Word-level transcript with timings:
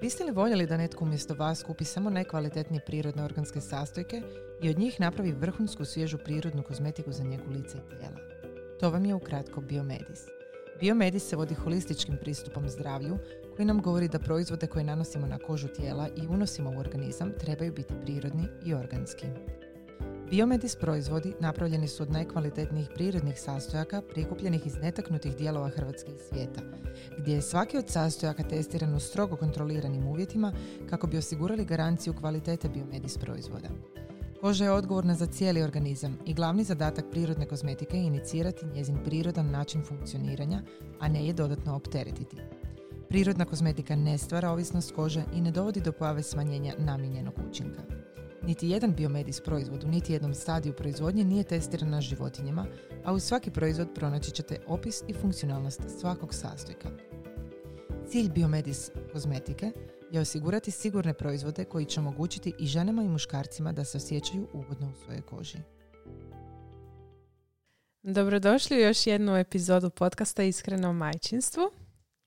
Biste 0.00 0.24
li 0.24 0.30
voljeli 0.30 0.66
da 0.66 0.76
netko 0.76 1.04
umjesto 1.04 1.34
vas 1.34 1.62
kupi 1.62 1.84
samo 1.84 2.10
najkvalitetnije 2.10 2.82
prirodne 2.86 3.24
organske 3.24 3.60
sastojke 3.60 4.22
i 4.62 4.70
od 4.70 4.78
njih 4.78 5.00
napravi 5.00 5.32
vrhunsku 5.32 5.84
svježu 5.84 6.18
prirodnu 6.18 6.62
kozmetiku 6.62 7.12
za 7.12 7.24
njegu 7.24 7.50
lica 7.50 7.78
i 7.78 7.96
tijela? 7.96 8.16
To 8.80 8.90
vam 8.90 9.04
je 9.04 9.14
ukratko 9.14 9.60
Biomedis. 9.60 10.20
Biomedis 10.80 11.28
se 11.28 11.36
vodi 11.36 11.54
holističkim 11.54 12.16
pristupom 12.20 12.68
zdravlju 12.68 13.18
koji 13.56 13.66
nam 13.66 13.82
govori 13.82 14.08
da 14.08 14.18
proizvode 14.18 14.66
koje 14.66 14.84
nanosimo 14.84 15.26
na 15.26 15.38
kožu 15.38 15.68
tijela 15.68 16.08
i 16.16 16.26
unosimo 16.26 16.70
u 16.70 16.78
organizam 16.78 17.32
trebaju 17.40 17.72
biti 17.72 17.94
prirodni 18.04 18.44
i 18.64 18.74
organski. 18.74 19.26
Biomedis 20.30 20.76
proizvodi 20.76 21.34
napravljeni 21.40 21.88
su 21.88 22.02
od 22.02 22.10
najkvalitetnijih 22.10 22.88
prirodnih 22.94 23.40
sastojaka 23.40 24.02
prikupljenih 24.02 24.66
iz 24.66 24.74
netaknutih 24.82 25.36
dijelova 25.36 25.68
Hrvatske 25.68 26.10
svijeta, 26.28 26.60
gdje 27.18 27.34
je 27.34 27.42
svaki 27.42 27.78
od 27.78 27.88
sastojaka 27.88 28.42
testiran 28.42 28.94
u 28.94 29.00
strogo 29.00 29.36
kontroliranim 29.36 30.06
uvjetima 30.06 30.52
kako 30.90 31.06
bi 31.06 31.18
osigurali 31.18 31.64
garanciju 31.64 32.14
kvalitete 32.20 32.68
Biomedis 32.68 33.18
proizvoda. 33.18 33.68
Koža 34.40 34.64
je 34.64 34.70
odgovorna 34.70 35.14
za 35.14 35.26
cijeli 35.26 35.62
organizam 35.62 36.18
i 36.26 36.34
glavni 36.34 36.64
zadatak 36.64 37.04
prirodne 37.10 37.46
kozmetike 37.46 37.96
je 37.96 38.04
inicirati 38.04 38.66
njezin 38.66 38.98
prirodan 39.04 39.50
način 39.50 39.82
funkcioniranja, 39.82 40.62
a 41.00 41.08
ne 41.08 41.26
je 41.26 41.32
dodatno 41.32 41.76
opteretiti. 41.76 42.36
Prirodna 43.08 43.44
kozmetika 43.44 43.96
ne 43.96 44.18
stvara 44.18 44.50
ovisnost 44.50 44.92
kože 44.94 45.22
i 45.34 45.40
ne 45.40 45.50
dovodi 45.50 45.80
do 45.80 45.92
pojave 45.92 46.22
smanjenja 46.22 46.74
namijenjenog 46.78 47.34
učinka. 47.50 48.03
Niti 48.46 48.68
jedan 48.68 48.94
biomedis 48.94 49.40
proizvod 49.40 49.84
u 49.84 49.88
niti 49.88 50.12
jednom 50.12 50.34
stadiju 50.34 50.72
proizvodnje 50.72 51.24
nije 51.24 51.44
testiran 51.44 51.90
na 51.90 52.00
životinjama, 52.00 52.66
a 53.04 53.12
u 53.12 53.20
svaki 53.20 53.50
proizvod 53.50 53.88
pronaći 53.94 54.30
ćete 54.30 54.60
opis 54.66 55.02
i 55.08 55.12
funkcionalnost 55.12 55.80
svakog 56.00 56.34
sastojka. 56.34 56.88
Cilj 58.08 58.28
biomedis 58.28 58.90
kozmetike 59.12 59.72
je 60.10 60.20
osigurati 60.20 60.70
sigurne 60.70 61.14
proizvode 61.14 61.64
koji 61.64 61.84
će 61.84 62.00
omogućiti 62.00 62.52
i 62.58 62.66
ženama 62.66 63.02
i 63.02 63.08
muškarcima 63.08 63.72
da 63.72 63.84
se 63.84 63.96
osjećaju 63.96 64.48
ugodno 64.52 64.90
u 64.90 65.04
svojoj 65.04 65.22
koži. 65.22 65.58
Dobrodošli 68.02 68.76
u 68.76 68.80
još 68.80 69.06
jednu 69.06 69.36
epizodu 69.36 69.90
podcasta 69.90 70.42
Iskreno 70.42 70.88
o 70.88 70.92
majčinstvu. 70.92 71.62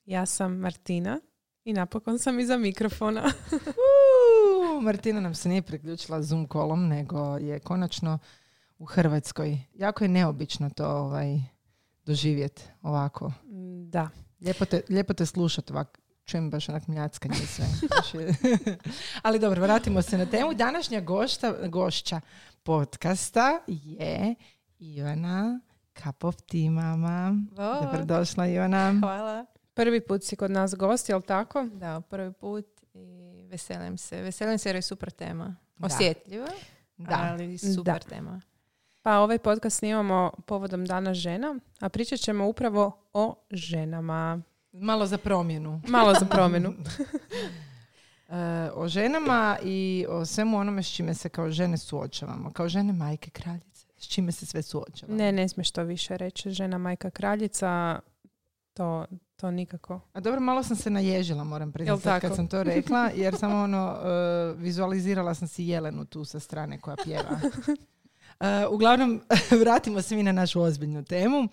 Ja 0.05 0.25
sam 0.25 0.57
Martina 0.57 1.19
i 1.63 1.73
napokon 1.73 2.19
sam 2.19 2.39
iza 2.39 2.57
mikrofona. 2.57 3.23
Martina 4.81 5.19
nam 5.19 5.35
se 5.35 5.49
nije 5.49 5.61
priključila 5.61 6.21
Zoom 6.21 6.47
kolom, 6.47 6.87
nego 6.87 7.37
je 7.37 7.59
konačno 7.59 8.19
u 8.79 8.85
Hrvatskoj. 8.85 9.57
Jako 9.73 10.03
je 10.03 10.07
neobično 10.07 10.69
to 10.69 10.87
ovaj, 10.87 11.39
doživjeti 12.05 12.63
ovako. 12.81 13.31
Da. 13.89 14.09
Lijepo 14.41 14.65
te, 14.65 14.81
lijepo 14.89 15.13
te 15.13 15.25
slušati 15.25 15.73
ovako. 15.73 15.99
Čujem 16.25 16.49
baš 16.49 16.69
onak 16.69 16.87
mljackanje 16.87 17.35
i 17.43 17.47
sve. 17.47 17.65
Ali 19.23 19.39
dobro, 19.39 19.61
vratimo 19.61 20.01
se 20.01 20.17
na 20.17 20.25
temu. 20.25 20.53
Današnja 20.53 21.01
gošta, 21.01 21.67
gošća 21.67 22.21
podcasta 22.63 23.59
je 23.67 24.35
Ivana 24.79 25.59
Cup 26.03 26.23
of 26.23 26.35
Tea 26.41 26.71
mama. 26.71 27.35
Dobrodošla 27.81 28.47
Ivana. 28.47 28.93
Hvala. 28.99 29.45
Prvi 29.73 30.01
put 30.01 30.23
si 30.23 30.35
kod 30.35 30.51
nas 30.51 30.75
gost, 30.75 31.09
jel 31.09 31.21
tako? 31.21 31.63
Da, 31.63 32.01
prvi 32.01 32.33
put 32.33 32.65
veselim 33.47 33.97
se. 33.97 34.21
Veselim 34.21 34.57
se 34.57 34.69
jer 34.69 34.75
je 34.75 34.81
super 34.81 35.11
tema. 35.11 35.55
Osjetljiva, 35.79 36.47
Da. 36.97 37.27
ali 37.31 37.57
super 37.57 37.83
Da. 37.83 37.99
tema. 37.99 38.41
Pa 39.01 39.17
ovaj 39.17 39.39
podcast 39.39 39.77
snimamo 39.77 40.31
povodom 40.45 40.85
Dana 40.85 41.13
žena, 41.13 41.55
a 41.79 41.89
pričat 41.89 42.19
ćemo 42.19 42.47
upravo 42.47 43.01
o 43.13 43.35
ženama. 43.51 44.41
Malo 44.71 45.05
za 45.05 45.17
promjenu. 45.17 45.81
Malo 45.87 46.13
za 46.13 46.25
promjenu. 46.25 46.73
E, 48.29 48.35
o 48.73 48.87
ženama 48.87 49.57
i 49.63 50.05
o 50.09 50.25
svemu 50.25 50.57
onome 50.57 50.83
s 50.83 50.89
čime 50.95 51.13
se 51.13 51.29
kao 51.29 51.51
žene 51.51 51.77
suočavamo. 51.77 52.51
Kao 52.51 52.69
žene 52.69 52.93
majke 52.93 53.29
kraljice. 53.29 53.87
S 53.97 54.07
čime 54.07 54.31
se 54.31 54.45
sve 54.45 54.61
suočavamo. 54.61 55.17
Ne, 55.17 55.31
ne 55.31 55.49
smiješ 55.49 55.71
to 55.71 55.83
više 55.83 56.17
reći. 56.17 56.51
Žena, 56.51 56.77
majka, 56.77 57.09
kraljica, 57.09 57.99
to, 58.77 59.05
to 59.35 59.51
nikako. 59.51 59.99
A 60.13 60.19
dobro, 60.19 60.39
malo 60.39 60.63
sam 60.63 60.75
se 60.75 60.89
naježila, 60.89 61.43
moram 61.43 61.71
priznati, 61.71 62.21
kad 62.21 62.35
sam 62.35 62.47
to 62.47 62.63
rekla, 62.63 63.09
jer 63.15 63.35
samo 63.35 63.57
ono, 63.57 63.97
e, 63.97 64.07
vizualizirala 64.53 65.33
sam 65.33 65.47
si 65.47 65.63
Jelenu 65.63 66.05
tu 66.05 66.25
sa 66.25 66.39
strane 66.39 66.79
koja 66.79 66.95
pjeva. 66.95 67.39
E, 68.39 68.67
uglavnom, 68.67 69.21
vratimo 69.61 70.01
se 70.01 70.15
mi 70.15 70.23
na 70.23 70.31
našu 70.31 70.61
ozbiljnu 70.61 71.03
temu. 71.03 71.47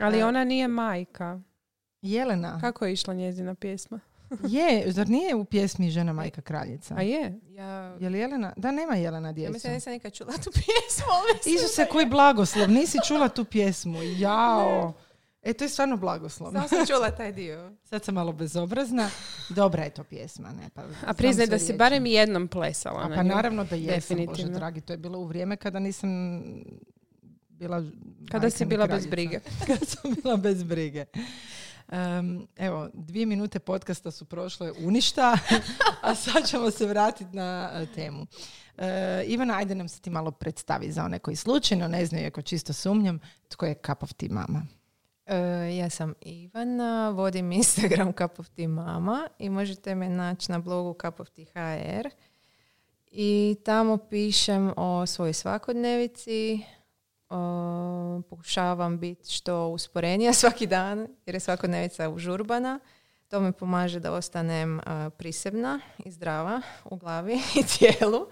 Ali 0.00 0.18
E. 0.18 0.24
ona 0.24 0.44
nije 0.44 0.68
majka. 0.68 1.40
Jelena, 2.02 2.60
Kako 2.60 2.86
je 2.86 2.92
išla 2.92 3.14
njezina 3.14 3.54
pjesma? 3.54 4.00
je, 4.42 4.92
zar 4.92 5.08
nije 5.08 5.34
u 5.34 5.44
pjesmi 5.44 5.90
Žena 5.90 6.12
majka 6.12 6.40
kraljica? 6.40 6.94
A 6.98 7.02
je? 7.02 7.40
Ja, 7.48 7.96
Je 8.00 8.08
li 8.08 8.18
Jelena? 8.18 8.52
Da, 8.56 8.70
nema 8.70 8.94
Jelena 8.94 9.28
ja 9.28 9.32
djecu. 9.32 9.52
mislim 9.52 9.70
da 9.70 9.74
nisam 9.74 9.92
nikad 9.92 10.12
čula 10.12 10.32
tu 10.32 10.50
pjesmu. 10.52 11.12
mislim 11.34 11.56
Isuse, 11.56 11.86
koji 11.86 12.06
blagoslov, 12.06 12.70
nisi 12.70 12.98
čula 13.08 13.28
tu 13.28 13.44
pjesmu. 13.44 13.98
Jao. 14.02 14.92
E, 15.42 15.52
to 15.52 15.64
je 15.64 15.68
stvarno 15.68 15.94
je. 15.94 15.98
blagoslov. 15.98 16.52
Samo 16.52 16.68
sam 16.68 16.86
čula 16.86 17.10
taj 17.10 17.32
dio. 17.32 17.72
Sad 17.90 18.04
sam 18.04 18.14
malo 18.14 18.32
bezobrazna. 18.32 19.10
Dobra 19.48 19.84
je 19.84 19.90
to 19.90 20.04
pjesma, 20.04 20.52
ne? 20.52 20.70
Pa, 20.74 20.82
A 21.06 21.14
priznaj 21.14 21.46
da 21.46 21.58
si 21.58 21.72
barem 21.72 22.06
jednom 22.06 22.48
plesala 22.48 23.00
A 23.00 23.08
pa 23.08 23.22
naravno 23.22 23.64
da 23.64 23.76
jesam, 23.76 24.16
Bože 24.16 24.26
Definitivno. 24.26 24.58
dragi. 24.58 24.80
To 24.80 24.92
je 24.92 24.96
bilo 24.96 25.18
u 25.18 25.24
vrijeme 25.24 25.56
kada 25.56 25.78
nisam 25.78 26.10
bila 27.48 27.84
Kada 28.30 28.50
si 28.50 28.64
bila 28.64 28.86
bez 28.86 29.06
brige. 29.06 29.40
kada 29.66 29.86
sam 29.86 30.14
bila 30.22 30.36
bez 30.36 30.62
brige. 30.62 31.04
Em, 31.88 32.46
evo, 32.56 32.88
dvije 32.94 33.26
minute 33.26 33.58
podcasta 33.58 34.10
su 34.10 34.24
prošle 34.24 34.72
u 34.72 34.90
ništa, 34.90 35.38
a 36.02 36.14
sad 36.14 36.48
ćemo 36.48 36.70
se 36.70 36.86
vratiti 36.86 37.36
na 37.36 37.70
e, 37.74 37.86
temu. 37.94 38.26
E, 38.78 39.24
Ivana, 39.26 39.56
ajde 39.56 39.74
nam 39.74 39.88
se 39.88 40.00
ti 40.00 40.10
malo 40.10 40.30
predstavi 40.30 40.92
za 40.92 41.04
one 41.04 41.18
koji 41.18 41.36
slučajno 41.36 41.88
ne 41.88 42.06
znaju, 42.06 42.26
ako 42.26 42.42
čisto 42.42 42.72
sumnjam, 42.72 43.20
tko 43.48 43.66
je 43.66 43.74
Cup 43.86 44.02
of 44.02 44.12
Tea 44.12 44.28
mama. 44.30 44.66
E, 45.26 45.36
ja 45.76 45.90
sam 45.90 46.14
Ivana, 46.20 47.10
vodim 47.10 47.52
Instagram 47.52 48.12
Cup 48.18 48.38
of 48.38 48.48
Tea 48.48 48.68
Mama 48.68 49.28
i 49.38 49.50
možete 49.50 49.94
me 49.94 50.08
naći 50.08 50.52
na 50.52 50.58
blogu 50.58 50.98
Cup 51.02 51.20
of 51.20 51.30
Tea 51.30 51.44
HR. 51.44 52.08
I 53.06 53.56
tamo 53.64 53.96
pišem 53.96 54.72
o 54.76 55.06
svojoj 55.06 55.32
svakodnevici, 55.32 56.60
o, 57.28 58.22
pokušavam 58.30 58.98
biti 58.98 59.32
što 59.32 59.68
usporenija 59.68 60.32
svaki 60.42 60.66
dan 60.66 61.08
jer 61.26 61.34
je 61.34 61.40
svakodnevica 61.40 62.08
užurbana. 62.08 62.80
To 63.28 63.40
mi 63.40 63.52
pomaže 63.52 64.00
da 64.00 64.12
ostanem 64.12 64.80
a, 64.86 65.10
prisebna 65.10 65.80
i 66.04 66.10
zdrava 66.10 66.62
u 66.84 66.96
glavi 66.96 67.34
i 67.60 67.62
tijelu. 67.62 68.26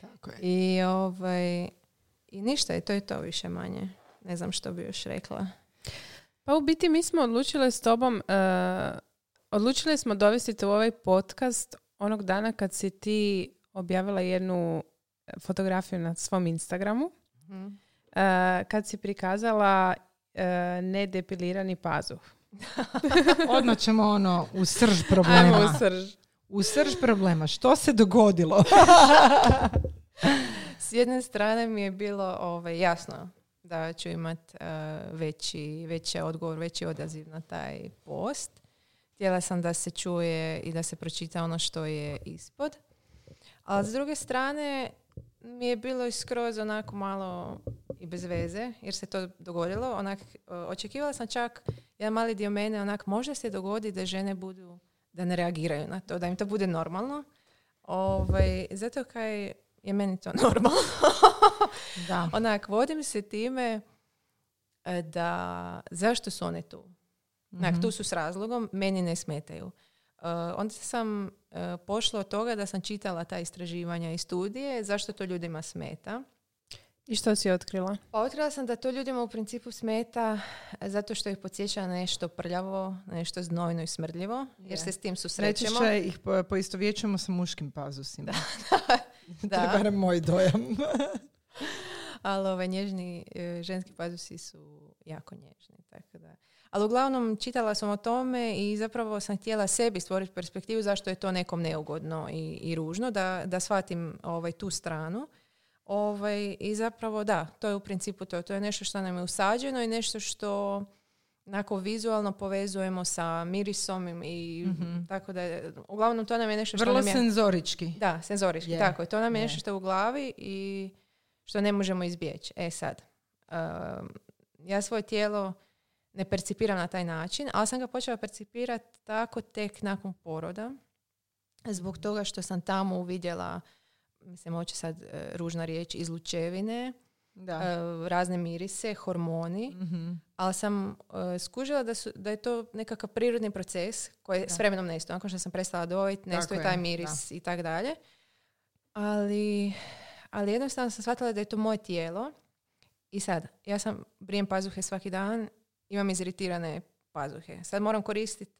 Tako 0.00 0.30
je. 0.30 0.38
I, 0.40 0.82
ovaj, 0.82 1.68
I 2.28 2.42
ništa, 2.42 2.76
i 2.76 2.80
to 2.80 2.92
je 2.92 3.00
to 3.00 3.20
više 3.20 3.48
manje. 3.48 3.88
Ne 4.24 4.36
znam 4.36 4.52
što 4.52 4.72
bi 4.72 4.82
još 4.82 5.04
rekla. 5.04 5.63
Pa 6.44 6.54
u 6.54 6.60
biti 6.60 6.88
mi 6.88 7.02
smo 7.02 7.22
odlučile 7.22 7.70
s 7.70 7.80
tobom, 7.80 8.14
uh, 8.16 8.98
odlučile 9.50 9.96
smo 9.96 10.14
dovesti 10.14 10.54
te 10.54 10.66
u 10.66 10.70
ovaj 10.70 10.90
podcast 10.90 11.76
onog 11.98 12.22
dana 12.22 12.52
kad 12.52 12.72
si 12.72 12.90
ti 12.90 13.50
objavila 13.72 14.20
jednu 14.20 14.82
fotografiju 15.40 15.98
na 15.98 16.14
svom 16.14 16.46
Instagramu, 16.46 17.10
Mhm. 17.44 17.66
uh, 17.66 17.72
kad 18.68 18.86
si 18.86 18.96
prikazala 18.96 19.94
uh, 20.34 20.40
nedepilirani 20.82 21.76
pazuh. 21.76 22.20
Odmah 23.48 23.76
ćemo 23.78 24.02
ono 24.02 24.46
u 24.54 24.64
srž 24.64 25.02
problema. 25.08 25.38
Ajmo 25.40 25.56
u 25.56 25.78
srž. 25.78 26.14
U 26.48 26.62
srž 26.62 26.94
problema. 27.00 27.46
Što 27.46 27.76
se 27.76 27.92
dogodilo? 27.92 28.64
S 30.78 30.92
jedne 30.92 31.22
strane 31.22 31.66
mi 31.66 31.82
je 31.82 31.90
bilo 31.90 32.36
ovaj, 32.40 32.78
jasno 32.78 33.28
da 33.64 33.92
ću 33.92 34.08
imat 34.08 34.54
eh, 34.54 34.66
veći, 35.12 35.86
veći 35.88 36.20
odgovor, 36.20 36.58
veći 36.58 36.86
odaziv 36.86 37.28
na 37.28 37.40
taj 37.40 37.90
post. 38.04 38.50
Htjela 39.14 39.40
sam 39.40 39.62
da 39.62 39.74
se 39.74 39.90
čuje 39.90 40.60
i 40.60 40.72
da 40.72 40.82
se 40.82 40.96
pročita 40.96 41.44
ono 41.44 41.58
što 41.58 41.84
je 41.84 42.18
ispod. 42.24 42.76
Ali 43.64 43.86
s 43.86 43.92
druge 43.92 44.14
strane 44.14 44.90
mi 45.40 45.66
je 45.66 45.76
bilo 45.76 46.10
skroz 46.10 46.58
onako 46.58 46.96
malo 46.96 47.60
i 48.00 48.06
bez 48.06 48.24
veze, 48.24 48.72
jer 48.80 48.94
se 48.94 49.06
to 49.06 49.28
dogodilo. 49.38 49.92
Onak, 49.92 50.18
eh, 50.20 50.54
očekivala 50.54 51.12
sam 51.12 51.26
čak 51.26 51.62
jedan 51.98 52.12
mali 52.12 52.34
dio 52.34 52.50
mene, 52.50 52.82
onak, 52.82 53.06
možda 53.06 53.34
se 53.34 53.50
dogodi 53.50 53.92
da 53.92 54.06
žene 54.06 54.34
budu, 54.34 54.78
da 55.12 55.24
ne 55.24 55.36
reagiraju 55.36 55.88
na 55.88 56.00
to, 56.00 56.18
da 56.18 56.26
im 56.26 56.36
to 56.36 56.46
bude 56.46 56.66
normalno. 56.66 57.24
Ovaj, 57.82 58.66
zato 58.70 59.04
kaj 59.04 59.52
je 59.84 59.92
meni 59.92 60.16
to 60.16 60.30
normalno. 60.42 60.80
Da. 62.08 62.28
Onak, 62.32 62.68
vodim 62.68 63.02
se 63.04 63.22
time 63.22 63.80
e, 64.84 65.02
da 65.02 65.30
zašto 65.90 66.30
su 66.30 66.44
one 66.44 66.62
tu? 66.62 66.84
Onak, 67.52 67.72
Mhm. 67.72 67.82
tu 67.82 67.90
su 67.90 68.04
s 68.04 68.12
razlogom, 68.12 68.68
meni 68.72 69.02
ne 69.02 69.16
smetaju. 69.16 69.70
E, 70.18 70.26
onda 70.56 70.70
sam 70.70 71.26
e, 71.26 71.30
pošla 71.78 72.20
od 72.20 72.28
toga 72.28 72.54
da 72.54 72.66
sam 72.66 72.80
čitala 72.80 73.24
ta 73.24 73.38
istraživanja 73.38 74.12
i 74.12 74.18
studije, 74.18 74.84
zašto 74.84 75.12
to 75.12 75.24
ljudima 75.24 75.62
smeta. 75.62 76.22
I 77.06 77.16
što 77.16 77.34
si 77.34 77.50
otkrila? 77.50 77.96
Pa 78.10 78.20
otkrila 78.20 78.50
sam 78.50 78.66
da 78.66 78.76
to 78.76 78.90
ljudima 78.90 79.22
u 79.22 79.28
principu 79.28 79.70
smeta 79.70 80.38
zato 80.80 81.14
što 81.14 81.28
ih 81.28 81.38
podsjeća 81.38 81.80
na 81.80 81.88
nešto 81.88 82.28
prljavo, 82.28 82.96
na 83.06 83.14
nešto 83.14 83.42
znojno 83.42 83.82
i 83.82 83.86
smrdljivo, 83.86 84.46
jer 84.58 84.70
Je. 84.70 84.76
se 84.76 84.92
s 84.92 84.98
tim 84.98 85.16
susrećemo. 85.16 85.80
Najčešće 85.80 86.08
ih 86.08 86.18
po, 86.18 86.42
poistovjećujemo 86.42 87.18
sa 87.18 87.32
muškim 87.32 87.70
pazusima. 87.70 88.32
to 88.70 88.76
Da. 88.88 88.98
Je 89.42 89.68
barem 89.72 89.94
moj 89.94 90.20
dojam. 90.20 90.66
Ali 92.22 92.48
ovaj, 92.48 92.68
nježni 92.68 93.24
e, 93.34 93.62
ženski 93.62 93.92
pazusi 93.92 94.38
su 94.38 94.90
jako 95.04 95.34
nježni. 95.34 95.76
Tako 95.90 96.18
da. 96.18 96.36
Ali 96.70 96.84
uglavnom 96.84 97.36
čitala 97.36 97.74
sam 97.74 97.90
o 97.90 97.96
tome 97.96 98.54
i 98.56 98.76
zapravo 98.76 99.20
sam 99.20 99.36
htjela 99.36 99.66
sebi 99.66 100.00
stvoriti 100.00 100.32
perspektivu 100.32 100.82
zašto 100.82 101.10
je 101.10 101.16
to 101.16 101.32
nekom 101.32 101.62
neugodno 101.62 102.28
i, 102.32 102.58
i 102.62 102.74
ružno, 102.74 103.10
da, 103.10 103.42
da 103.46 103.60
shvatim 103.60 104.18
ovaj, 104.22 104.52
tu 104.52 104.70
stranu. 104.70 105.28
Ovaj, 105.86 106.56
I 106.60 106.74
zapravo 106.74 107.24
da, 107.24 107.46
to 107.46 107.68
je 107.68 107.74
u 107.74 107.80
principu 107.80 108.24
to. 108.24 108.42
To 108.42 108.54
je 108.54 108.60
nešto 108.60 108.84
što 108.84 109.00
nam 109.00 109.16
je 109.16 109.22
usađeno 109.22 109.82
i 109.82 109.86
nešto 109.86 110.20
što 110.20 110.82
onako 111.46 111.76
vizualno 111.76 112.32
povezujemo 112.32 113.04
sa 113.04 113.44
mirisom 113.44 114.22
i 114.24 114.64
Mhm. 114.68 115.04
tako 115.04 115.32
da 115.32 115.42
je, 115.42 115.72
uglavnom 115.88 116.26
to 116.26 116.38
nam 116.38 116.50
je 116.50 116.56
nešto 116.56 116.76
što 116.76 116.84
Vrlo 116.84 116.98
nam 116.98 117.06
je... 117.06 117.12
senzorički. 117.12 117.86
Da, 117.88 118.22
senzorički, 118.22 118.70
Je, 118.70 118.78
tako 118.78 119.02
je. 119.02 119.06
To 119.06 119.20
nam 119.20 119.34
je 119.34 119.40
je. 119.40 119.42
nešto 119.42 119.58
što 119.60 119.70
je 119.70 119.74
u 119.74 119.80
glavi 119.80 120.32
i 120.36 120.90
što 121.44 121.60
ne 121.60 121.72
možemo 121.72 122.04
izbjeći. 122.04 122.52
E 122.56 122.70
sad, 122.70 123.02
um, 123.50 123.58
ja 124.58 124.82
svoje 124.82 125.02
tijelo 125.02 125.52
ne 126.12 126.24
percipiram 126.24 126.76
na 126.78 126.86
taj 126.86 127.04
način, 127.04 127.48
ali 127.52 127.66
sam 127.66 127.78
ga 127.80 127.86
počela 127.86 128.16
percipirati 128.16 129.00
tako 129.04 129.40
tek 129.40 129.82
nakon 129.82 130.12
poroda, 130.14 130.70
zbog 131.64 131.98
toga 131.98 132.24
što 132.24 132.42
sam 132.42 132.60
tamo 132.60 132.96
uvidjela, 132.96 133.60
mislim, 134.20 134.54
hoće 134.54 134.76
sad 134.76 135.02
e, 135.02 135.06
ružna 135.34 135.64
riječ, 135.64 135.94
izlučevine, 135.94 136.92
Da. 137.36 137.52
e, 137.54 137.76
razne 138.08 138.36
mirise, 138.38 138.94
hormoni, 138.94 139.70
Mhm. 139.70 140.12
ali 140.36 140.54
sam 140.54 140.96
e, 141.34 141.38
skužila 141.38 141.82
da, 141.82 141.94
su, 141.94 142.10
da 142.14 142.30
je 142.30 142.36
to 142.36 142.66
nekakav 142.72 143.08
prirodni 143.08 143.50
proces 143.50 144.10
koji 144.22 144.40
Da. 144.40 144.48
s 144.48 144.58
vremenom 144.58 144.86
nestao. 144.86 145.14
Nakon 145.14 145.30
što 145.30 145.38
sam 145.38 145.52
prestala 145.52 145.86
dojiti, 145.86 146.28
nestao 146.28 146.56
je 146.56 146.62
taj 146.62 146.72
je, 146.72 146.76
miris 146.78 147.30
i 147.30 147.40
tako 147.40 147.62
dalje. 147.62 147.94
Ali, 148.92 149.72
ali 150.30 150.52
jednostavno 150.52 150.90
sam 150.90 151.02
shvatila 151.02 151.32
da 151.32 151.40
je 151.40 151.44
to 151.44 151.56
moje 151.56 151.78
tijelo. 151.78 152.32
I 153.10 153.20
sad, 153.20 153.46
ja 153.64 153.78
sam 153.78 154.04
brijem 154.18 154.46
pazuhe 154.46 154.82
svaki 154.82 155.10
dan, 155.10 155.48
imam 155.88 156.10
iziritirane 156.10 156.80
pazuhe. 157.12 157.64
Sad 157.64 157.82
moram 157.82 158.02
koristiti 158.02 158.52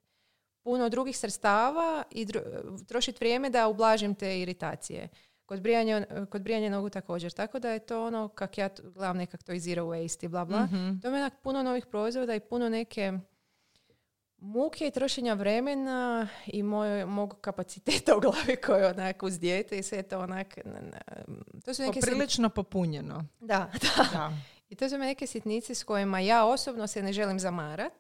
puno 0.61 0.89
drugih 0.89 1.19
sredstava 1.19 2.03
i 2.11 2.27
dru- 2.27 2.43
trošiti 2.87 3.19
vrijeme 3.19 3.51
da 3.51 3.69
ublažim 3.69 4.15
te 4.15 4.41
iritacije. 4.41 5.09
Kod 5.47 5.61
brijanja, 5.61 6.07
kod 6.31 6.43
brijanja 6.43 6.71
nogu 6.71 6.91
također. 6.91 7.33
Tako 7.33 7.59
da 7.59 7.71
je 7.71 7.79
to 7.79 8.07
ono 8.07 8.29
kak 8.29 8.59
ja 8.59 8.69
gledam 8.85 9.17
nekak 9.17 9.43
to 9.43 9.53
i 9.53 9.61
zero 9.61 9.85
waste 9.85 10.25
i 10.25 10.29
bla 10.29 10.45
bla. 10.45 10.63
Mhm. 10.65 10.99
To 10.99 11.09
je 11.09 11.31
puno 11.43 11.63
novih 11.63 11.87
proizvoda 11.87 12.35
i 12.35 12.41
puno 12.41 12.69
neke 12.69 13.13
muke 14.39 14.87
i 14.87 14.91
trošenja 14.91 15.35
vremena 15.35 16.29
i 16.47 16.63
moj, 16.63 17.05
mog 17.07 17.37
kapaciteta 17.41 18.17
u 18.17 18.21
glavi 18.21 18.57
koji 18.57 18.81
je 18.81 18.89
onak 18.89 19.23
uz 19.23 19.39
dijete 19.39 19.79
i 19.79 19.83
sve 19.83 20.03
to 20.03 20.21
onak... 20.21 20.59
n- 20.59 20.77
n- 20.77 20.93
To 21.65 21.75
su 21.75 21.83
neke 21.83 21.93
sit- 21.93 22.05
Poprilično 22.05 22.49
popunjeno. 22.49 23.25
Da, 23.41 23.71
da. 23.83 24.09
Da. 24.13 24.33
I 24.69 24.75
to 24.75 24.89
su 24.89 24.99
me 24.99 25.07
neke 25.07 25.27
sitnice 25.27 25.75
s 25.75 25.85
kojima 25.85 26.21
ja 26.21 26.45
osobno 26.47 26.87
se 26.87 27.03
ne 27.03 27.13
želim 27.13 27.41
zamarat. 27.41 27.93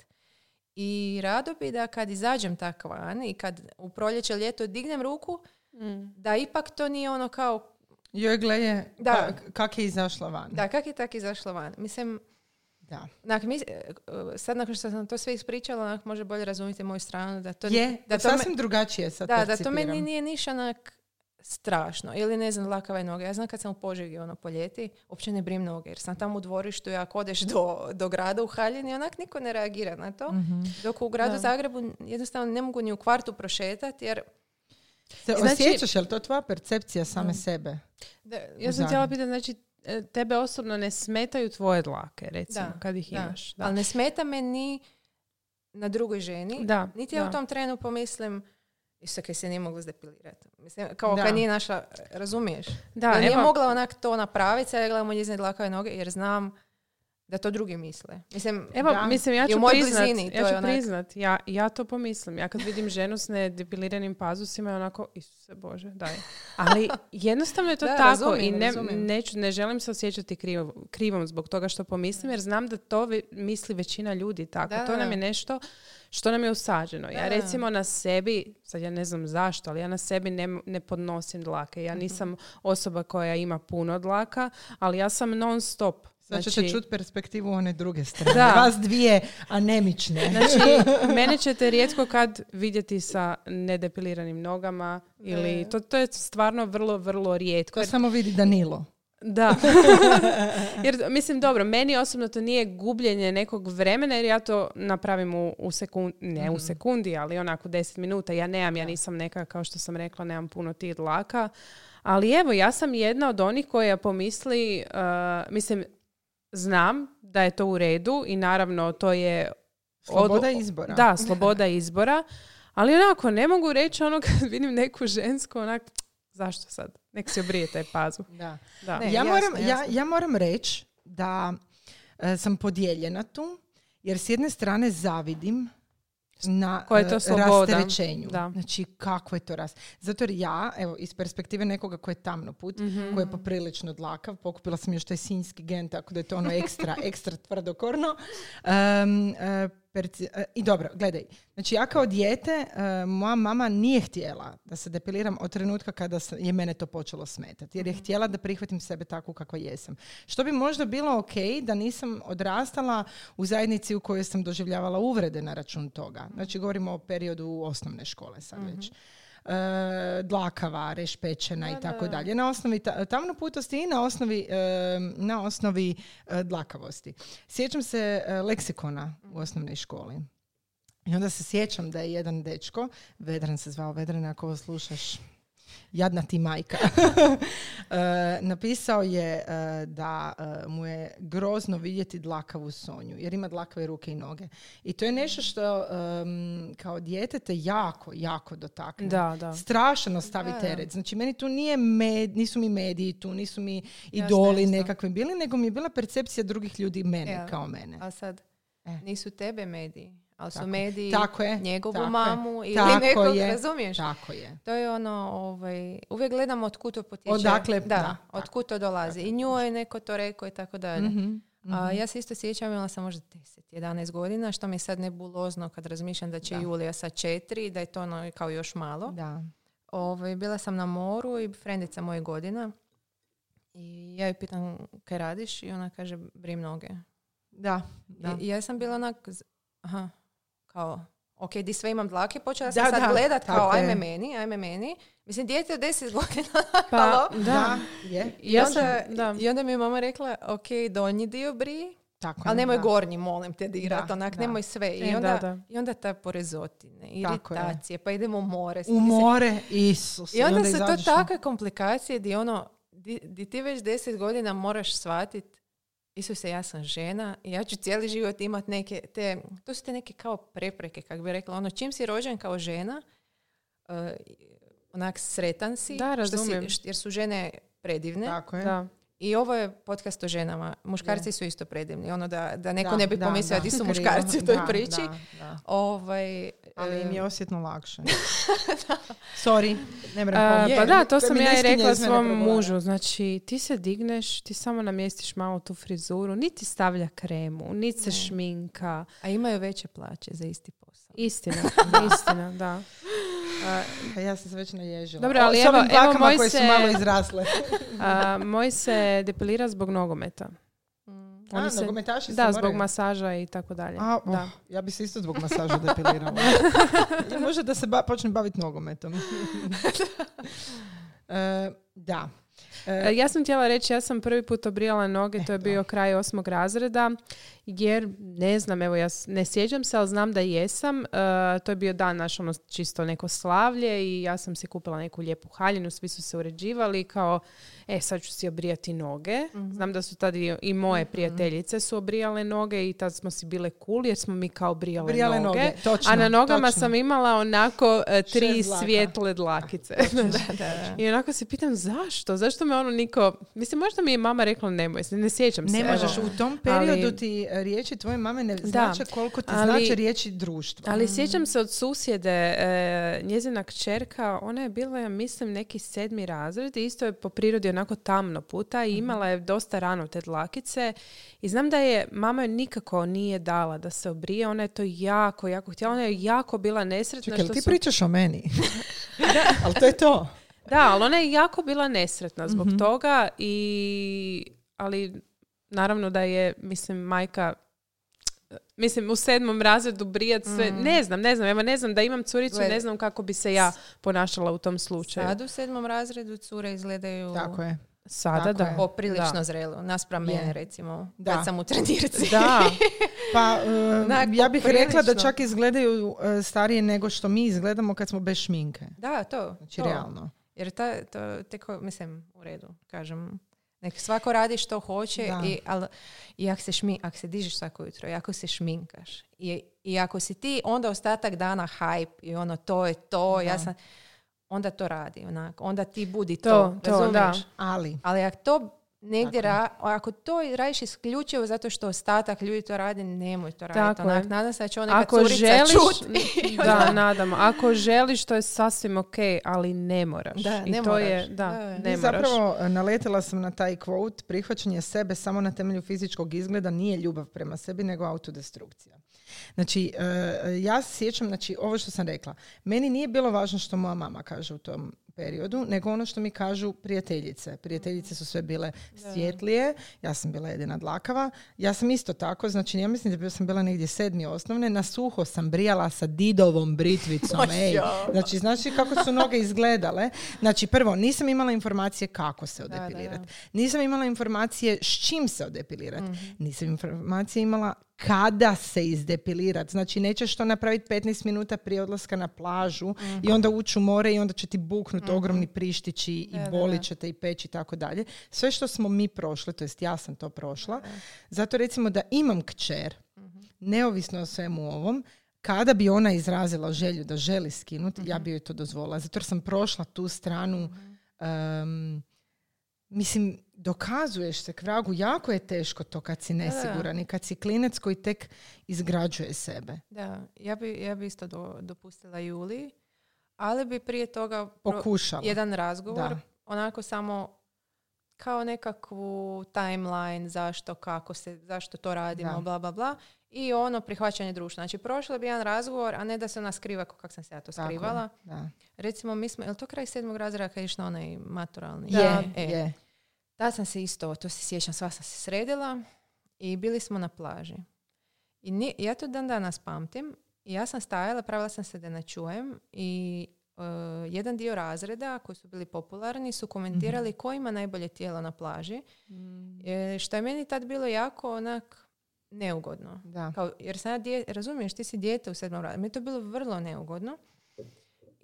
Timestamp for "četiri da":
227.10-227.80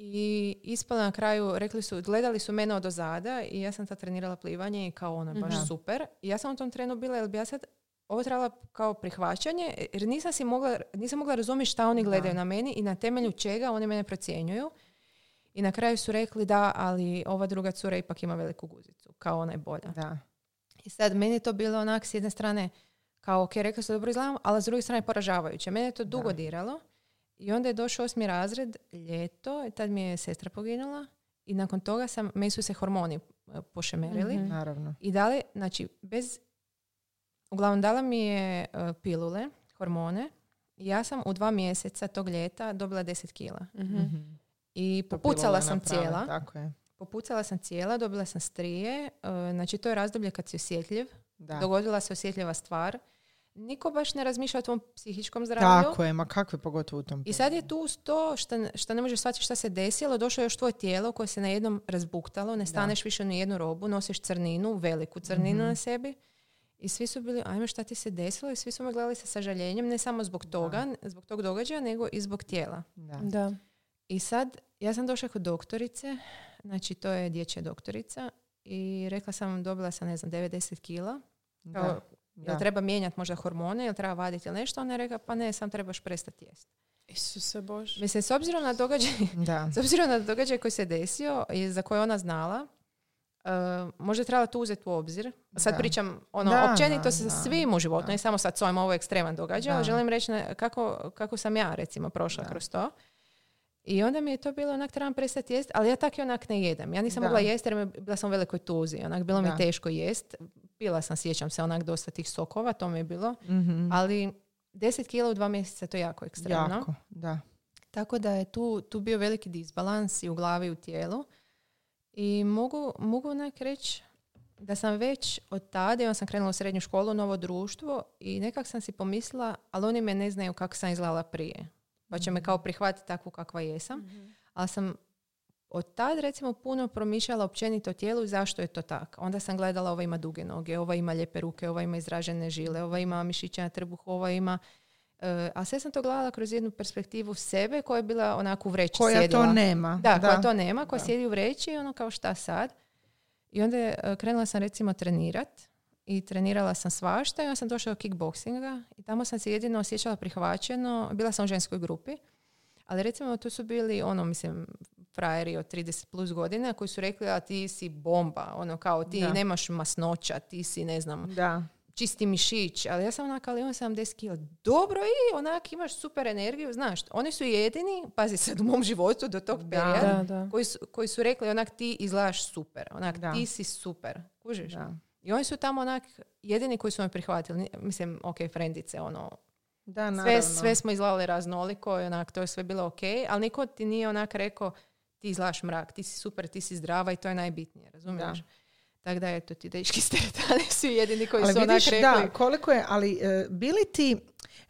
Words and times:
I 0.02 0.16
ispala 0.62 1.02
na 1.02 1.12
kraju, 1.12 1.58
rekli 1.58 1.82
su, 1.82 2.02
gledali 2.02 2.38
su 2.38 2.52
mene 2.52 2.74
od 2.74 2.86
ozada 2.86 3.42
i 3.42 3.60
ja 3.60 3.72
sam 3.72 3.86
tad 3.86 3.98
trenirala 3.98 4.36
plivanje 4.36 4.86
i 4.86 4.92
kao 4.92 5.16
ono 5.16 5.34
baš 5.34 5.54
Mhm. 5.54 5.64
super. 5.66 6.06
I 6.22 6.28
ja 6.28 6.38
sam 6.38 6.52
u 6.52 6.56
tom 6.56 6.70
trenu 6.70 6.96
bila, 6.96 7.16
jer 7.16 7.28
bi 7.28 7.38
ja 7.38 7.44
sad 7.44 7.64
ovo 8.08 8.22
trebala 8.22 8.50
kao 8.72 8.94
prihvaćanje, 8.94 9.74
jer 9.92 10.08
nisam 10.08 10.32
si 10.32 10.44
mogla, 10.44 10.80
nisam 10.94 11.18
mogla 11.18 11.34
razumjeti 11.34 11.70
šta 11.70 11.88
oni 11.88 12.04
gledaju 12.04 12.34
na 12.34 12.44
meni 12.44 12.72
i 12.72 12.82
na 12.82 12.94
temelju 12.94 13.32
čega 13.32 13.70
oni 13.70 13.86
mene 13.86 14.02
procjenjuju. 14.04 14.70
I 15.54 15.62
na 15.62 15.72
kraju 15.72 15.96
su 15.96 16.12
rekli 16.12 16.44
da, 16.44 16.72
ali 16.76 17.24
ova 17.26 17.46
druga 17.46 17.70
cura 17.70 17.96
ipak 17.96 18.22
ima 18.22 18.34
veliku 18.34 18.66
guzicu, 18.66 19.12
kao 19.12 19.38
ona 19.38 19.52
je 19.52 19.58
bolja. 19.58 19.88
Da. 19.96 20.18
I 20.84 20.90
sad, 20.90 21.16
meni 21.16 21.32
je 21.34 21.38
to 21.40 21.52
bilo 21.52 21.78
onak 21.78 22.06
s 22.06 22.14
jedne 22.14 22.30
strane 22.30 22.68
kao, 23.20 23.42
ok, 23.42 23.56
rekla 23.56 23.82
su 23.82 23.92
dobro 23.92 24.10
izgledam, 24.10 24.36
ali 24.42 24.62
s 24.62 24.64
druge 24.64 24.82
strane 24.82 25.02
poražavajuće. 25.02 25.70
Mene 25.70 25.86
je 25.86 25.92
to 25.92 26.04
dugo 26.04 26.28
Da. 26.28 26.34
diralo 26.34 26.80
i 27.40 27.52
onda 27.52 27.68
je 27.68 27.74
došao 27.74 28.04
osmi 28.04 28.26
razred, 28.26 28.76
ljeto, 28.92 29.66
i 29.66 29.70
tad 29.70 29.90
mi 29.90 30.02
je 30.02 30.16
sestra 30.16 30.50
poginula 30.50 31.06
i 31.46 31.54
nakon 31.54 31.80
toga 31.80 32.06
sam, 32.06 32.30
meni 32.34 32.50
su 32.50 32.62
se 32.62 32.74
hormoni 32.74 33.14
e, 33.14 33.20
pošemerili 33.64 34.36
Mhm. 34.36 34.46
Naravno. 34.46 34.94
i 35.00 35.12
dali, 35.12 35.42
znači, 35.54 35.88
bez, 36.02 36.38
uglavnom 37.50 37.80
dala 37.80 38.02
mi 38.02 38.18
je 38.18 38.60
e, 38.62 38.66
pilule, 38.94 39.48
hormone, 39.72 40.30
i 40.76 40.86
ja 40.86 41.04
sam 41.04 41.22
u 41.26 41.32
dva 41.32 41.50
mjeseca 41.50 42.08
tog 42.08 42.28
ljeta 42.28 42.72
dobila 42.72 43.04
10 43.04 43.32
kila. 43.32 43.66
Mhm. 43.74 43.96
Mhm. 43.96 44.16
I 44.74 45.02
popucala 45.02 45.60
sam 45.60 45.78
naprave, 45.78 46.02
cijela. 46.02 46.26
Tako 46.28 46.58
je. 46.58 46.72
Popucala 46.96 47.42
sam 47.42 47.58
cijela, 47.58 47.98
dobila 47.98 48.24
sam 48.24 48.40
strije. 48.40 49.04
e, 49.06 49.10
Znači, 49.52 49.78
to 49.78 49.88
je 49.88 49.94
razdoblje 49.94 50.30
kad 50.30 50.48
si 50.48 50.56
osjetljiv. 50.56 51.06
Da. 51.38 51.54
Dogodila 51.54 52.00
se 52.00 52.12
osjetljiva 52.12 52.54
stvar. 52.54 52.98
Niko 53.54 53.90
baš 53.90 54.14
ne 54.14 54.24
razmišlja 54.24 54.58
o 54.58 54.62
tvom 54.62 54.80
psihičkom 54.96 55.46
zdravlju. 55.46 55.84
Tako 55.84 56.04
je, 56.04 56.12
ma 56.12 56.24
kakve 56.24 56.58
pogotovo 56.58 57.00
u 57.00 57.04
tom 57.04 57.22
I 57.26 57.32
sad 57.32 57.52
je 57.52 57.68
tu 57.68 57.86
to 57.96 58.36
što, 58.36 58.58
ne- 58.58 58.70
što 58.74 58.94
ne 58.94 59.02
možeš 59.02 59.18
shvatiti 59.18 59.44
šta 59.44 59.54
se 59.54 59.68
desilo, 59.68 60.18
došlo 60.18 60.40
je 60.40 60.46
još 60.46 60.56
tvoje 60.56 60.72
tijelo 60.72 61.12
koje 61.12 61.26
se 61.26 61.40
na 61.40 61.48
jednom 61.48 61.82
razbuktalo, 61.86 62.56
ne 62.56 62.66
staneš 62.66 63.04
više 63.04 63.24
ni 63.24 63.38
jednu 63.38 63.58
robu, 63.58 63.88
nosiš 63.88 64.20
crninu, 64.20 64.74
veliku 64.74 65.20
crninu 65.20 65.58
Mhm. 65.58 65.66
na 65.66 65.74
sebi. 65.74 66.14
I 66.78 66.88
svi 66.88 67.06
su 67.06 67.20
bili, 67.20 67.42
ajme 67.46 67.66
šta 67.66 67.84
ti 67.84 67.94
se 67.94 68.10
desilo? 68.10 68.50
I 68.50 68.56
svi 68.56 68.72
su 68.72 68.82
me 68.82 68.92
gledali 68.92 69.14
sa 69.14 69.26
sažaljenjem, 69.26 69.88
ne 69.88 69.98
samo 69.98 70.24
zbog 70.24 70.46
toga, 70.46 70.86
zbog 71.02 71.26
tog 71.26 71.42
događaja, 71.42 71.80
nego 71.80 72.08
i 72.12 72.20
zbog 72.20 72.44
tijela. 72.44 72.82
Da. 72.94 73.18
Da. 73.22 73.52
I 74.08 74.18
sad, 74.18 74.56
ja 74.80 74.94
sam 74.94 75.06
došla 75.06 75.28
kod 75.28 75.42
doktorice, 75.42 76.16
znači 76.62 76.94
to 76.94 77.10
je 77.10 77.30
dječja 77.30 77.62
doktorica, 77.62 78.30
i 78.64 79.06
rekla 79.10 79.32
sam, 79.32 79.62
dobila 79.62 79.90
sam, 79.90 80.08
ne 80.08 80.16
znam, 80.16 80.30
90 80.32 80.80
kila. 80.80 81.20
Kao, 81.64 81.82
Da. 81.84 82.00
Jel 82.40 82.46
Da. 82.46 82.58
treba 82.58 82.80
mijenjati 82.80 83.14
možda 83.16 83.34
hormone, 83.34 83.84
jel 83.84 83.94
treba 83.94 84.12
vaditi 84.14 84.48
ili 84.48 84.58
nešto? 84.58 84.80
Ona 84.80 84.94
je 84.94 84.98
rekla, 84.98 85.18
pa 85.18 85.34
ne, 85.34 85.52
sam 85.52 85.70
trebaš 85.70 86.00
prestati 86.00 86.44
jesti. 86.44 86.72
Isuse 87.08 87.60
Bože. 87.60 88.00
Mislim, 88.00 88.22
s 88.22 88.30
obzirom 88.30 88.62
na 88.62 88.72
događaj, 88.74 89.10
Da. 89.46 89.70
s 89.72 89.78
obzirom 89.78 90.08
na 90.08 90.18
događaj 90.18 90.58
koji 90.58 90.70
se 90.70 90.84
desio 90.84 91.44
i 91.50 91.68
za 91.68 91.82
koje 91.82 92.00
ona 92.00 92.18
znala, 92.18 92.66
uh, 93.44 93.50
možda 93.98 94.20
je 94.20 94.26
trebala 94.26 94.46
to 94.46 94.58
uzeti 94.58 94.82
u 94.86 94.92
obzir. 94.92 95.32
Sad 95.56 95.72
Da. 95.74 95.78
pričam, 95.78 96.20
ono, 96.32 96.50
Da, 96.50 96.70
općenito 96.72 97.02
da, 97.02 97.10
sa 97.10 97.24
da. 97.24 97.30
svim 97.30 97.74
u 97.74 97.78
životu, 97.78 98.06
Da. 98.06 98.12
ne 98.12 98.18
samo 98.18 98.38
sad 98.38 98.58
s 98.58 98.62
ovim, 98.62 98.78
ovo 98.78 98.92
ekstreman 98.92 99.36
događaj, 99.36 99.74
ali 99.74 99.84
želim 99.84 100.08
reći 100.08 100.30
na- 100.30 100.54
kako, 100.54 101.10
kako 101.10 101.36
sam 101.36 101.56
ja, 101.56 101.74
recimo, 101.74 102.10
prošla 102.10 102.44
Da. 102.44 102.50
kroz 102.50 102.68
to. 102.68 102.90
I 103.84 104.02
onda 104.02 104.20
mi 104.20 104.30
je 104.30 104.36
to 104.36 104.52
bilo, 104.52 104.72
onak, 104.72 104.92
trebam 104.92 105.14
prestati 105.14 105.54
jest, 105.54 105.70
ali 105.74 105.88
ja 105.88 105.96
tak 105.96 106.18
i 106.18 106.22
onak 106.22 106.48
ne 106.48 106.62
jedem. 106.62 106.94
Ja 106.94 107.02
nisam 107.02 107.20
Da. 107.20 107.28
mogla 107.28 107.40
jesti 107.40 107.68
jer 107.68 107.86
bila 107.86 108.16
sam 108.16 108.28
u 108.28 108.32
velikoj 108.32 108.58
tuzi. 108.58 109.00
Onak, 109.04 109.22
bilo 109.24 109.42
mi 109.42 109.48
Da. 109.48 109.56
teško 109.56 109.88
jest. 109.88 110.34
Pila 110.80 111.02
sam, 111.02 111.16
sjećam 111.16 111.50
se, 111.50 111.62
onak 111.62 111.82
dosta 111.82 112.10
tih 112.10 112.30
sokova, 112.30 112.72
to 112.72 112.88
mi 112.88 112.98
je 112.98 113.04
bilo. 113.04 113.34
Mhm. 113.42 113.92
Ali 113.92 114.32
10 114.74 115.06
kila 115.06 115.30
u 115.30 115.34
dva 115.34 115.48
mjeseca 115.48 115.86
to 115.86 115.96
je 115.96 116.00
jako 116.00 116.24
ekstremno. 116.24 116.74
Jako, 116.74 116.94
da. 117.08 117.40
Tako 117.90 118.18
da 118.18 118.30
je 118.30 118.44
tu, 118.44 118.80
tu 118.80 119.00
bio 119.00 119.18
veliki 119.18 119.48
disbalans 119.48 120.22
i 120.22 120.28
u 120.28 120.34
glavi 120.34 120.66
i 120.66 120.70
u 120.70 120.74
tijelu. 120.74 121.24
I 122.12 122.44
mogu, 122.44 122.92
mogu 122.98 123.28
onak 123.30 123.60
reći 123.60 124.02
da 124.58 124.74
sam 124.74 124.96
već 124.96 125.40
od 125.50 125.70
tada, 125.70 126.04
ja 126.04 126.14
sam 126.14 126.28
krenula 126.28 126.50
u 126.50 126.52
srednju 126.52 126.80
školu, 126.80 127.14
novo 127.14 127.36
društvo 127.36 128.02
i 128.20 128.40
nekak 128.40 128.66
sam 128.66 128.80
si 128.80 128.92
pomislila, 128.92 129.54
ali 129.70 129.86
oni 129.86 130.00
me 130.00 130.14
ne 130.14 130.30
znaju 130.30 130.52
kako 130.52 130.76
sam 130.76 130.90
izgledala 130.90 131.22
prije. 131.22 131.68
Pa 132.08 132.18
će 132.18 132.30
me 132.30 132.42
kao 132.42 132.58
prihvatiti 132.58 133.06
takvu 133.06 133.30
kakva 133.30 133.60
jesam. 133.60 134.10
Ali 134.54 134.68
sam 134.68 134.94
od 135.70 135.94
tad 135.94 136.18
recimo 136.18 136.52
puno 136.52 136.88
promišljala 136.88 137.44
općenito 137.44 137.92
tijelu 137.92 138.22
i 138.22 138.28
zašto 138.28 138.62
je 138.62 138.68
to 138.68 138.82
tako. 138.82 139.20
Onda 139.20 139.40
sam 139.40 139.56
gledala 139.56 139.90
ova 139.92 140.02
ima 140.02 140.18
duge 140.18 140.44
noge, 140.44 140.78
ova 140.78 140.94
ima 140.94 141.12
lijepe 141.12 141.40
ruke, 141.40 141.68
ova 141.68 141.82
ima 141.82 141.96
izražene 141.96 142.50
žile, 142.50 142.82
ova 142.82 142.98
ima 142.98 143.22
mišiće 143.22 143.62
na 143.62 143.68
trbuhu, 143.68 144.10
ova 144.10 144.30
ima... 144.30 144.58
E, 145.18 145.50
a 145.54 145.64
sve 145.64 145.80
sam 145.80 145.92
to 145.92 146.02
gledala 146.02 146.30
kroz 146.30 146.52
jednu 146.52 146.70
perspektivu 146.70 147.34
sebe 147.34 147.82
koja 147.82 147.96
je 147.96 148.02
bila 148.02 148.36
onako 148.36 148.68
u 148.68 148.72
vreći 148.72 148.98
Koja 148.98 149.18
sjedila. 149.20 149.46
to 149.46 149.52
nema. 149.52 150.00
Da, 150.02 150.20
koja 150.20 150.40
to 150.40 150.52
nema, 150.52 150.86
koja 150.86 150.98
Da. 150.98 151.04
sjedi 151.04 151.26
u 151.26 151.30
vreći 151.30 151.72
i 151.72 151.76
ono 151.76 151.92
kao 151.92 152.10
šta 152.10 152.34
sad. 152.34 152.74
I 153.50 153.62
onda 153.62 153.76
je, 153.78 154.16
krenula 154.18 154.46
sam 154.46 154.60
recimo 154.60 154.92
trenirat 154.92 155.62
i 156.06 156.20
trenirala 156.20 156.74
sam 156.74 156.90
svašta 156.90 157.42
i 157.42 157.46
onda 157.46 157.56
sam 157.56 157.68
došla 157.68 157.94
do 157.94 157.98
kickboxinga 158.00 158.82
i 158.96 159.02
tamo 159.02 159.24
sam 159.24 159.38
se 159.38 159.52
jedino 159.52 159.78
osjećala 159.78 160.16
prihvaćeno. 160.16 161.10
Bila 161.12 161.32
sam 161.32 161.44
u 161.44 161.48
ženskoj 161.48 161.78
grupi, 161.78 162.16
ali 162.86 163.02
recimo 163.02 163.36
tu 163.36 163.50
su 163.50 163.64
bili 163.64 164.02
ono, 164.02 164.24
mislim, 164.24 164.66
frajeri 165.10 165.56
od 165.56 165.66
30 165.68 166.06
plus 166.06 166.32
godina 166.32 166.72
koji 166.72 166.88
su 166.88 167.00
rekli 167.00 167.28
a 167.28 167.40
ti 167.40 167.68
si 167.68 167.88
bomba, 167.88 168.52
ono 168.56 168.76
kao 168.76 169.04
ti 169.04 169.20
Da. 169.20 169.32
nemaš 169.32 169.68
masnoća, 169.68 170.38
ti 170.38 170.62
si 170.64 170.84
ne 170.84 171.00
znam, 171.00 171.34
Da. 171.34 171.62
čisti 171.94 172.26
mišić, 172.26 172.86
ali 172.86 173.04
ja 173.04 173.10
sam 173.10 173.24
onak, 173.24 173.48
ali 173.48 173.60
imam 173.60 173.72
70 173.72 174.14
kila. 174.16 174.36
Dobro 174.64 175.00
i 175.00 175.36
onak 175.36 175.72
imaš 175.72 175.94
super 175.94 176.26
energiju, 176.26 176.72
znaš, 176.72 177.00
oni 177.10 177.32
su 177.32 177.44
jedini, 177.44 178.04
pazi 178.16 178.36
sad 178.36 178.60
u 178.60 178.64
mom 178.64 178.82
životu 178.82 179.28
do 179.28 179.40
tog 179.40 179.62
Da. 179.62 179.70
perioda, 179.70 180.16
Da, 180.16 180.22
da. 180.24 180.48
koji 180.50 180.64
su, 180.64 180.78
koji 180.92 181.08
su 181.08 181.22
rekli 181.22 181.48
onak 181.48 181.70
ti 181.70 181.96
izgledaš 182.00 182.44
super, 182.44 182.88
onak 182.90 183.18
Da. 183.18 183.32
ti 183.32 183.46
si 183.46 183.64
super, 183.64 184.20
kužiš? 184.38 184.72
Da. 184.72 184.94
I 185.22 185.32
oni 185.32 185.44
su 185.44 185.56
tamo 185.56 185.80
onak 185.80 186.02
jedini 186.42 186.78
koji 186.78 186.90
su 186.90 187.02
me 187.02 187.08
prihvatili, 187.08 187.68
mislim, 187.78 188.20
ok, 188.22 188.36
frendice, 188.52 189.00
ono, 189.00 189.30
Da, 189.86 190.12
sve, 190.14 190.42
sve 190.42 190.74
smo 190.74 190.90
izgledali 190.90 191.26
raznoliko 191.26 192.00
i 192.00 192.04
onak, 192.04 192.32
to 192.32 192.40
je 192.40 192.46
sve 192.46 192.62
bilo 192.62 192.84
ok, 192.84 193.00
ali 193.28 193.40
niko 193.40 193.66
ti 193.66 193.84
nije 193.84 194.08
onak 194.08 194.34
rekao 194.34 194.72
ti 195.20 195.30
izlaš 195.30 195.62
mrak, 195.62 195.92
ti 195.92 196.02
si 196.02 196.18
super, 196.18 196.48
ti 196.48 196.60
si 196.60 196.76
zdrava 196.76 197.12
i 197.12 197.16
to 197.16 197.28
je 197.28 197.34
najbitnije, 197.34 197.90
razumiješ? 197.90 198.38
Tako 199.02 199.20
da, 199.20 199.30
eto, 199.30 199.54
ti 199.54 199.68
dečki 199.68 200.00
s 200.00 200.08
teretane 200.08 200.64
su 200.70 200.86
jedini 200.86 201.26
koji 201.26 201.42
ali 201.42 201.52
su 201.52 201.60
vidiš, 201.60 201.88
onak 201.88 202.02
da, 202.02 202.14
rekli. 202.14 202.30
koliko 202.34 202.72
je, 202.72 202.84
ali 202.88 203.18
e, 203.22 203.46
bili 203.50 203.84
ti, 203.92 204.16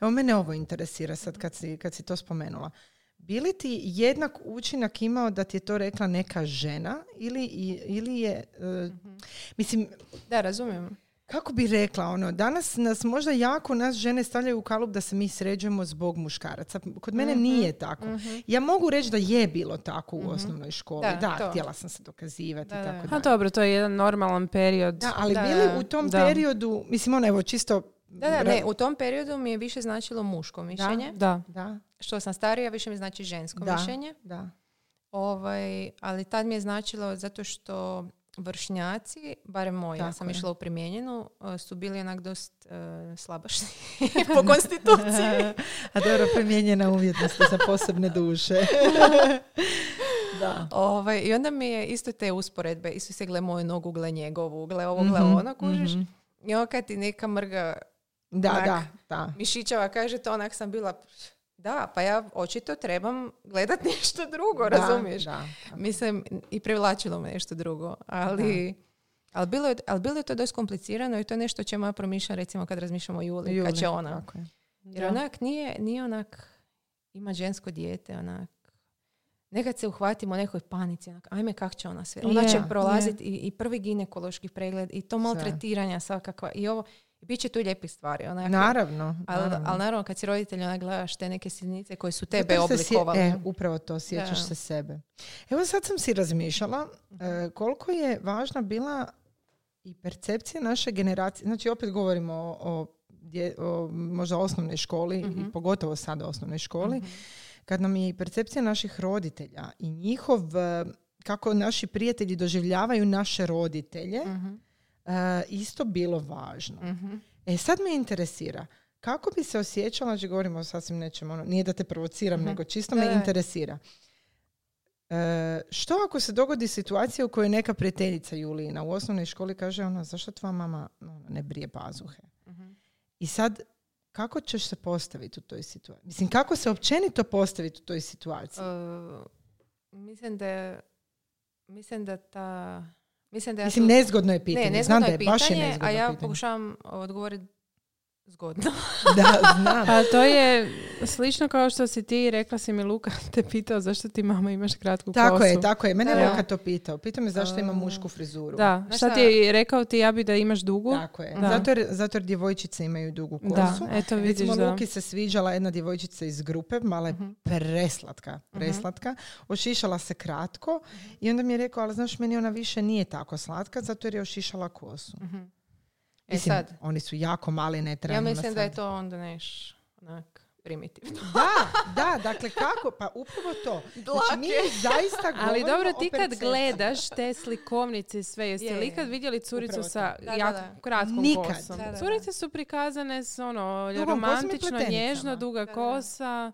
evo 0.00 0.10
mene 0.10 0.34
ovo 0.34 0.52
interesira 0.52 1.16
sad 1.16 1.38
kad 1.38 1.54
si, 1.54 1.76
kad 1.76 1.94
si 1.94 2.02
to 2.02 2.16
spomenula. 2.16 2.70
Bili 3.18 3.52
ti 3.58 3.80
jednak 3.84 4.38
učinak 4.44 5.02
imao 5.02 5.30
da 5.30 5.44
ti 5.44 5.56
je 5.56 5.60
to 5.60 5.78
rekla 5.78 6.06
neka 6.06 6.46
žena 6.46 7.04
ili, 7.18 7.44
ili 7.86 8.20
je, 8.20 8.44
e, 8.58 8.90
mislim, 9.56 9.88
Da, 10.28 10.40
razumijem. 10.40 10.96
Kako 11.30 11.52
bi 11.52 11.66
rekla, 11.68 12.04
ono, 12.06 12.32
danas 12.32 12.76
nas 12.76 13.04
možda 13.04 13.30
jako 13.30 13.74
nas 13.74 13.96
žene 13.96 14.24
stavljaju 14.24 14.58
u 14.58 14.62
kalup 14.62 14.90
da 14.90 15.00
se 15.00 15.16
mi 15.16 15.28
sređujemo 15.28 15.84
zbog 15.84 16.16
muškaraca. 16.16 16.80
Kod 17.00 17.14
mene 17.14 17.32
Mhm, 17.32 17.42
nije 17.42 17.72
tako. 17.72 18.04
Ja 18.46 18.60
mogu 18.60 18.90
reći 18.90 19.10
da 19.10 19.16
je 19.16 19.48
bilo 19.48 19.76
tako 19.76 20.16
u 20.16 20.30
osnovnoj 20.30 20.70
školi. 20.70 21.00
Da, 21.02 21.16
Da, 21.18 21.36
to. 21.38 21.50
htjela 21.50 21.72
sam 21.72 21.88
se 21.88 22.02
dokazivati 22.02 22.70
Da, 22.70 22.74
i 22.74 22.82
da. 22.82 22.84
tako 22.86 23.00
Ha 23.00 23.08
dalje. 23.08 23.22
dobro, 23.22 23.50
to 23.50 23.62
je 23.62 23.72
jedan 23.72 23.94
normalan 23.94 24.48
period. 24.48 24.94
Da, 24.94 25.12
ali 25.16 25.34
Da, 25.34 25.42
bili 25.42 25.60
da. 25.64 25.78
u 25.78 25.82
tom 25.82 26.08
Da. 26.08 26.18
periodu, 26.18 26.84
mislim, 26.88 27.14
ono, 27.14 27.26
evo, 27.26 27.42
čisto... 27.42 27.82
Da, 28.08 28.30
da, 28.30 28.42
ne, 28.42 28.62
u 28.64 28.74
tom 28.74 28.94
periodu 28.94 29.38
mi 29.38 29.50
je 29.50 29.56
više 29.58 29.82
značilo 29.82 30.22
muško 30.22 30.62
mišljenje. 30.62 31.12
Da. 31.12 31.42
Da, 31.48 31.78
Što 32.00 32.20
sam 32.20 32.34
starija, 32.34 32.70
više 32.70 32.90
mi 32.90 32.96
znači 32.96 33.24
žensko 33.24 33.60
Da. 33.60 33.76
mišljenje. 33.76 34.14
da. 34.22 34.50
Ovaj, 35.12 35.90
ali 36.00 36.24
tad 36.24 36.46
mi 36.46 36.54
je 36.54 36.60
značilo 36.60 37.16
zato 37.16 37.44
što 37.44 38.04
vršnjaci, 38.36 39.36
barem 39.44 39.74
moji, 39.74 39.98
ja 39.98 40.12
sam 40.12 40.28
je. 40.28 40.30
išla 40.30 40.50
u 40.50 40.54
primijenjenu, 40.54 41.30
eh, 41.44 41.58
su 41.58 41.74
bili 41.74 42.00
onak 42.00 42.20
dost 42.20 42.66
eh, 42.66 42.70
slabašni 43.16 43.66
po 44.34 44.42
konstituciji. 44.44 45.40
A 45.94 46.00
dobro, 46.00 46.26
primijenjena 46.34 46.90
umjetnost 46.90 47.40
za 47.40 47.58
posebne 47.58 48.08
duše. 48.08 48.54
da. 50.40 50.68
ovaj, 50.72 51.20
I 51.20 51.34
onda 51.34 51.50
mi 51.50 51.66
je 51.66 51.86
isto 51.86 52.12
te 52.12 52.32
usporedbe, 52.32 52.90
isto 52.90 53.12
se 53.12 53.26
gle 53.26 53.40
moju 53.40 53.64
nogu, 53.64 53.92
gle 53.92 54.10
njegovu, 54.10 54.66
gle 54.66 54.86
ovo, 54.86 55.02
gle 55.02 55.20
Mhm, 55.20 55.34
ono, 55.34 55.54
kužiš. 55.54 55.90
mhm. 55.90 56.02
I 56.42 56.54
onda 56.54 56.66
kad 56.66 56.86
ti 56.86 56.96
neka 56.96 57.26
mrga 57.26 57.74
Da, 58.32 58.50
Onak. 58.50 58.64
da, 58.64 58.82
da. 59.08 59.32
mišićava 59.36 59.88
kaže 59.88 60.18
to, 60.18 60.32
onak 60.32 60.54
sam 60.54 60.70
bila, 60.70 60.92
da, 61.60 61.92
pa 61.94 62.02
ja 62.02 62.24
očito 62.34 62.74
trebam 62.74 63.30
gledat 63.44 63.84
nešto 63.96 64.22
drugo, 64.26 64.70
Da, 64.70 64.76
razumiješ? 64.76 65.24
Da, 65.24 65.44
Mislim, 65.76 66.24
i 66.50 66.60
privlačilo 66.60 67.20
me 67.20 67.30
nešto 67.32 67.54
drugo, 67.54 67.94
ali... 68.06 68.74
Ali 69.32 69.46
bilo, 69.46 69.68
je, 69.68 69.76
ali 69.86 70.00
bilo 70.00 70.16
je 70.16 70.22
to 70.22 70.34
dosta 70.34 70.54
komplicirano 70.54 71.20
i 71.20 71.24
to 71.24 71.34
je 71.34 71.38
nešto 71.38 71.62
o 71.62 71.64
čemu 71.64 71.86
ja 71.86 71.92
promišljam 71.92 72.36
recimo 72.36 72.66
kad 72.66 72.78
razmišljamo 72.78 73.18
o 73.18 73.22
Juli, 73.22 73.54
Juli, 73.54 73.66
kad 73.66 73.78
će 73.78 73.88
ona. 73.88 74.20
tako 74.20 74.38
je. 74.38 74.46
Jer 74.82 75.04
onak 75.04 75.40
nije, 75.40 75.76
nije 75.78 76.04
onak, 76.04 76.60
ima 77.12 77.32
žensko 77.32 77.70
dijete, 77.70 78.16
onak, 78.16 78.50
nekad 79.50 79.78
se 79.78 79.86
uhvatimo 79.86 80.34
u 80.34 80.36
nekoj 80.36 80.60
panici, 80.60 81.10
onak, 81.10 81.28
ajme 81.30 81.52
kak 81.52 81.76
će 81.76 81.88
ona 81.88 82.04
sve. 82.04 82.22
Ona 82.24 82.40
Je, 82.40 82.48
će 82.48 82.58
prolaziti 82.68 83.24
i, 83.24 83.36
i 83.36 83.50
prvi 83.50 83.78
ginekološki 83.78 84.48
pregled 84.48 84.90
i 84.92 85.02
to 85.02 85.18
maltretiranja 85.18 86.00
svakakva 86.00 86.50
i 86.54 86.68
ovo. 86.68 86.84
I 87.20 87.26
bit 87.26 87.40
će 87.40 87.48
tu 87.48 87.58
lijepih 87.58 87.90
stvari. 87.90 88.26
Onak, 88.26 88.50
Naravno. 88.50 89.04
ali, 89.26 89.40
naravno. 89.40 89.66
ali 89.66 89.78
naravno 89.78 90.02
kad 90.04 90.18
si 90.18 90.26
roditelj 90.26 90.62
onak 90.62 90.80
gledaš 90.80 91.16
te 91.16 91.28
neke 91.28 91.50
sitnice 91.50 91.96
koje 91.96 92.12
su 92.12 92.26
tebe 92.26 92.54
Zato 92.54 92.72
jer 92.72 92.78
se. 92.78 92.94
E, 93.16 93.34
upravo 93.44 93.78
to, 93.78 94.00
sjećaš 94.00 94.28
Da. 94.30 94.44
se 94.44 94.54
sebe. 94.54 95.00
Evo 95.50 95.64
sad 95.64 95.84
sam 95.84 95.98
si 95.98 96.14
razmišljala 96.14 96.88
e, 97.10 97.50
koliko 97.50 97.90
je 97.90 98.20
važna 98.22 98.60
bila 98.62 99.06
i 99.84 99.94
percepcija 99.94 100.62
naše 100.62 100.90
generacije. 100.92 101.46
Znači 101.46 101.68
opet 101.68 101.90
govorimo 101.90 102.32
o, 102.34 102.56
o, 102.62 102.86
dje- 103.10 103.54
o 103.58 103.88
možda 103.88 104.38
osnovnoj 104.38 104.76
školi 104.76 105.18
Mhm. 105.18 105.40
i 105.40 105.52
pogotovo 105.52 105.96
sada 105.96 106.26
osnovnoj 106.26 106.58
školi. 106.58 107.02
Kad 107.64 107.80
nam 107.80 107.96
je 107.96 108.08
i 108.08 108.14
percepcija 108.14 108.62
naših 108.62 109.00
roditelja 109.00 109.70
i 109.78 109.90
njihov, 109.90 110.56
e, 110.56 110.84
kako 111.18 111.54
naši 111.54 111.86
prijatelji 111.86 112.36
doživljavaju 112.36 113.06
naše 113.06 113.46
roditelje, 113.46 114.20
Mhm, 114.20 114.54
e, 115.06 115.12
isto 115.48 115.84
bilo 115.84 116.18
važno. 116.18 116.76
mhm. 116.82 117.14
E 117.46 117.56
sad 117.56 117.78
me 117.80 117.94
interesira, 117.94 118.66
kako 119.00 119.30
bi 119.30 119.44
se 119.44 119.58
osjećala, 119.58 120.10
znači 120.10 120.28
govorimo 120.28 120.58
o 120.58 120.64
sasvim 120.64 120.98
nečem, 120.98 121.30
ono, 121.30 121.44
nije 121.44 121.64
da 121.64 121.72
te 121.72 121.84
provociram, 121.84 122.40
Mhm. 122.40 122.48
nego 122.48 122.64
čisto 122.64 122.94
me 122.96 123.04
da. 123.04 123.12
interesira. 123.12 123.78
E, 125.10 125.16
što 125.70 125.94
ako 126.06 126.20
se 126.20 126.32
dogodi 126.32 126.68
situacija 126.68 127.24
u 127.24 127.28
kojoj 127.28 127.48
neka 127.48 127.74
prijateljica 127.74 128.36
Julina 128.36 128.82
u 128.82 128.90
osnovnoj 128.90 129.26
školi 129.26 129.54
kaže 129.54 129.84
ona, 129.84 130.04
zašto 130.04 130.30
tvoja 130.30 130.52
mama 130.52 130.88
ono, 131.00 131.24
ne 131.28 131.42
brije 131.42 131.68
pazuhe? 131.68 132.22
Mhm. 132.46 132.70
I 133.18 133.26
sad, 133.26 133.60
kako 134.12 134.40
ćeš 134.40 134.64
se 134.64 134.76
postaviti 134.76 135.40
u 135.40 135.42
toj 135.42 135.62
situaciji? 135.62 136.06
Mislim, 136.06 136.28
kako 136.28 136.56
se 136.56 136.70
općenito 136.70 137.24
postaviti 137.24 137.80
u 137.82 137.86
toj 137.86 138.00
situaciji? 138.00 138.64
Uh, 138.64 139.26
mislim 139.92 140.38
da 140.38 140.80
mislim 141.66 142.04
da 142.04 142.16
ta 142.16 142.84
mislim 143.30 143.56
da 143.56 143.62
ja 143.62 143.66
Mislim, 143.66 143.84
tu- 143.84 143.88
nezgodno 143.88 144.32
je 144.32 144.44
pitanje. 144.44 144.70
ne, 144.70 144.82
Znam 144.82 145.00
nezgodno 145.00 145.00
da 145.00 145.06
je 145.06 145.12
je, 145.14 145.18
baš 145.26 145.42
je 145.42 145.48
pitanje, 145.48 145.62
nezgodno 145.62 145.88
a 145.88 145.90
ja 145.92 146.06
pitanje. 146.06 146.20
pokušavam 146.20 146.76
odgovoriti 146.84 147.44
zgodno. 148.30 148.70
Da, 149.16 149.22
znam. 149.56 149.86
Pa 149.86 150.02
to 150.04 150.22
je 150.22 150.72
slično 151.04 151.48
kao 151.48 151.70
što 151.70 151.86
si 151.86 152.02
ti 152.02 152.30
rekla 152.30 152.58
si 152.58 152.72
mi 152.72 152.82
Luka 152.84 153.10
te 153.32 153.42
pitao 153.42 153.80
zašto 153.80 154.08
ti 154.08 154.22
mama 154.22 154.50
imaš 154.50 154.74
kratku 154.74 155.12
Tako 155.12 155.36
kosu. 155.36 155.46
je, 155.46 155.60
tako 155.60 155.86
je. 155.86 155.94
Mene 155.94 156.14
Da. 156.14 156.20
je 156.20 156.30
Luka 156.30 156.42
to 156.42 156.56
pitao. 156.56 156.98
Pitao 156.98 157.24
me 157.24 157.30
zašto 157.30 157.60
ima 157.60 157.70
A. 157.70 157.74
mušku 157.74 158.08
frizuru. 158.08 158.56
Da, 158.56 158.82
Znaš 158.82 158.96
šta 158.96 159.06
šta? 159.06 159.14
ti 159.14 159.20
je 159.20 159.52
rekao 159.52 159.84
ti 159.84 159.98
ja 159.98 160.12
bi 160.12 160.24
da 160.24 160.34
imaš 160.34 160.60
dugu? 160.60 160.92
Tako 160.92 161.22
je. 161.22 161.34
Da. 161.34 161.48
Zato, 161.48 161.70
jer, 161.70 161.86
zato 161.90 162.16
jer 162.16 162.22
djevojčice 162.22 162.84
imaju 162.84 163.12
dugu 163.12 163.38
kosu. 163.40 163.54
Da, 163.54 163.88
eto 163.92 164.16
vidiš 164.16 164.30
Recimo, 164.30 164.56
da. 164.56 164.70
Luki 164.70 164.86
se 164.86 165.00
sviđala 165.00 165.52
jedna 165.52 165.70
djevojčica 165.70 166.24
iz 166.24 166.42
grupe, 166.42 166.80
mala 166.80 167.08
je 167.08 167.14
Mhm. 167.14 167.30
preslatka, 167.44 168.40
preslatka. 168.50 169.14
Ošišala 169.48 169.98
se 169.98 170.14
kratko 170.14 170.80
i 171.20 171.30
onda 171.30 171.42
mi 171.42 171.52
je 171.52 171.58
rekao, 171.58 171.82
ali 171.82 171.94
znaš, 171.94 172.18
meni 172.18 172.36
ona 172.36 172.48
više 172.50 172.82
nije 172.82 173.04
tako 173.06 173.36
slatka, 173.36 173.80
zato 173.80 174.06
jer 174.06 174.14
je 174.14 174.20
ošišala 174.20 174.68
kosu. 174.68 175.16
E 176.30 176.34
Mislim, 176.34 176.54
sad, 176.54 176.72
oni 176.80 177.00
su 177.00 177.16
jako 177.16 177.50
mali, 177.50 177.82
ne 177.82 177.96
treba 177.96 178.14
ja 178.14 178.20
mislim 178.20 178.54
da 178.54 178.62
je 178.62 178.72
to 178.72 178.90
onda 178.90 179.16
neš 179.16 179.74
onak 180.02 180.50
primitivno. 180.62 181.20
Da, 181.34 181.50
da, 182.02 182.18
dakle 182.22 182.50
kako? 182.50 182.90
Pa 182.98 183.08
upravo 183.14 183.54
to. 183.64 183.82
Znači, 183.94 184.40
mi 184.40 184.48
zaista 184.80 185.32
Ali 185.48 185.64
dobro, 185.64 185.92
ti 185.92 186.10
kad 186.10 186.34
gledaš 186.34 187.08
te 187.08 187.34
slikovnice 187.34 188.18
i 188.18 188.22
sve, 188.22 188.48
jeste 188.48 188.66
Je, 188.66 188.80
li 188.80 188.86
ikad 188.86 189.08
vidjeli 189.08 189.40
curicu 189.40 189.82
sa. 189.82 190.16
Da, 190.18 190.24
da, 190.24 190.32
jako 190.32 190.52
da. 190.52 190.76
kratkom 190.80 191.22
Nikad. 191.22 191.46
kosom? 191.46 191.76
Da, 191.78 191.84
da, 191.84 191.90
da. 191.90 191.98
Curice 191.98 192.32
su 192.32 192.48
prikazane 192.48 193.24
s 193.24 193.38
ono, 193.38 193.92
Dugom 193.92 194.08
romantično, 194.08 194.78
nježno, 194.88 195.36
duga 195.36 195.60
Da, 195.60 195.66
da. 195.66 195.72
kosa. 195.72 196.52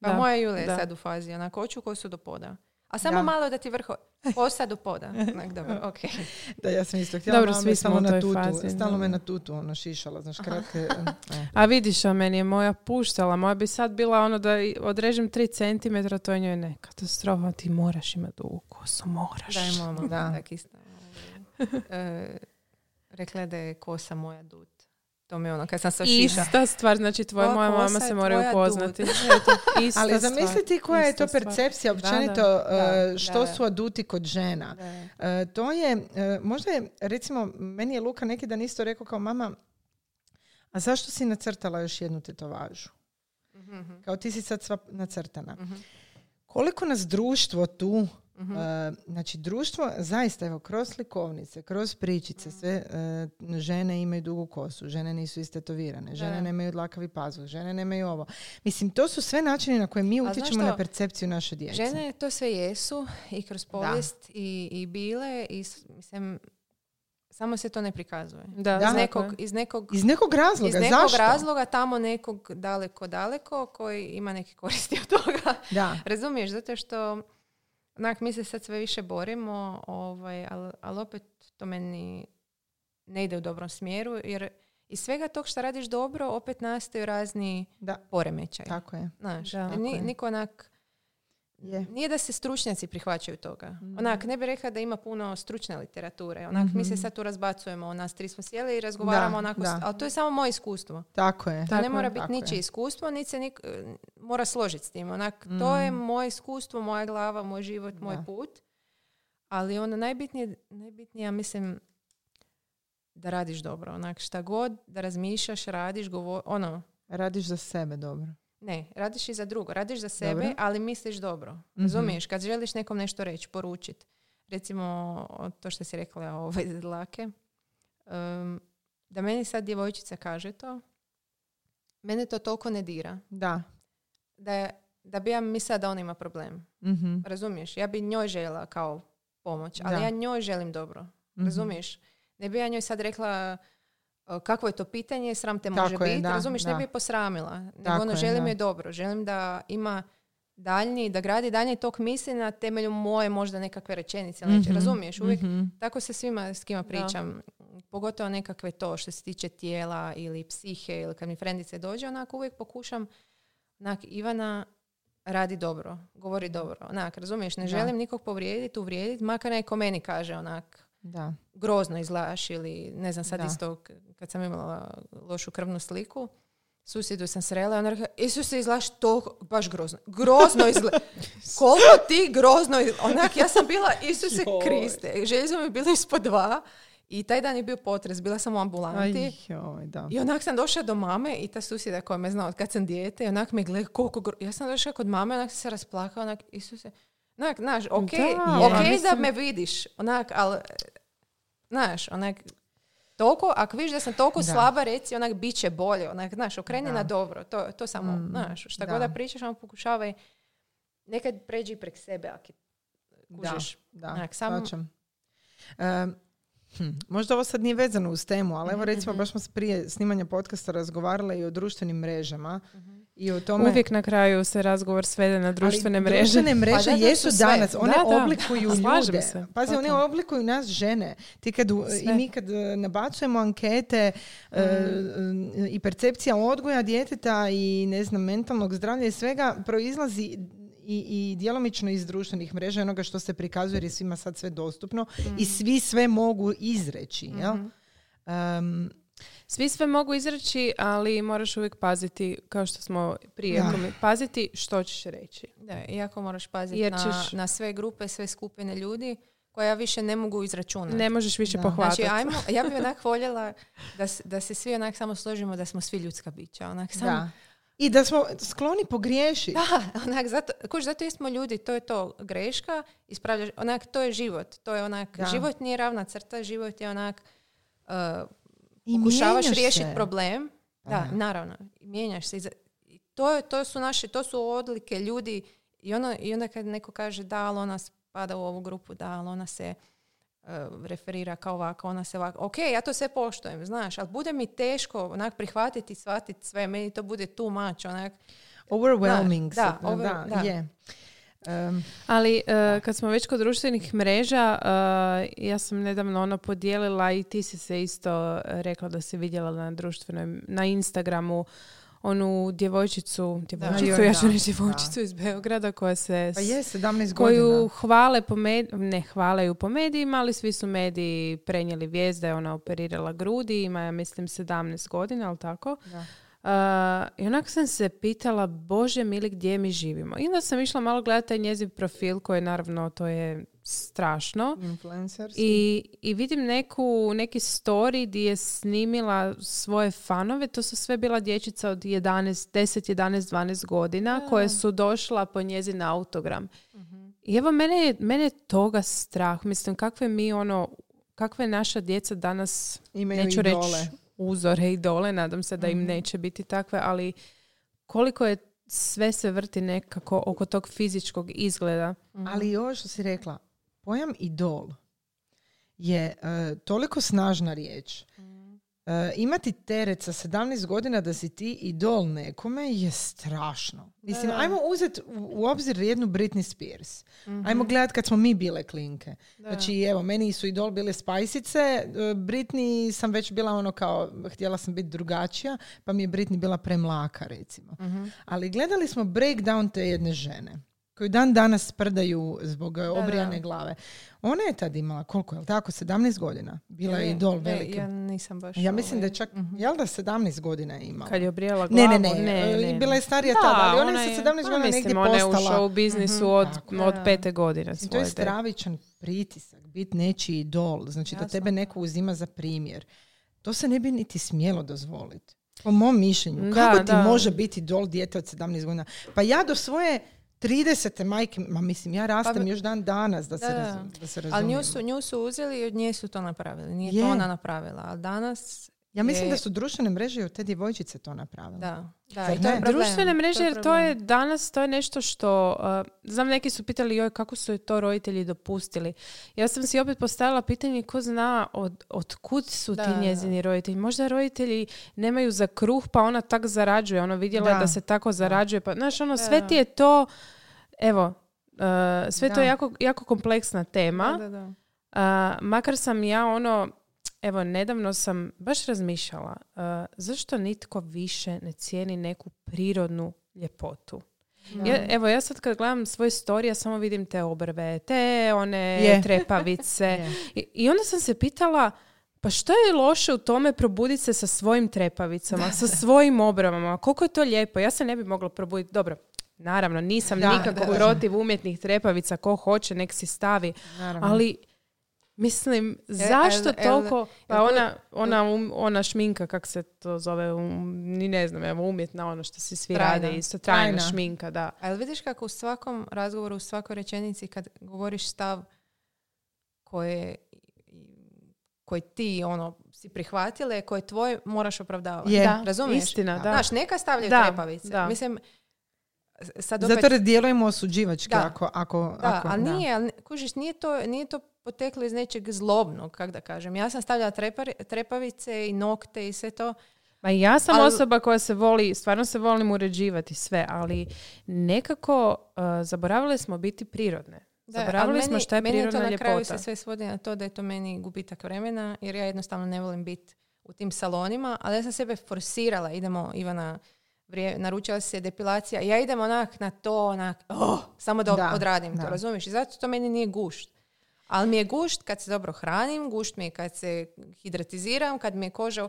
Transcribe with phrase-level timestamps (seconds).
[0.00, 0.76] Pa Da, moja Julija je da.
[0.76, 2.56] sad u fazi, onak, hoću kosu do poda.
[2.88, 3.22] A samo Da.
[3.22, 3.94] malo da ti vrho,
[4.34, 5.12] kosa do poda.
[5.32, 5.98] Onak, dobro, ok.
[6.62, 8.90] Da, ja sam isto htjela, Dobro, svi smo samo u na toj tutu, fazi, stalno
[8.90, 8.96] da.
[8.96, 10.78] me na tutu ono šišala, znaš, kratke.
[10.78, 11.46] e.
[11.54, 13.36] A vidiš, a meni je moja puštala.
[13.36, 15.52] Moja bi sad bila ono da odrežem 3
[16.10, 17.52] cm, to je njoj ne katastrofa.
[17.52, 19.54] Ti moraš imati dugu kosu, moraš.
[19.54, 20.32] Da, je mama, Da.
[20.32, 20.78] tak isto.
[21.90, 22.38] E,
[23.10, 24.68] rekla je da je kosa moja dut.
[25.28, 26.42] To mi je ono, kad sam se ošiša.
[26.42, 29.02] Ista stvar, znači tvoja moja mama se moraju upoznati.
[29.82, 33.10] ista Ali zamisliti koja je to percepcija općenito da.
[33.14, 33.46] e, što Da.
[33.46, 34.74] su aduti kod žena.
[34.74, 35.28] Da.
[35.28, 39.18] E, to je, e, možda je, recimo, meni je Luka neki dan isto rekao kao
[39.18, 39.52] mama,
[40.72, 42.88] a zašto si nacrtala još jednu tetovažu?
[43.54, 45.56] Mhm, Kao ti si sad sva nacrtana.
[45.60, 45.74] mhm,
[46.46, 48.06] Koliko nas društvo tu,
[48.40, 48.56] mhm.
[48.56, 54.88] e, znači društvo zaista, evo, kroz slikovnice, kroz pričice, sve e, žene imaju dugu kosu,
[54.88, 56.40] žene nisu istetovirane, žene Da.
[56.40, 58.26] nemaju dlakavi pazuh, žene nemaju ovo.
[58.64, 61.74] Mislim, to su sve načini na koje mi utječemo na percepciju naše djece.
[61.74, 66.38] Žene to sve jesu i kroz povijest i, i bile i mislim,
[67.30, 68.42] samo se to ne prikazuje.
[68.46, 68.88] Da, Da.
[68.88, 70.68] Iz nekog, iz nekog, Iz nekog razloga.
[70.68, 71.18] iz nekog Zašto?
[71.18, 75.54] razloga tamo nekog daleko, daleko koji ima neke koristi od toga.
[75.70, 75.96] Da.
[76.04, 77.22] Razumiješ, zato što
[77.98, 81.22] onak, mi se sad sve više borimo, ovaj, ali, ali opet
[81.56, 82.26] to meni
[83.06, 84.48] ne ide u dobrom smjeru, jer
[84.88, 87.96] iz svega tog što radiš dobro, opet nastaju razni Da.
[88.10, 88.66] poremećaj.
[88.66, 89.10] Tako je.
[89.20, 89.66] Znaš, Da.
[89.66, 90.00] ni- Tako je.
[90.02, 90.70] niko onak
[91.60, 91.80] Je.
[91.82, 93.70] nije da se stručnjaci prihvaćaju toga.
[93.72, 93.98] Mhm.
[93.98, 96.48] Onak, ne bih rekla da ima puno stručne literature.
[96.48, 99.80] Onak, mi se sad tu razbacujemo, nas tri smo sjeli i razgovaramo Da, onako, da.
[99.84, 101.02] ali to je samo moje iskustvo.
[101.12, 101.62] Tako je.
[101.62, 102.60] To Tako ne je, mora biti ničije je.
[102.60, 103.84] iskustvo, niti se nik, e,
[104.16, 105.10] mora složiti s tim.
[105.10, 105.96] Onak, to je Mhm.
[105.96, 108.22] moje iskustvo, moja glava, moj život, moj Da.
[108.22, 108.50] put.
[109.48, 111.80] Ali ono najbitnije, najbitnije, ja mislim,
[113.14, 113.92] da radiš dobro.
[113.92, 118.26] Onak, šta god da razmišljaš, radiš, govor, ono, Radiš za sebe dobro.
[118.60, 119.72] Ne, radiš i za drugo.
[119.72, 120.54] Radiš za sebe, Dobro.
[120.58, 121.52] ali misliš dobro.
[121.52, 121.82] Mhm.
[121.82, 122.26] Razumiješ?
[122.26, 124.06] Kad želiš nekom nešto reći, poručiti.
[124.48, 125.26] Recimo,
[125.60, 127.28] to što si rekla ovaj, za dlake.
[128.06, 128.60] Um,
[129.08, 130.80] da meni sad djevojčica kaže to,
[132.02, 133.18] mene to toliko ne dira.
[133.30, 133.62] Da.
[134.36, 134.70] Da,
[135.04, 136.66] da bi ja mislila da on ima problem.
[136.82, 137.20] Mhm.
[137.26, 137.76] Razumiješ?
[137.76, 139.00] Ja bi njoj željela kao
[139.42, 140.02] pomoć, ali Da.
[140.02, 141.06] ja njoj želim dobro.
[141.36, 141.44] Mhm.
[141.44, 142.00] Razumiješ?
[142.38, 143.56] Ne bi ja njoj sad rekla
[144.42, 146.20] kakvo je to pitanje, sram te može je, biti.
[146.20, 146.64] da, Razumiješ?
[146.64, 147.58] Ne bi je posramila.
[147.58, 148.92] Nego ono, je, želim joj dobro.
[148.92, 150.02] Želim da ima
[150.56, 154.46] daljnji, da gradi daljnji tok misli na temelju moje možda nekakve rečenice.
[154.46, 155.20] Mhm, Razumiješ?
[155.20, 155.62] Uvijek mhm.
[155.78, 157.42] tako se svima s kima pričam.
[157.90, 162.36] Pogotovo nekakve to što se tiče tijela ili psihe ili kad mi frendice dođe, onako
[162.36, 163.06] uvijek pokušam
[163.80, 164.64] onak, Ivana
[165.24, 166.76] radi dobro, govori dobro.
[166.90, 167.68] Onak, razumiješ, ne Da.
[167.68, 171.32] želim nikog povrijediti, uvrijediti, makar neko meni kaže onak, Da.
[171.54, 173.46] grozno izgledaš ili ne znam sad Da.
[173.46, 173.76] isto
[174.18, 176.28] kad sam imala lošu krvnu sliku
[176.84, 180.98] susjedu sam srela i ona rekla Isuse izgledaš to baš grozno grozno izgleda
[181.58, 184.44] koliko ti grozno iz- onak ja sam bila Isuse.
[184.64, 186.62] Kriste željezo mi je bilo ispod dva
[187.08, 190.08] i taj dan je bio potres bila sam u ambulanti Aj, joj, da.
[190.10, 192.86] i onak sam došla do mame i ta susjeda koja me zna od kad sam
[192.86, 194.36] dijete i onak me gleda koliko gro...
[194.40, 196.90] Ja sam došla kod mame, onak se rasplakala, onak, Isuse,
[197.38, 200.56] onak, znaš, ok, Da, ok ja da mislim- me vidiš, onak, ali,
[201.68, 202.36] znaš, onak,
[203.16, 204.44] toliko, ako vidiš da sam toliko Da.
[204.44, 206.92] slaba, reci, onak, bit će bolje, onak, znaš, okreni Da.
[206.92, 208.92] na dobro, to, to samo, Mm, znaš, šta da.
[208.92, 210.12] god da pričaš, samo pokušavaj,
[211.06, 212.52] nekad pređi prek sebe, ako
[213.28, 213.76] Da, kužiš.
[213.92, 214.88] da, Onak, sam-.
[215.78, 216.14] Em,
[216.70, 219.18] hm, možda ovo sad nije vezano uz temu, ali evo recimo Mhm.
[219.18, 222.60] baš smo prije snimanja podcasta razgovarale i o društvenim mrežama
[223.18, 223.70] i o tome...
[223.70, 226.22] Uvijek na kraju se razgovor svede na društvene Ali mreže.
[226.22, 227.46] Društvene mreže Pa da, jesu su sve.
[227.46, 228.22] danas, one Da, da.
[228.22, 229.22] oblikuju ljude.
[229.22, 230.04] se, Pazi, one totalno.
[230.04, 231.14] oblikuju nas žene.
[231.40, 234.12] Ti kad, u- i mi kad e, nabacujemo ankete
[234.50, 234.60] e,
[235.16, 235.42] Mhm.
[235.56, 240.38] e, i percepcija odgoja djeteta i ne znam, mentalnog zdravlja i svega proizlazi
[240.84, 240.98] i,
[241.32, 245.06] i djelomično iz društvenih mreža onoga što se prikazuje jer je svima sad sve dostupno
[245.38, 247.26] i svi sve mogu izreći.
[247.28, 247.54] Jel?
[247.54, 247.66] Mhm.
[248.26, 248.90] Em,
[249.50, 253.70] Svi sve mogu izreći, ali moraš uvijek paziti, kao što smo prije Da.
[253.70, 255.46] rekli, paziti što ćeš reći.
[255.56, 259.16] Da, iako moraš paziti Jer na, ćeš- na sve grupe, sve skupine ljudi
[259.52, 260.96] koje ja više ne mogu izračunati.
[260.96, 261.62] Ne možeš više Da.
[261.62, 262.02] pohvatati.
[262.02, 263.52] Znači, ajmo, ja bih onak voljela
[263.98, 266.68] da, da se svi onak samo složimo da smo svi ljudska bića.
[266.68, 267.30] Onak, samo, da.
[267.78, 269.52] I da smo skloni pogriješiti.
[269.52, 274.12] Da, onak, zato, kuž, zato jesmo ljudi, to je to greška, ispravljaš, onak, to je
[274.12, 275.24] život, to je onak, Da.
[275.26, 277.22] život nije ravna crta, život je onak,
[277.86, 277.94] uh,
[278.88, 280.50] I pokušavaš riješiti problem,
[280.84, 281.16] da, da.
[281.16, 282.40] naravno, i mijenjaš se, i
[282.86, 285.42] i to, to su naše, to su odlike ljudi
[285.80, 289.10] i, ono, i onda kad neko kaže da, ali ona spada u ovu grupu, da,
[289.10, 289.74] ali ona se
[290.42, 290.48] uh,
[290.84, 294.46] referira kao ovako, ona se ovako, ok, ja to sve poštujem, znaš, ali bude mi
[294.46, 298.12] teško onak prihvatiti, shvatiti sve, meni to bude too much, onak,
[298.70, 299.54] Overwhelming.
[299.54, 300.40] Da, da, over- da, da.
[300.40, 300.68] je.
[301.46, 307.12] Em, Ali e, kad smo već kod društvenih mreža, e, ja sam nedavno ono podijelila
[307.12, 311.44] i ti si se isto rekla da si vidjela na društvenoj, na Instagramu
[312.02, 317.46] onu djevojčicu, djevojčicu, ja ću reći djevojčicu iz Beograda koja se pa je, 17 koju
[317.46, 317.68] godina.
[317.68, 322.26] hvale po med, ne hvale ju po medijima, ali svi su mediji prenijeli vijest da
[322.26, 325.76] je ona operirala grudi, ima ja mislim 17 godina, ali tako?
[325.92, 326.04] Da.
[326.42, 326.50] Uh,
[327.16, 330.16] I onako sam se pitala, bože mili, gdje mi živimo?
[330.18, 334.56] I onda sam išla malo gledati taj njezin profil, koji naravno, to je strašno.
[334.62, 335.34] Influencers.
[335.36, 340.46] I, I vidim neku, neki story gdje je snimila svoje fanove.
[340.46, 342.00] To su sve bila dječica od 11,
[342.52, 346.48] 10, 11, 12 godina koje su došla po njezin autogram.
[347.22, 349.44] I evo, mene je, mene je toga strah.
[349.46, 350.68] Mislim, kakve mi ono,
[351.14, 353.80] kakve naša djeca danas, Imaju neću idole.
[353.80, 357.12] reći uzore, idole, nadam se da im neće biti takve, ali
[357.86, 361.94] koliko je sve se vrti nekako oko tog fizičkog izgleda.
[362.12, 363.38] Ali i ovo što si rekla,
[363.80, 364.68] pojam idol
[365.78, 366.14] je e,
[366.64, 368.04] toliko snažna riječ.
[368.88, 373.92] E, imati teret sa 17 godina da si ti idol nekome je strašno.
[374.02, 377.04] Mislim, ajmo uzeti u, u obzir jednu Britney Spears.
[377.46, 379.14] Ajmo gledat kad smo mi bile klinke.
[379.38, 381.58] Znači, evo, meni su idol bile spajsice.
[381.58, 386.36] e, Britney sam već bila ono kao, htjela sam biti drugačija, pa mi je Britney
[386.36, 387.76] bila premlaka, recimo.
[388.24, 390.67] Ali gledali smo breakdown te jedne žene
[390.98, 393.38] koju dan danas sprdaju zbog e, obrijane da.
[393.38, 393.74] glave.
[394.22, 396.60] Ona je tad imala, koliko je li tako, 17 godina.
[396.68, 397.78] Bila je idol Ne, veliki.
[397.78, 398.56] Ja nisam baš...
[398.56, 399.56] Ja mislim da je ovaj, čak, mhm.
[399.56, 401.10] jel da 17 godina je imala?
[401.10, 401.98] Kad je obrijala Ne, glavu.
[401.98, 404.32] ne, ne, e, bila je starija Da, tada, ali ona ona je sa 17 pa
[404.34, 405.50] godina mislim, negdje ona je u postala.
[405.52, 406.76] show biznisu Mhm, od, tako.
[406.76, 407.04] od Da.
[407.04, 408.10] pete godine Mislim, to je svoje.
[408.12, 412.84] stravičan pritisak, biti nečiji idol, znači da tebe neko uzima za primjer.
[413.42, 415.34] To se ne bi niti smjelo dozvoliti.
[415.62, 416.42] Po mom mišljenju.
[416.44, 417.02] Da, Kako ti da.
[417.02, 418.84] može biti idol dijete od 17 godina?
[419.14, 420.00] Pa ja do svoje
[420.38, 421.04] 30.
[421.04, 423.58] majke, ma mislim, ja rastem Pa- još dan danas, da se, Da, da.
[423.58, 424.58] razum, da se Ali razumijemo.
[424.58, 426.70] nju su, nju su uzeli i od nje su to napravili.
[426.70, 427.02] Nije Je.
[427.02, 427.82] to ona napravila.
[427.86, 428.70] Ali danas...
[428.92, 431.58] Ja mislim je- da su društvene mreže i od te djevojčice to napravile.
[431.58, 432.74] Da, da Zar i to je problem.
[432.74, 436.50] Društvene mreže, To je jer to je danas, to je nešto što, uh, znam neki
[436.50, 438.92] su pitali joj kako su to roditelji dopustili.
[439.36, 443.00] Ja sam si opet postavila pitanje ko zna od, od kud su Da, ti da,
[443.00, 443.76] njezini roditelji.
[443.76, 447.02] Možda roditelji nemaju za kruh pa ona tak zarađuje.
[447.02, 447.60] Ono vidjela je Da.
[447.60, 448.60] da se tako zarađuje.
[448.60, 450.06] Pa, znaš, ono, sve ti je to,
[450.80, 451.14] evo,
[451.52, 451.58] uh,
[452.10, 454.12] sve to je jako, jako kompleksna tema.
[454.12, 454.52] Da, da, da.
[454.92, 456.68] A, makar sam ja ono,
[457.22, 464.00] evo, nedavno sam baš razmišljala, a, zašto nitko više ne cijeni neku prirodnu ljepotu?
[464.54, 464.70] Da.
[464.70, 469.02] Ja, evo, ja sad kad gledam svoje storije, samo vidim te obrve, te one Je.
[469.04, 469.84] trepavice.
[470.00, 470.12] Je.
[470.34, 471.70] I, I onda sam se pitala,
[472.20, 476.76] pa što je loše u tome probuditi se sa svojim trepavicama, sa svojim obravama?
[476.76, 477.58] Koliko je to lijepo?
[477.58, 478.72] Ja se ne bi mogla probuditi.
[478.72, 478.96] Dobro,
[479.36, 480.74] naravno, nisam Da, nikako da.
[480.74, 482.16] protiv umjetnih trepavica.
[482.16, 483.52] Ko hoće, nek si stavi.
[483.78, 484.08] Naravno.
[484.08, 484.36] Ali,
[485.18, 487.06] mislim, zašto el- el- toliko...
[487.26, 490.42] Pa el- ona, ona, um- ona šminka, kak se to zove, um,
[490.76, 492.92] ni ne znam, evo, umjetna ono što se svi Trajna.
[492.94, 493.38] rade isto.
[493.38, 493.80] Trajna, Trajna.
[493.80, 494.50] šminka, da.
[494.60, 498.42] Ali vidiš kako u svakom razgovoru, u svakoj rečenici kad govoriš stav
[499.64, 500.14] koje
[501.64, 505.12] koji ti ono si prihvatile, koje tvoj moraš opravdavati.
[505.12, 505.24] Je.
[505.24, 505.84] Da, Razumiješ?
[505.84, 506.22] Istina, da.
[506.22, 507.68] Znaš, neka stavljaju Da, trepavice.
[507.68, 507.88] da.
[507.88, 508.18] Mislim,
[509.38, 509.74] sad opet...
[509.76, 511.26] Zato jer djelujemo osuđivački Da.
[511.26, 511.50] ako...
[511.54, 512.52] ako, Da, ako ali da.
[512.52, 516.56] nije, ali kužiš, nije to, nije to poteklo iz nečeg zlobnog, kak da kažem.
[516.56, 519.54] Ja sam stavljala trepari- trepavice i nokte i sve to.
[520.00, 523.86] Ma ja sam Ali- osoba koja se voli, stvarno se volim uređivati sve, ali
[524.26, 527.24] nekako uh, zaboravili smo biti prirodne.
[527.46, 529.38] Da, Zaboravili smo šta je meni prirodna to na kraju ljepota.
[529.38, 532.60] se sve svodi na to da je to meni gubitak vremena, jer ja jednostavno ne
[532.60, 536.58] volim biti u tim salonima, ali ja sam sebe forsirala, idemo Ivana,
[537.08, 541.76] vrije, naručila se depilacija, ja idem onak na to, onak, oh, samo da, Da, odradim
[541.76, 541.82] da.
[541.82, 542.26] to, razumiješ?
[542.26, 543.57] I zato to meni nije gušt.
[544.08, 548.14] Ali mi je gušt kad se dobro hranim, gušt mi je kad se hidratiziram, kad
[548.14, 548.68] mi je koža...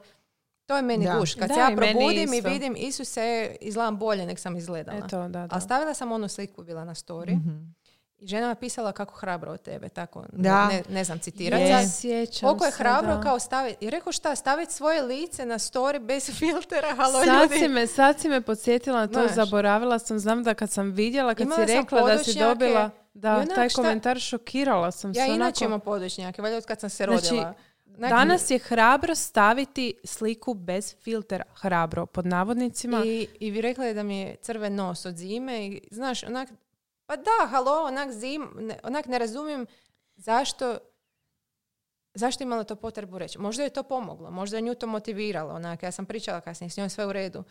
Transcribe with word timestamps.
To 0.65 0.75
je 0.75 0.81
meni 0.81 1.05
Da. 1.05 1.15
gušt. 1.15 1.39
Kad 1.39 1.47
Da, 1.47 1.53
se 1.53 1.59
ja 1.59 1.71
i 1.71 1.75
probudim 1.75 2.33
i 2.33 2.41
vidim, 2.43 2.75
Isuse, 2.77 3.55
izgledam 3.61 3.97
bolje 3.97 4.25
nek 4.25 4.39
sam 4.39 4.55
izgledala. 4.57 4.97
Eto, 4.97 5.17
da, 5.19 5.27
da. 5.27 5.47
Ali 5.51 5.61
stavila 5.61 5.93
sam 5.93 6.11
onu 6.11 6.27
sliku, 6.27 6.63
bila 6.63 6.85
na 6.85 6.93
story. 6.93 7.31
Mhm. 7.31 7.57
I 8.17 8.27
žena 8.27 8.49
je 8.49 8.55
pisala 8.55 8.91
kako 8.91 9.15
hrabro 9.15 9.51
od 9.51 9.61
tebe, 9.61 9.89
tako, 9.89 10.25
Da. 10.31 10.67
ne, 10.67 10.83
ne 10.89 11.03
znam 11.03 11.19
citirati. 11.19 11.89
Sjećam 11.91 12.47
Koliko 12.47 12.65
je 12.65 12.71
se, 12.71 12.77
hrabro 12.77 13.15
da. 13.15 13.21
kao 13.21 13.39
staviti, 13.39 13.85
i 13.85 13.89
rekao 13.89 14.11
šta, 14.11 14.35
staviti 14.35 14.73
svoje 14.73 15.01
lice 15.01 15.45
na 15.45 15.55
story 15.55 15.99
bez 15.99 16.29
filtera, 16.39 16.95
halo 16.95 17.23
Sad 17.25 17.41
ljudi. 17.41 17.59
si, 17.59 17.67
me, 17.67 17.87
sad 17.87 18.19
si 18.19 18.29
me 18.29 18.41
podsjetila 18.41 18.99
na 18.99 19.07
to, 19.07 19.13
Znaš. 19.13 19.31
zaboravila 19.31 19.99
sam, 19.99 20.19
znam 20.19 20.43
da 20.43 20.53
kad 20.53 20.69
sam 20.69 20.91
vidjela, 20.91 21.33
kad 21.35 21.47
Imala 21.47 21.65
si 21.65 21.67
sam 21.67 21.81
rekla 21.81 22.01
da 22.03 22.17
si 22.17 22.39
dobila 22.39 22.89
da, 23.19 23.35
onak 23.35 23.49
taj 23.49 23.69
šta- 23.69 23.75
komentar 23.75 24.19
šokirala 24.19 24.91
sam 24.91 25.11
Ja 25.11 25.25
se. 25.25 25.31
inače 25.31 25.39
onako- 25.55 25.63
imam 25.65 25.79
podočnjake, 25.81 26.41
valjda 26.41 26.57
od 26.57 26.65
kad 26.65 26.79
sam 26.79 26.89
se 26.89 27.03
Znači, 27.03 27.25
rodila. 27.25 27.53
Onak- 27.87 28.09
Danas 28.09 28.51
je 28.51 28.59
hrabro 28.59 29.15
staviti 29.15 29.93
sliku 30.03 30.53
bez 30.53 30.95
filtera. 30.95 31.43
Hrabro, 31.53 32.05
pod 32.05 32.25
navodnicima. 32.25 33.03
I, 33.05 33.27
I 33.39 33.51
vi 33.51 33.61
rekla 33.61 33.85
je 33.85 33.93
da 33.93 34.03
mi 34.03 34.19
je 34.19 34.35
crven 34.37 34.75
nos 34.75 35.05
od 35.05 35.15
zime 35.15 35.67
i 35.67 35.81
znaš, 35.91 36.23
onak, 36.23 36.49
pa 37.05 37.15
da, 37.15 37.47
halo, 37.47 37.83
onak 37.83 38.11
zim, 38.11 38.49
ne, 38.55 38.79
onak 38.83 39.05
ne 39.05 39.19
razumijem 39.19 39.65
zašto 40.15 40.77
zašto 42.13 42.43
je 42.43 42.45
imala 42.45 42.63
to 42.63 42.75
potrebu 42.75 43.17
reći. 43.17 43.39
Možda 43.39 43.63
je 43.63 43.69
to 43.69 43.83
pomoglo, 43.83 44.31
možda 44.31 44.57
je 44.57 44.61
nju 44.61 44.75
to 44.75 44.87
motiviralo, 44.87 45.53
onak, 45.53 45.83
ja 45.83 45.91
sam 45.91 46.05
pričala 46.05 46.41
kasnije, 46.41 46.69
s 46.69 46.77
njom 46.77 46.89
sve 46.89 47.05
u 47.05 47.13
redu. 47.13 47.43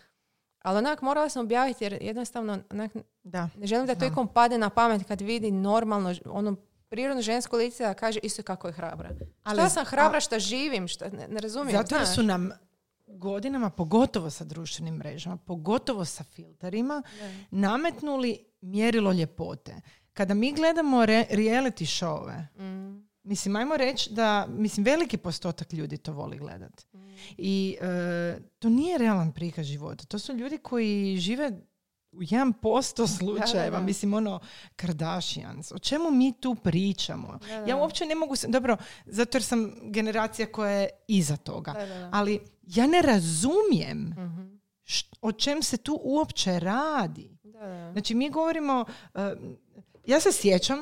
Ali 0.68 0.78
onak 0.78 1.02
morala 1.02 1.28
sam 1.28 1.42
objaviti 1.42 1.84
jer 1.84 1.98
jednostavno 2.00 2.58
onak, 2.70 2.90
Da. 3.24 3.48
ne 3.56 3.66
želim 3.66 3.86
da 3.86 3.94
to 3.94 4.00
Da. 4.00 4.06
ikom 4.06 4.28
pade 4.28 4.58
na 4.58 4.70
pamet 4.70 5.02
kad 5.04 5.20
vidi 5.20 5.50
normalno, 5.50 6.14
ono 6.26 6.56
prirodno 6.88 7.22
žensko 7.22 7.56
lice 7.56 7.84
da 7.84 7.94
kaže 7.94 8.20
isto 8.22 8.42
kako 8.42 8.66
je 8.66 8.72
hrabra. 8.72 9.10
Ali- 9.44 9.56
šta 9.56 9.68
sam 9.68 9.84
hrabra, 9.84 10.20
šta 10.20 10.38
živim, 10.38 10.88
šta, 10.88 11.08
ne, 11.08 11.28
ne 11.28 11.40
razumijem. 11.40 11.72
Zato 11.74 11.94
jer 11.94 12.04
znaš. 12.04 12.14
su 12.14 12.22
nam 12.22 12.50
godinama, 13.08 13.70
pogotovo 13.70 14.30
sa 14.30 14.44
društvenim 14.44 14.94
mrežama, 14.94 15.36
pogotovo 15.38 16.04
sa 16.04 16.24
filterima, 16.24 17.02
nametnuli 17.52 18.38
mjerilo 18.60 19.12
ljepote. 19.12 19.74
Kada 20.12 20.34
mi 20.34 20.52
gledamo 20.52 21.06
re- 21.06 21.26
reality 21.30 21.86
showove, 21.86 22.46
Mm. 22.58 23.07
Mislim, 23.28 23.56
ajmo 23.56 23.76
reći 23.76 24.12
da, 24.12 24.46
mislim, 24.48 24.84
veliki 24.84 25.16
postotak 25.16 25.72
ljudi 25.72 25.98
to 25.98 26.12
voli 26.12 26.38
gledat. 26.38 26.86
I 27.36 27.76
e, 27.80 27.86
to 28.58 28.68
nije 28.68 28.98
realan 28.98 29.32
prikaz 29.32 29.66
života. 29.66 30.04
To 30.04 30.18
su 30.18 30.32
ljudi 30.32 30.58
koji 30.58 31.16
žive 31.16 31.52
u 32.12 32.16
1% 32.16 32.62
slučajeva, 33.18 33.78
da. 33.78 33.84
mislim 33.84 34.14
ono 34.14 34.40
Kardashians. 34.76 35.72
O 35.72 35.78
čemu 35.78 36.10
mi 36.10 36.32
tu 36.32 36.54
pričamo? 36.54 37.38
Da, 37.38 37.46
da, 37.46 37.54
Ja 37.54 37.66
da. 37.66 37.76
uopće 37.76 38.06
ne 38.06 38.14
mogu, 38.14 38.36
se, 38.36 38.48
dobro, 38.48 38.76
zato 39.06 39.36
jer 39.36 39.42
sam 39.42 39.72
generacija 39.82 40.46
koja 40.48 40.70
je 40.72 40.88
iza 41.08 41.36
toga. 41.36 41.72
Da, 41.72 41.86
da, 41.86 41.94
da. 41.96 42.10
Ali 42.12 42.40
ja 42.64 42.86
ne 42.86 43.02
razumijem 43.02 43.98
Mhm. 43.98 44.56
št- 44.84 45.14
o 45.20 45.32
čem 45.32 45.62
se 45.62 45.76
tu 45.76 46.00
uopće 46.02 46.58
radi. 46.58 47.38
Da, 47.44 47.58
da. 47.58 47.92
Znači 47.92 48.14
mi 48.14 48.30
govorimo, 48.30 48.84
uh, 49.14 49.20
ja 50.06 50.20
se 50.20 50.32
sjećam 50.32 50.78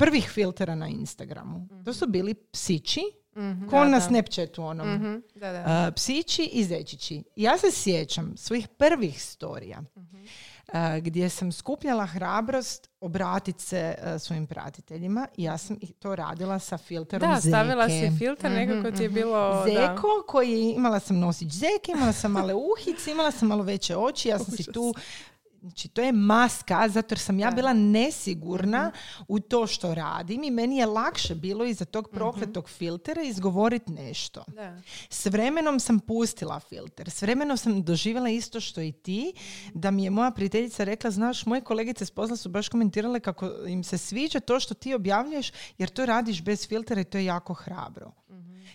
prvih 0.00 0.30
filtera 0.30 0.74
na 0.74 0.88
Instagramu. 0.88 1.68
To 1.84 1.94
su 1.94 2.06
bili 2.08 2.34
psići, 2.34 3.00
Mhm. 3.32 3.66
ko 3.66 3.84
na 3.84 3.90
da. 3.90 4.00
Snapchatu 4.00 4.62
onom. 4.64 4.94
Mhm. 4.94 5.14
Da, 5.34 5.52
da. 5.52 5.86
Uh, 5.88 5.94
psići 5.94 6.42
i 6.44 6.64
zečići. 6.64 7.22
Ja 7.36 7.58
se 7.58 7.70
sjećam 7.72 8.32
svojih 8.36 8.68
prvih 8.68 9.22
storija 9.22 9.80
Mhm. 9.96 10.16
uh, 10.16 10.74
gdje 10.98 11.28
sam 11.28 11.52
skupljala 11.52 12.06
hrabrost 12.06 12.90
obratiti 13.00 13.62
se 13.62 13.94
uh, 13.98 14.20
svojim 14.20 14.46
pratiteljima 14.46 15.26
i 15.36 15.42
ja 15.42 15.58
sam 15.58 15.76
to 15.98 16.16
radila 16.16 16.58
sa 16.58 16.78
filterom 16.78 17.30
Da, 17.30 17.40
stavila 17.40 17.88
zeke. 17.88 18.10
si 18.10 18.18
filter, 18.18 18.50
nekako 18.50 18.90
ti 18.90 19.02
je 19.02 19.08
bilo... 19.08 19.54
da. 19.54 19.64
Zeko 19.66 20.24
koji 20.28 20.70
imala 20.70 21.00
sam 21.00 21.18
nosić 21.18 21.48
zeke, 21.48 21.92
imala 21.92 22.12
sam 22.12 22.32
male 22.32 22.54
uhice, 22.54 23.10
imala 23.10 23.30
sam 23.30 23.48
malo 23.48 23.62
veće 23.62 23.96
oči, 23.96 24.28
ja 24.28 24.38
sam 24.38 24.56
si 24.56 24.64
tu 24.64 24.94
znači 25.60 25.88
to 25.88 26.02
je 26.02 26.12
maska 26.12 26.88
zato 26.88 27.12
jer 27.12 27.18
sam 27.18 27.38
ja 27.38 27.50
bila 27.50 27.72
nesigurna 27.72 28.92
u 29.28 29.40
to 29.40 29.66
što 29.66 29.94
radim 29.94 30.44
i 30.44 30.50
meni 30.50 30.76
je 30.76 30.86
lakše 30.86 31.34
bilo 31.34 31.64
iza 31.64 31.84
tog 31.84 32.08
prokletog 32.10 32.68
filtera 32.68 33.22
izgovoriti 33.22 33.92
nešto. 33.92 34.44
Da. 34.46 34.80
S 35.10 35.26
vremenom 35.26 35.80
sam 35.80 36.00
pustila 36.00 36.60
filter. 36.60 37.10
S 37.10 37.22
vremenom 37.22 37.56
sam 37.56 37.82
doživjela 37.82 38.28
isto 38.28 38.60
što 38.60 38.80
i 38.80 38.92
ti, 38.92 39.32
da 39.74 39.90
mi 39.90 40.04
je 40.04 40.10
moja 40.10 40.30
prijateljica 40.30 40.84
rekla, 40.84 41.10
znaš, 41.10 41.46
moje 41.46 41.60
kolegice 41.60 42.06
s 42.06 42.10
posla 42.10 42.36
su 42.36 42.48
baš 42.48 42.68
komentirale 42.68 43.20
kako 43.20 43.46
im 43.66 43.84
se 43.84 43.98
sviđa 43.98 44.40
to 44.40 44.60
što 44.60 44.74
ti 44.74 44.94
objavljuješ, 44.94 45.52
jer 45.78 45.88
to 45.88 46.06
radiš 46.06 46.42
bez 46.42 46.68
filtera 46.68 47.00
i 47.00 47.04
to 47.04 47.18
je 47.18 47.24
jako 47.24 47.54
hrabro. 47.54 48.12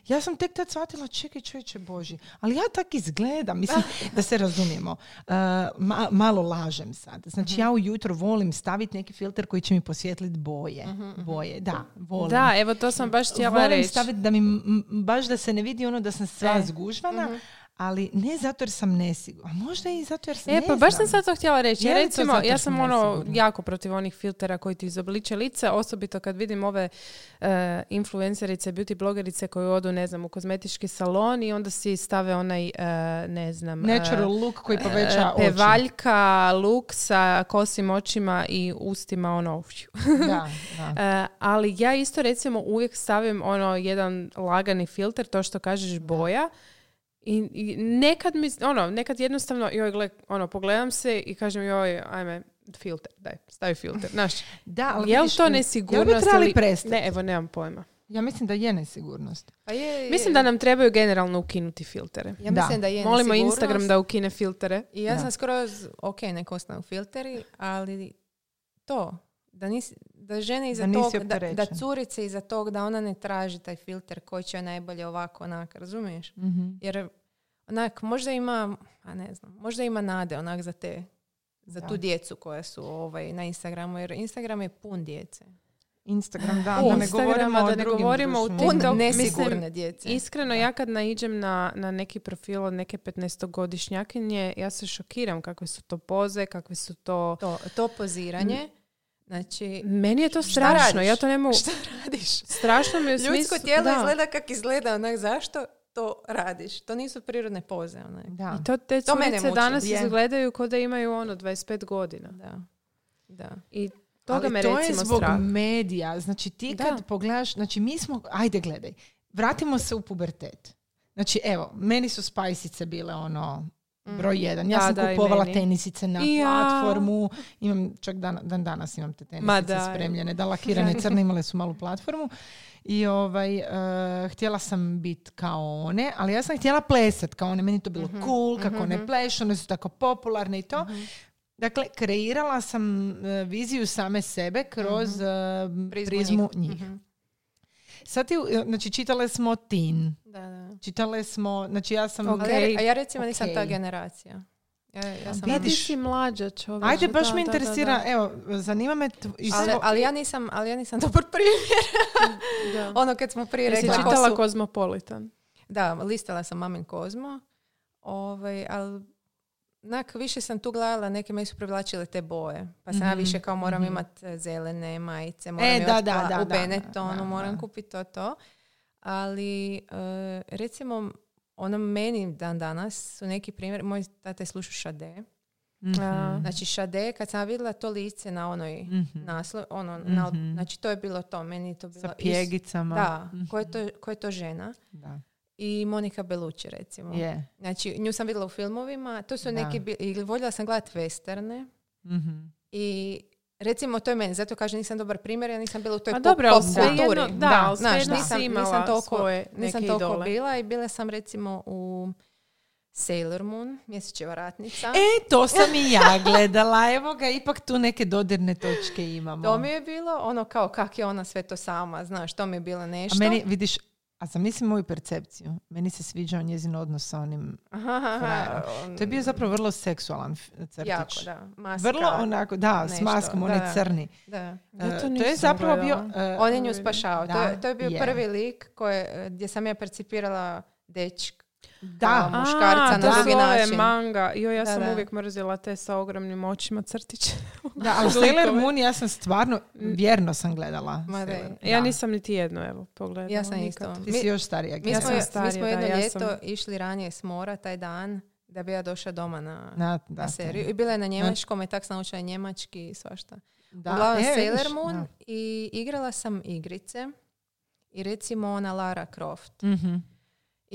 Ja 0.07 0.21
sam 0.21 0.35
tek 0.35 0.53
tad 0.53 0.69
shvatila, 0.69 1.07
čekaj 1.07 1.41
čovječe 1.41 1.79
Boži, 1.79 2.17
ali 2.39 2.55
ja 2.55 2.61
tak 2.73 2.93
izgledam, 2.93 3.59
mislim, 3.59 3.83
da 4.15 4.21
se 4.21 4.37
razumijemo. 4.37 4.91
Uh, 4.91 5.33
ma- 5.77 6.07
malo 6.11 6.41
lažem 6.41 6.93
sad. 6.93 7.21
Znači, 7.25 7.59
ja 7.59 7.71
ujutro 7.71 8.13
volim 8.15 8.53
staviti 8.53 8.97
neki 8.97 9.13
filter 9.13 9.45
koji 9.45 9.61
će 9.61 9.73
mi 9.73 9.81
posvjetliti 9.81 10.37
boje. 10.37 10.85
Boje, 11.17 11.59
da, 11.59 11.85
volim. 11.97 12.29
Da, 12.29 12.53
evo 12.55 12.73
to 12.75 12.91
sam 12.91 13.11
baš 13.11 13.31
htjela 13.31 13.49
Volim 13.51 13.69
reći. 13.69 13.89
staviti 13.89 14.19
da 14.19 14.29
mi 14.29 14.37
m- 14.37 14.63
baš 14.89 15.25
da 15.25 15.37
se 15.37 15.53
ne 15.53 15.61
vidi 15.61 15.85
ono 15.85 15.99
da 15.99 16.11
sam 16.11 16.27
sva 16.27 16.61
zgužvana, 16.61 17.39
ali 17.77 18.09
ne 18.13 18.37
zato 18.37 18.63
jer 18.63 18.71
sam 18.71 18.97
nesigurna. 18.97 19.49
A 19.49 19.53
možda 19.53 19.89
i 19.89 20.03
zato 20.03 20.29
jer 20.29 20.37
sam 20.37 20.53
E, 20.53 20.55
ne 20.55 20.67
pa 20.67 20.75
baš 20.75 20.95
sam 20.95 21.07
sad 21.07 21.25
to 21.25 21.35
htjela 21.35 21.61
reći. 21.61 21.87
Ja, 21.87 21.93
recimo, 21.93 22.33
ja 22.43 22.57
sam 22.57 22.79
ono 22.79 23.09
nesigurna? 23.09 23.35
jako 23.35 23.61
protiv 23.61 23.93
onih 23.93 24.13
filtera 24.15 24.57
koji 24.57 24.75
ti 24.75 24.85
izobliče 24.85 25.35
lice, 25.35 25.69
osobito 25.69 26.19
kad 26.19 26.37
vidim 26.37 26.63
ove 26.63 26.89
e, 27.41 27.83
influencerice, 27.89 28.71
beauty 28.71 28.95
blogerice 28.95 29.47
koje 29.47 29.69
odu, 29.69 29.91
ne 29.91 30.07
znam, 30.07 30.25
u 30.25 30.29
kozmetički 30.29 30.87
salon 30.87 31.43
i 31.43 31.53
onda 31.53 31.69
si 31.69 31.97
stave 31.97 32.35
onaj, 32.35 32.67
e, 32.67 32.71
ne 33.27 33.53
znam... 33.53 33.89
e, 33.89 33.99
Natural 33.99 34.39
look 34.39 34.55
koji 34.55 34.77
poveća 34.77 35.31
oči. 35.35 35.45
pevaljka, 35.45 36.51
luk 36.53 36.93
sa 36.93 37.43
kosim 37.43 37.89
očima 37.89 38.45
i 38.49 38.73
ustima 38.77 39.35
ono... 39.35 39.63
Da, 40.27 40.49
da. 40.95 41.27
Ali 41.39 41.75
ja 41.77 41.95
isto 41.95 42.21
recimo 42.21 42.59
uvijek 42.59 42.95
stavim 42.95 43.41
ono 43.41 43.75
jedan 43.75 44.31
lagani 44.35 44.85
filter, 44.85 45.25
to 45.25 45.43
što 45.43 45.59
kažeš 45.59 45.99
boja. 45.99 46.49
I, 47.25 47.49
i 47.53 47.77
nekad 47.77 48.35
mi, 48.35 48.49
ono, 48.61 48.89
nekad 48.89 49.19
jednostavno, 49.19 49.69
joj, 49.73 49.91
gle, 49.91 50.09
ono, 50.27 50.47
pogledam 50.47 50.91
se 50.91 51.19
i 51.19 51.35
kažem, 51.35 51.63
joj, 51.63 52.01
ajme, 52.05 52.41
filter, 52.77 53.11
daj, 53.17 53.37
stavi 53.47 53.75
filter. 53.75 54.09
Znaš, 54.17 54.33
Da, 54.65 54.91
ali 54.95 55.11
je 55.11 55.21
li 55.21 55.29
to 55.29 55.43
jel 55.43 55.49
bi 55.49 55.57
nesigurnost? 55.57 56.23
trebali 56.23 56.53
prestati? 56.53 56.91
Ne, 56.91 57.07
evo, 57.07 57.21
nemam 57.21 57.47
pojma. 57.47 57.83
Ja 58.07 58.21
mislim 58.21 58.47
da 58.47 58.53
je 58.53 58.73
nesigurnost. 58.73 59.51
Pa 59.63 59.73
je, 59.73 60.03
je. 60.03 60.11
Mislim 60.11 60.33
da 60.33 60.41
nam 60.41 60.59
trebaju 60.59 60.91
generalno 60.91 61.39
ukinuti 61.39 61.83
filtere. 61.83 62.35
Ja 62.39 62.51
Da. 62.51 62.61
mislim 62.61 62.81
da 62.81 62.87
je 62.87 63.03
Molimo 63.03 63.29
nesigurnost. 63.29 63.57
Instagram 63.57 63.87
da 63.87 63.99
ukine 63.99 64.29
filtere. 64.29 64.83
I 64.93 65.03
ja 65.03 65.13
Da. 65.13 65.19
sam 65.19 65.31
skroz, 65.31 65.87
ok, 66.01 66.21
nek 66.21 66.51
ostanu 66.51 66.81
filteri, 66.81 67.43
ali 67.57 68.13
to, 68.85 69.17
da, 69.51 69.67
nisi, 69.69 69.95
da 70.25 70.41
žene 70.41 70.71
iza 70.71 70.87
Da 70.87 70.93
tog, 70.93 71.23
da, 71.23 71.39
da 71.53 71.65
curice 71.65 72.25
iza 72.25 72.41
tog, 72.41 72.71
da 72.71 72.83
ona 72.83 73.01
ne 73.01 73.13
traži 73.13 73.59
taj 73.59 73.75
filter 73.75 74.19
koji 74.19 74.43
će 74.43 74.61
najbolje 74.61 75.07
ovako, 75.07 75.43
onak, 75.43 75.75
razumiješ? 75.75 76.33
Jer, 76.81 77.07
onak, 77.67 78.01
možda 78.01 78.31
ima, 78.31 78.77
a 79.03 79.13
ne 79.13 79.33
znam, 79.33 79.55
možda 79.59 79.83
ima 79.83 80.01
nade, 80.01 80.37
onak, 80.37 80.61
za 80.61 80.71
te, 80.71 81.03
za 81.65 81.79
Da. 81.79 81.87
tu 81.87 81.97
djecu 81.97 82.35
koja 82.35 82.63
su 82.63 82.85
ovaj, 82.85 83.33
na 83.33 83.43
Instagramu, 83.43 83.99
jer 83.99 84.11
Instagram 84.11 84.61
je 84.61 84.69
pun 84.69 85.03
djece. 85.03 85.45
Instagram, 86.05 86.63
da, 86.63 86.81
U 86.83 86.89
da 86.89 86.95
ne 86.95 87.07
govorimo 87.07 87.59
o 87.59 87.69
da 87.69 87.75
ne 87.75 87.83
drugim 87.83 88.01
govorimo 88.01 88.47
Pun 88.47 88.57
TikTok, 88.57 88.97
nesigurne 88.97 89.55
mislim, 89.55 89.73
djece. 89.73 90.09
Iskreno, 90.09 90.53
ja 90.53 90.71
kad 90.71 90.89
naiđem 90.89 91.39
na, 91.39 91.71
na 91.75 91.91
neki 91.91 92.19
profil 92.19 92.63
od 92.63 92.73
neke 92.73 92.97
15-godišnjakinje, 92.97 94.53
ja 94.57 94.69
se 94.69 94.87
šokiram 94.87 95.41
kakve 95.41 95.67
su 95.67 95.81
to 95.81 95.97
poze, 95.97 96.45
kakve 96.45 96.75
su 96.75 96.95
to... 96.95 97.37
To, 97.39 97.57
to 97.75 97.87
poziranje, 97.87 98.69
znači, 99.27 99.81
Meni 99.85 100.21
je 100.21 100.29
to 100.29 100.41
strašno, 100.41 101.01
ja 101.01 101.15
to 101.15 101.27
ne 101.27 101.37
mogu... 101.37 101.55
šta 101.55 101.71
radiš? 102.03 102.29
Strašno 102.39 102.99
mi 102.99 103.05
je 103.05 103.15
u 103.15 103.17
Ljudsko 103.17 103.33
smislu... 103.33 103.57
tijelo 103.59 103.83
da. 103.83 103.91
izgleda 103.91 104.25
kak 104.25 104.49
izgleda, 104.49 104.95
onak, 104.95 105.17
zašto 105.17 105.65
to 105.93 106.21
radiš? 106.27 106.81
To 106.81 106.95
nisu 106.95 107.21
prirodne 107.21 107.61
poze, 107.61 107.99
onak. 107.99 108.25
Da. 108.27 108.57
I 108.61 108.63
to 108.63 108.77
te 108.77 109.01
To 109.01 109.15
mene 109.15 109.25
curice 109.31 109.47
muči. 109.47 109.55
danas 109.55 109.83
Je. 109.85 109.93
izgledaju 109.95 110.51
kao 110.51 110.67
da 110.67 110.77
imaju 110.77 111.13
ono 111.13 111.35
25 111.35 111.85
godina. 111.85 112.29
Da. 112.31 112.61
Da. 113.27 113.49
I 113.71 113.89
toga 114.25 114.39
Ali 114.39 114.49
me 114.49 114.61
to 114.61 114.67
recimo 114.69 114.99
je 115.01 115.05
zbog 115.05 115.17
strah. 115.17 115.39
medija. 115.39 116.19
Znači 116.19 116.49
ti 116.49 116.75
Da. 116.75 116.83
kad 116.83 117.05
pogledaš, 117.05 117.53
znači 117.53 117.79
mi 117.79 117.97
smo, 117.97 118.21
ajde 118.31 118.59
gledaj, 118.59 118.93
vratimo 119.33 119.77
se 119.77 119.95
u 119.95 120.01
pubertet. 120.01 120.75
Znači 121.13 121.39
evo, 121.43 121.71
meni 121.75 122.09
su 122.09 122.21
spajsice 122.21 122.85
bile 122.85 123.13
ono 123.13 123.67
broj 124.05 124.37
jedan. 124.37 124.71
Ja 124.71 124.77
Da, 124.77 124.85
sam 124.85 124.95
da, 124.95 125.09
kupovala 125.09 125.45
tenisice 125.45 126.07
na 126.07 126.19
ja. 126.19 126.45
platformu. 126.45 127.29
Imam, 127.59 127.93
čak 127.99 128.15
dan, 128.15 128.39
dan 128.43 128.63
danas 128.63 128.97
imam 128.97 129.13
te 129.13 129.25
tenisice 129.25 129.61
da. 129.61 129.91
spremljene. 129.93 130.33
Da, 130.33 130.45
lakirane 130.45 130.93
crne, 130.93 131.21
imale 131.21 131.43
su 131.43 131.57
malu 131.57 131.73
platformu. 131.73 132.29
I 132.83 133.05
ovaj, 133.05 133.57
eh, 133.57 134.29
htjela 134.29 134.59
sam 134.59 135.01
biti 135.01 135.31
kao 135.31 135.83
one, 135.83 136.11
ali 136.17 136.33
ja 136.33 136.43
sam 136.43 136.57
htjela 136.57 136.81
plesat 136.81 137.33
kao 137.33 137.49
one. 137.51 137.63
Meni 137.63 137.79
to 137.79 137.89
bilo 137.89 138.07
Mhm, 138.07 138.23
cool, 138.23 138.59
kako 138.59 138.83
one 138.83 139.05
plešu, 139.05 139.43
one 139.43 139.55
su 139.55 139.67
tako 139.67 139.89
popularne 139.89 140.59
i 140.59 140.61
to. 140.61 140.85
Dakle, 141.57 141.85
kreirala 141.95 142.61
sam 142.61 143.11
eh, 143.25 143.43
viziju 143.43 143.87
same 143.87 144.21
sebe 144.21 144.63
kroz 144.63 145.21
eh, 145.21 145.25
prizmu, 145.91 146.49
njih. 146.55 146.81
Mhm. 146.81 146.95
Sad 148.05 148.27
ti, 148.27 148.35
znači, 148.65 148.89
čitale 148.89 149.27
smo 149.27 149.55
Teen. 149.55 150.15
Da, 150.25 150.39
da. 150.39 150.77
Čitale 150.77 151.23
smo, 151.23 151.67
znači 151.69 151.93
ja 151.93 152.09
sam... 152.09 152.27
Ok. 152.27 152.41
Ali 152.41 152.73
ja, 152.73 152.79
a 152.79 152.83
ja 152.83 152.93
recimo 152.93 153.25
nisam 153.25 153.47
ta 153.53 153.65
generacija. 153.65 154.43
Ja, 154.93 155.01
ja 155.07 155.33
sam 155.33 155.41
Da, 155.41 155.45
ti 155.47 155.51
Vidiš. 155.53 155.85
si 155.85 155.95
mlađa 155.95 156.49
čovječe. 156.49 156.87
Ajde, 156.87 157.07
baš 157.07 157.29
da, 157.29 157.35
me 157.35 157.43
da, 157.43 157.45
da, 157.45 157.57
interesira, 157.57 157.97
da. 157.97 158.03
evo, 158.07 158.31
zanima 158.49 158.95
me... 158.95 159.09
tv- 159.11 159.35
iz 159.39 159.53
ali, 159.55 159.65
svo- 159.65 159.79
ali 159.83 160.01
ja 160.01 160.11
nisam, 160.11 160.49
ali 160.51 160.69
ja 160.69 160.75
nisam 160.75 160.99
dobar 160.99 161.23
primjer. 161.23 161.55
Da. 162.73 162.91
ono 162.95 163.15
kad 163.15 163.31
smo 163.31 163.45
prije 163.45 163.65
Jesi 163.65 163.81
rekli 163.81 163.95
ko 163.95 164.09
čitala 164.09 164.29
su- 164.29 164.35
Kozmopolitan? 164.35 165.29
Da, 165.67 165.93
listala 165.93 166.43
sam 166.43 166.57
Mamin 166.57 166.83
Kozmo. 166.83 167.39
Ovaj, 168.01 168.65
ali 168.69 169.01
Nak, 169.85 170.15
više 170.15 170.41
sam 170.41 170.59
tu 170.59 170.71
gledala, 170.71 171.09
neke 171.09 171.33
me 171.33 171.45
su 171.45 171.55
privlačile 171.55 172.05
te 172.05 172.21
boje. 172.23 172.67
Pa 172.83 172.93
sam 172.93 173.01
ja 173.01 173.07
Mhm, 173.07 173.17
više 173.17 173.39
kao 173.39 173.55
moram 173.55 173.81
mhm. 173.81 173.91
imati 173.91 174.37
zelene 174.37 174.99
majice, 174.99 175.51
moram 175.51 175.67
E, 175.67 175.77
imati 175.77 175.87
da, 175.87 176.01
da, 176.03 176.27
da, 176.27 176.41
u 176.41 176.45
da, 176.45 176.55
Benettonu, 176.55 177.17
da, 177.17 177.23
moram 177.23 177.51
da. 177.51 177.59
kupiti 177.59 177.89
to, 177.89 178.03
to. 178.05 178.35
Ali, 179.01 179.75
e, 179.75 179.81
recimo, 180.49 181.11
ono 181.55 181.77
meni 181.77 182.33
dan 182.33 182.59
danas 182.59 183.17
su 183.17 183.25
neki 183.27 183.51
primjer, 183.51 183.83
moj 183.83 184.03
tata 184.21 184.41
je 184.41 184.47
slušao 184.47 184.71
Šade. 184.71 185.23
Mhm. 185.81 186.01
A. 186.01 186.37
Znači 186.41 186.65
Šade, 186.65 187.11
kad 187.11 187.29
sam 187.29 187.47
vidjela 187.47 187.73
to 187.73 187.89
lice 187.89 188.31
na 188.31 188.49
onoj 188.49 188.83
Mhm. 188.83 189.23
naslov, 189.23 189.63
ono, 189.69 189.97
na- 189.99 190.27
Mhm. 190.27 190.53
znači 190.53 190.81
to 190.81 190.89
je 190.89 190.95
bilo 190.95 191.21
to, 191.21 191.43
meni 191.43 191.69
je 191.69 191.75
to 191.75 191.89
bilo... 191.89 192.01
Sa 192.01 192.07
is- 192.09 192.15
pjegicama. 192.19 192.95
Da, 192.95 193.29
Mhm. 193.33 193.45
ko 193.45 193.59
je, 193.59 193.71
to, 193.71 193.87
ko 194.01 194.11
je 194.11 194.15
to 194.15 194.31
žena? 194.31 194.73
Da. 194.91 195.19
I 195.57 195.85
Monika 195.85 196.23
Belucci, 196.23 196.69
recimo. 196.69 197.13
Je. 197.13 197.47
Znači, 197.59 197.95
nju 197.99 198.13
sam 198.13 198.27
vidjela 198.27 198.45
u 198.45 198.49
filmovima, 198.49 199.21
to 199.21 199.37
su 199.37 199.45
Da. 199.45 199.51
neki, 199.53 199.79
bi- 199.79 199.95
i 199.99 200.13
voljela 200.15 200.51
sam 200.51 200.65
gledati 200.65 200.91
westerne 200.91 201.65
Mhm. 202.05 202.39
i 202.71 203.21
recimo 203.59 203.99
to 203.99 204.11
je 204.11 204.15
meni, 204.15 204.33
zato 204.33 204.55
kažem 204.55 204.77
nisam 204.77 204.97
dobar 204.97 205.17
primjer, 205.17 205.51
ja 205.51 205.59
nisam 205.59 205.81
bila 205.81 205.95
u 205.95 205.99
toj 205.99 206.13
Pa 206.13 206.17
pop, 206.17 206.23
dobro, 206.23 206.49
pop 206.51 206.63
kulturi. 206.97 207.31
da, 207.31 207.63
ali 207.65 207.77
Znaš, 207.77 208.05
nisam, 208.07 208.39
nisam 208.41 208.85
toliko, 208.85 209.01
svoje 209.07 209.45
nisam 209.57 209.81
toliko 209.81 209.95
idole. 209.97 210.23
bila 210.25 210.57
i 210.57 210.63
bila 210.63 210.87
sam 210.87 211.09
recimo 211.09 211.63
u 211.65 212.07
Sailor 212.91 213.43
Moon, 213.43 213.79
mjesečeva 213.87 214.35
ratnica. 214.35 214.87
E, 214.87 215.29
to 215.29 215.47
sam 215.47 215.75
i 215.75 215.91
ja 215.91 216.19
gledala. 216.21 216.91
Evo 216.91 217.13
ga, 217.13 217.29
ipak 217.29 217.59
tu 217.61 217.79
neke 217.79 218.05
dodirne 218.05 218.55
točke 218.55 219.05
imamo. 219.07 219.43
To 219.43 219.57
mi 219.57 219.69
je 219.69 219.81
bilo 219.81 220.11
ono 220.13 220.43
kao 220.45 220.67
kak 220.69 220.97
je 220.97 221.05
ona 221.05 221.23
sve 221.23 221.43
to 221.43 221.55
sama, 221.57 222.05
znaš, 222.05 222.33
to 222.33 222.45
mi 222.45 222.55
je 222.55 222.61
bilo 222.61 222.81
A 222.81 222.87
nešto. 222.87 223.19
meni, 223.19 223.43
vidiš, 223.45 223.77
a 224.19 224.25
zamisli 224.25 224.67
moju 224.67 224.83
percepciju. 224.83 225.55
Meni 225.69 225.89
se 225.89 226.03
sviđao 226.03 226.41
njezin 226.41 226.75
odnos 226.75 227.07
sa 227.09 227.19
onim... 227.19 227.57
Frajerom. 228.19 228.97
To 228.97 229.03
je 229.03 229.07
bio 229.07 229.21
zapravo 229.21 229.51
vrlo 229.51 229.71
seksualan 229.71 230.35
crtić. 230.69 230.87
Jako, 230.87 231.23
da. 231.25 231.47
Maska, 231.57 231.87
Vrlo 231.89 232.09
onako, 232.09 232.57
da, 232.57 232.85
s 232.87 232.91
nešto, 232.91 233.05
maskom, 233.05 233.43
on 233.43 233.51
je 233.51 233.59
da. 233.59 233.73
crni. 233.73 234.07
Da. 234.27 234.37
Ja 234.37 234.57
E, 234.79 234.99
to 235.01 235.07
to 235.09 235.23
je 235.23 235.35
zapravo 235.35 235.83
bio... 235.83 235.95
e, 236.15 236.37
On 236.39 236.53
je 236.53 236.59
nju 236.59 236.73
spašao. 236.73 237.27
to, 237.27 237.33
Da, 237.33 237.43
je, 237.43 237.61
to 237.61 237.67
je 237.67 237.75
bio 237.75 237.89
je. 237.89 237.99
prvi 237.99 238.27
lik 238.27 238.71
koje, 238.75 239.29
gdje 239.29 239.47
sam 239.47 239.67
ja 239.67 239.75
percipirala 239.75 240.61
dečk. 240.87 241.44
Da, 241.87 242.07
kao 242.07 242.39
muškarca 242.39 242.83
A, 242.85 242.97
na 242.99 243.11
drugi 243.13 243.35
način. 243.35 243.75
manga. 243.75 244.31
Jo, 244.35 244.51
ja 244.51 244.63
Da, 244.63 244.71
sam 244.71 244.81
da. 244.81 244.91
uvijek 244.91 245.11
mrzila 245.11 245.57
te 245.57 245.75
sa 245.75 245.95
ogromnim 245.95 246.43
očima 246.43 246.81
crtiće. 246.83 247.31
da, 247.75 247.95
ali 247.97 248.11
Sailor 248.11 248.51
Moon 248.53 248.77
ja 248.77 248.93
sam 248.93 249.07
stvarno, 249.09 249.59
vjerno 249.73 250.33
sam 250.33 250.55
gledala. 250.55 251.05
Ma 251.07 251.25
da. 251.25 251.31
Ja 251.31 251.49
Da. 251.71 251.81
nisam 251.81 252.11
niti 252.11 252.33
jednu, 252.33 252.61
evo, 252.61 252.85
pogledala. 252.85 253.29
Ja 253.29 253.43
sam 253.43 253.53
nikad. 253.55 253.69
isto. 253.91 254.03
Ti 254.03 254.11
Mi- 254.11 254.19
si 254.19 254.27
još 254.27 254.43
starija. 254.43 254.75
Mi 254.75 254.81
Gita. 254.81 255.01
smo, 255.01 255.07
sam 255.07 255.15
mi 255.15 255.21
starija, 255.21 255.51
smo 255.51 255.61
da, 255.61 255.67
jedno 255.67 255.85
ja 255.87 255.95
ljeto 255.97 256.19
sam- 256.19 256.37
išli 256.41 256.77
ranije 256.77 257.11
s 257.11 257.23
mora 257.23 257.55
taj 257.55 257.77
dan 257.77 258.21
da 258.47 258.63
bi 258.63 258.71
ja 258.71 258.81
došla 258.81 259.11
doma 259.11 259.41
na, 259.41 259.71
Na, 259.75 259.99
da, 260.07 260.21
na 260.21 260.29
seriju. 260.29 260.69
I 260.69 260.73
bila 260.73 260.91
je 260.91 260.97
na 260.97 261.07
njemačkom 261.07 261.61
i 261.61 261.67
tak 261.67 261.85
sam 261.85 261.95
naučila 261.95 262.21
njemački 262.21 262.89
i 262.89 262.93
svašta. 262.93 263.35
Uglavnom 263.73 264.17
E, 264.17 264.33
Sailor 264.35 264.73
Moon 264.73 264.93
da. 264.95 265.07
i 265.21 265.69
igrala 265.73 266.11
sam 266.11 266.41
igrice. 266.45 267.07
I 267.91 268.03
recimo 268.03 268.47
ona 268.49 268.73
Lara 268.73 269.05
Croft. 269.05 269.61
Mhm. 269.63 269.95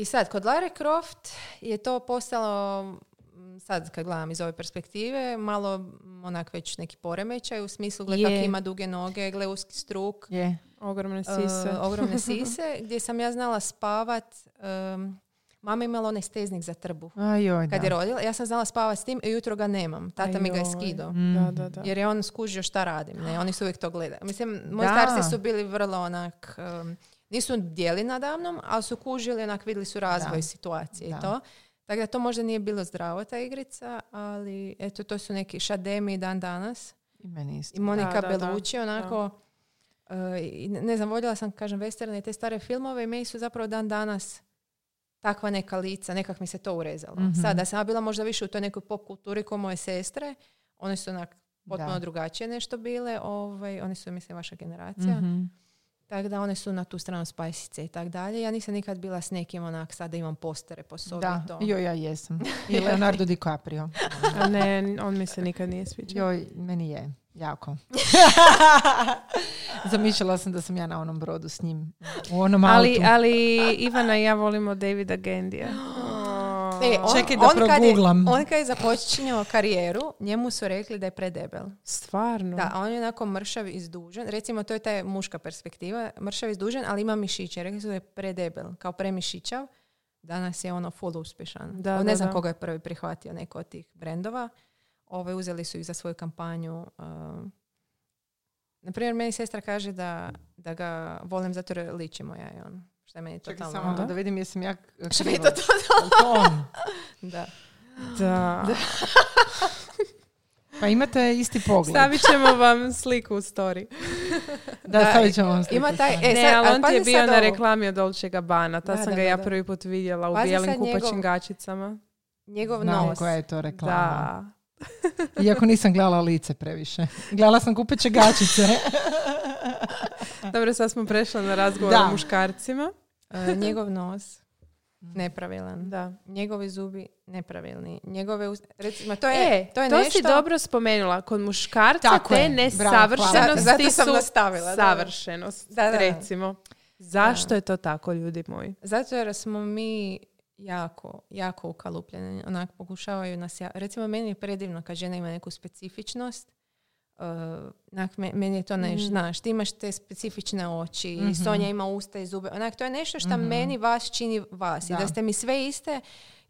I 0.00 0.04
sad, 0.04 0.28
kod 0.28 0.44
Lara 0.44 0.68
Croft 0.68 1.28
je 1.60 1.76
to 1.76 1.98
postalo 2.00 2.80
m, 3.34 3.60
sad 3.60 3.90
kad 3.90 4.04
gledam 4.04 4.30
iz 4.30 4.40
ove 4.40 4.52
perspektive, 4.52 5.36
malo 5.36 5.90
onak 6.24 6.52
već 6.52 6.78
neki 6.78 6.96
poremećaj 6.96 7.60
u 7.60 7.68
smislu 7.68 8.06
gle 8.06 8.16
kako 8.16 8.28
Je. 8.30 8.44
ima 8.44 8.60
duge 8.60 8.86
noge, 8.86 9.30
gle 9.30 9.46
uski 9.46 9.74
struk, 9.74 10.26
Je. 10.28 10.58
Ogromne 10.80 11.20
e, 11.20 11.24
sise. 11.24 11.70
ogromne 11.80 12.18
sise, 12.28 12.78
gdje 12.80 13.00
sam 13.00 13.20
ja 13.20 13.32
znala 13.32 13.60
spavat. 13.60 14.34
em, 14.58 15.20
mama 15.62 15.84
imala 15.84 16.08
onaj 16.08 16.22
steznik 16.22 16.62
za 16.62 16.74
trbu. 16.74 17.10
Ajoj, 17.16 17.68
Kad 17.70 17.80
da. 17.80 17.86
je 17.86 17.90
rodila, 17.90 18.20
ja 18.20 18.32
sam 18.32 18.46
znala 18.46 18.64
spavat 18.64 18.98
s 18.98 19.04
tim 19.04 19.20
i 19.22 19.30
jutro 19.30 19.56
ga 19.56 19.66
nemam. 19.66 20.10
Tata 20.10 20.38
mi 20.38 20.48
ga 20.48 20.56
je 20.56 20.62
Ajoj. 20.62 20.72
skidao. 20.72 21.12
Mm. 21.12 21.34
Da, 21.34 21.50
da, 21.52 21.68
da. 21.68 21.82
Jer 21.84 21.98
je 21.98 22.08
on 22.08 22.22
skužio 22.22 22.62
šta 22.62 22.84
radim. 22.84 23.16
Ne? 23.16 23.38
Oni 23.40 23.52
su 23.52 23.64
uvijek 23.64 23.78
to 23.78 23.90
gledali. 23.90 24.20
Mislim, 24.24 24.60
moji 24.70 24.88
starci 24.88 25.30
su 25.30 25.38
bili 25.38 25.64
vrlo 25.64 25.98
onak... 25.98 26.54
em, 26.58 26.96
nisu 27.30 27.56
dijeli 27.56 28.04
nadamnom, 28.04 28.60
ali 28.64 28.82
su 28.82 28.96
kužili, 28.96 29.42
onak 29.42 29.66
vidjeli 29.66 29.84
su 29.84 30.00
razvoj 30.00 30.36
Da. 30.36 30.42
situacije 30.42 31.10
Da. 31.10 31.16
i 31.16 31.20
to. 31.20 31.40
Tako 31.84 32.00
da 32.00 32.06
to 32.06 32.18
možda 32.18 32.42
nije 32.42 32.58
bilo 32.58 32.84
zdravo, 32.84 33.24
ta 33.24 33.38
igrica, 33.38 34.00
ali 34.10 34.76
eto, 34.78 35.02
to 35.02 35.18
su 35.18 35.32
neki 35.32 35.60
šademi 35.60 36.18
dan 36.18 36.40
danas. 36.40 36.94
I 37.18 37.28
meni 37.28 37.58
isto. 37.58 37.76
I 37.76 37.80
Monika 37.80 38.12
Da, 38.12 38.20
da, 38.20 38.28
da. 38.28 38.46
Belucci, 38.46 38.78
onako... 38.78 39.30
i 40.42 40.68
ne 40.68 40.96
znam, 40.96 41.10
voljela 41.10 41.34
sam, 41.34 41.50
kažem, 41.50 41.80
westerne 41.80 42.18
i 42.18 42.22
te 42.22 42.32
stare 42.32 42.58
filmove 42.58 43.04
i 43.04 43.06
meni 43.06 43.24
su 43.24 43.38
zapravo 43.38 43.66
dan 43.66 43.88
danas 43.88 44.42
takva 45.20 45.50
neka 45.50 45.78
lica, 45.78 46.14
nekak 46.14 46.40
mi 46.40 46.46
se 46.46 46.58
to 46.58 46.74
urezalo. 46.74 47.16
Mhm. 47.16 47.32
Sad, 47.32 47.56
da 47.56 47.64
sam 47.64 47.78
ja 47.78 47.84
bila 47.84 48.00
možda 48.00 48.22
više 48.22 48.44
u 48.44 48.48
toj 48.48 48.60
nekoj 48.60 48.82
pop 48.82 49.06
kulturi 49.06 49.42
kao 49.42 49.58
moje 49.58 49.76
sestre, 49.76 50.34
one 50.78 50.96
su 50.96 51.10
onak 51.10 51.36
potpuno 51.64 51.92
Da. 51.92 51.98
drugačije 51.98 52.48
nešto 52.48 52.76
bile, 52.76 53.20
ovaj, 53.22 53.80
one 53.80 53.94
su, 53.94 54.12
mislim, 54.12 54.36
vaša 54.36 54.56
generacija. 54.56 55.16
Mhm. 55.16 55.42
Tako 56.10 56.28
da 56.28 56.40
one 56.40 56.54
su 56.54 56.72
na 56.72 56.84
tu 56.84 56.98
stranu 56.98 57.24
spajsice 57.24 57.84
i 57.84 57.88
tak 57.88 58.08
dalje. 58.08 58.40
Ja 58.40 58.50
nisam 58.50 58.74
nikad 58.74 58.98
bila 58.98 59.20
s 59.20 59.30
nekim 59.30 59.64
onak, 59.64 59.94
sad 59.94 60.10
da 60.10 60.16
imam 60.16 60.36
postere 60.36 60.82
po 60.82 60.98
sobi. 60.98 61.20
Da, 61.20 61.44
to. 61.48 61.58
joj, 61.60 61.82
ja 61.82 61.92
jesam. 61.92 62.40
I 62.68 62.80
Leonardo 62.80 63.24
DiCaprio. 63.24 63.88
A 64.40 64.48
ne, 64.48 64.96
on 65.02 65.18
mi 65.18 65.26
se 65.26 65.42
nikad 65.42 65.68
nije 65.68 65.86
sviđao. 65.86 66.32
Joj, 66.32 66.46
meni 66.54 66.90
je. 66.90 67.12
Jako. 67.34 67.76
Zamišljala 69.90 70.38
sam 70.38 70.52
da 70.52 70.60
sam 70.60 70.76
ja 70.76 70.86
na 70.86 71.00
onom 71.00 71.18
brodu 71.18 71.48
s 71.48 71.62
njim. 71.62 71.92
U 72.30 72.40
onom 72.40 72.64
Ali, 72.64 72.90
autu. 72.90 73.02
ali 73.06 73.56
Ivana 73.78 74.18
i 74.18 74.22
ja 74.22 74.34
volimo 74.34 74.74
Davida 74.74 75.16
Gendija. 75.16 75.68
E, 76.82 76.98
on, 77.02 77.16
Čekaj 77.16 77.36
da 77.36 77.42
on 77.42 77.68
kad 77.68 77.82
je, 77.82 77.90
proguglam. 77.90 78.28
on 78.28 78.44
kad 78.44 78.58
je 78.58 78.64
započinjao 78.64 79.44
karijeru, 79.44 80.12
njemu 80.20 80.50
su 80.50 80.68
rekli 80.68 80.98
da 80.98 81.06
je 81.06 81.10
predebel. 81.10 81.64
Stvarno? 81.84 82.56
Da, 82.56 82.70
a 82.74 82.80
on 82.80 82.92
je 82.92 82.98
onako 82.98 83.26
mršav 83.26 83.68
izdužen. 83.68 84.28
Recimo, 84.28 84.62
to 84.62 84.72
je 84.72 84.78
ta 84.78 85.04
muška 85.04 85.38
perspektiva. 85.38 86.10
Mršav 86.20 86.50
izdužen, 86.50 86.84
ali 86.88 87.02
ima 87.02 87.16
mišiće. 87.16 87.62
Rekli 87.62 87.80
su 87.80 87.86
da 87.86 87.94
je 87.94 88.00
predebel, 88.00 88.74
kao 88.78 88.92
premišićav. 88.92 89.66
Danas 90.22 90.64
je 90.64 90.72
ono 90.72 90.90
full 90.90 91.18
uspješan. 91.18 91.82
Da, 91.82 91.98
ne 91.98 92.04
da, 92.04 92.16
znam 92.16 92.28
da. 92.28 92.32
koga 92.32 92.48
je 92.48 92.54
prvi 92.54 92.78
prihvatio 92.78 93.32
neko 93.32 93.58
od 93.58 93.68
tih 93.68 93.86
brendova. 93.94 94.48
Ove, 95.06 95.34
uzeli 95.34 95.64
su 95.64 95.78
ih 95.78 95.86
za 95.86 95.94
svoju 95.94 96.14
kampanju. 96.14 96.86
Uh, 96.98 97.04
na 98.82 98.92
primjer, 98.92 99.14
meni 99.14 99.32
sestra 99.32 99.60
kaže 99.60 99.92
da, 99.92 100.30
da 100.56 100.74
ga 100.74 101.20
volim 101.24 101.54
zato 101.54 101.72
jer 101.76 101.94
ličimo 101.94 102.34
ja 102.34 102.50
i 102.56 102.60
on. 102.66 102.84
Što 103.10 103.18
je 103.18 103.22
meni 103.22 103.38
Čekaj 103.38 103.54
totalno... 103.56 103.72
samo 103.72 103.94
da, 103.94 104.04
da 104.04 104.14
vidim 104.14 104.38
jesam 104.38 104.62
ja 104.62 104.74
Što 105.10 105.24
mi 105.24 105.32
je 105.32 105.38
to 105.38 105.44
Jel 105.44 105.54
to 106.10 106.30
on? 106.30 106.64
Da. 107.32 107.46
Da. 108.18 108.66
Pa 110.80 110.86
imate 110.88 111.32
isti 111.32 111.60
pogled. 111.60 111.90
Stavit 111.90 112.20
ćemo 112.22 112.54
vam 112.54 112.92
sliku 112.92 113.34
u 113.34 113.40
story. 113.40 113.86
da, 114.84 114.98
Da, 114.98 115.04
stavit 115.06 115.34
ćemo 115.34 115.48
vam 115.48 115.64
sliku 115.64 115.76
ima 115.76 115.88
taj-. 115.88 116.14
E, 116.14 116.34
ne, 116.34 116.42
sad- 116.42 116.54
ali 116.56 116.66
ali 116.68 116.76
on 116.76 116.82
ti 116.82 116.94
je 116.94 117.00
bio 117.00 117.18
na 117.18 117.32
ovo. 117.32 117.40
reklami 117.40 117.88
od 117.88 117.94
Dolce 117.94 118.28
Gabbana. 118.28 118.80
Ta 118.80 118.86
Da, 118.86 118.96
sam 118.96 119.04
da, 119.04 119.10
ga 119.10 119.16
da, 119.16 119.22
ja 119.22 119.36
da. 119.36 119.42
prvi 119.42 119.64
put 119.64 119.84
vidjela 119.84 120.30
u 120.30 120.34
Pazi 120.34 120.48
bijelim 120.48 120.70
sad 120.70 120.78
kupaćim 120.78 121.00
njegov- 121.08 121.20
gačicama. 121.22 121.98
Njegov 122.46 122.82
Znam 122.82 123.06
nos. 123.06 123.18
koja 123.18 123.32
je 123.32 123.42
to 123.42 123.60
reklama. 123.60 124.52
Da. 125.36 125.42
Iako 125.44 125.64
nisam 125.64 125.92
gledala 125.92 126.20
lice 126.20 126.54
previše. 126.54 127.06
Gledala 127.30 127.60
sam 127.60 127.74
kupeće 127.74 128.10
gačice. 128.10 128.62
Dobro, 130.52 130.74
sad 130.74 130.90
smo 130.90 131.04
prešli 131.06 131.42
na 131.42 131.54
razgovor 131.54 131.92
Da. 131.92 132.00
o 132.00 132.10
muškarcima. 132.10 132.92
E, 133.48 133.56
njegov 133.56 133.90
nos 133.90 134.42
nepravilan. 135.00 135.90
Da. 135.90 136.12
Njegovi 136.26 136.68
zubi 136.68 137.06
nepravilni. 137.26 138.00
Njegove 138.04 138.48
recimo 138.78 139.16
to 139.16 139.28
je 139.28 139.60
E, 139.60 139.66
to 139.74 139.82
je 139.82 139.90
to 139.90 139.98
nešto 139.98 140.18
si 140.18 140.22
dobro 140.22 140.58
spomenula. 140.58 141.22
Kod 141.22 141.40
muškarca 141.40 142.08
Tako 142.08 142.34
te 142.34 142.40
je. 142.40 142.48
nesavršenosti 142.48 143.38
Bravo. 143.42 143.60
Zato 143.60 143.90
sam 143.90 144.06
su 144.06 144.12
nastavila, 144.12 144.74
savršenost. 144.74 145.70
Da, 145.70 145.90
da. 145.90 145.98
Recimo. 145.98 146.54
Zašto 146.98 147.54
je 147.54 147.60
to 147.60 147.76
tako, 147.76 148.12
ljudi 148.12 148.44
moji? 148.46 148.74
Zato 148.82 149.16
jer 149.16 149.34
smo 149.34 149.64
mi 149.64 150.18
jako, 150.58 151.20
jako 151.30 151.68
ukalupljeni. 151.68 152.42
Onak 152.46 152.72
pokušavaju 152.72 153.36
nas... 153.36 153.60
Ja... 153.60 153.70
Recimo, 153.74 154.08
meni 154.08 154.28
je 154.28 154.34
predivno 154.34 154.82
kad 154.82 154.96
žena 154.96 155.16
ima 155.16 155.28
neku 155.28 155.50
specifičnost. 155.50 156.52
Uh, 157.20 157.26
onak, 157.92 158.16
me- 158.16 158.32
meni 158.34 158.56
je 158.56 158.62
to 158.62 158.76
ne, 158.76 158.88
Mhm. 158.90 158.98
znaš, 159.00 159.40
ti 159.40 159.50
imaš 159.50 159.72
te 159.72 159.92
specifične 159.92 160.68
oči, 160.70 161.16
Mhm. 161.16 161.32
Sonja 161.34 161.68
ima 161.68 161.86
usta 161.86 162.18
i 162.18 162.26
zube. 162.26 162.48
Onak, 162.50 162.76
to 162.76 162.84
je 162.84 162.90
nešto 162.90 163.20
što 163.20 163.28
Mhm. 163.30 163.40
meni 163.40 163.78
vas 163.78 164.10
čini 164.10 164.42
vas. 164.50 164.84
Da. 164.84 164.94
I 164.94 164.98
da 164.98 165.08
ste 165.08 165.22
mi 165.22 165.32
sve 165.32 165.66
iste, 165.66 166.00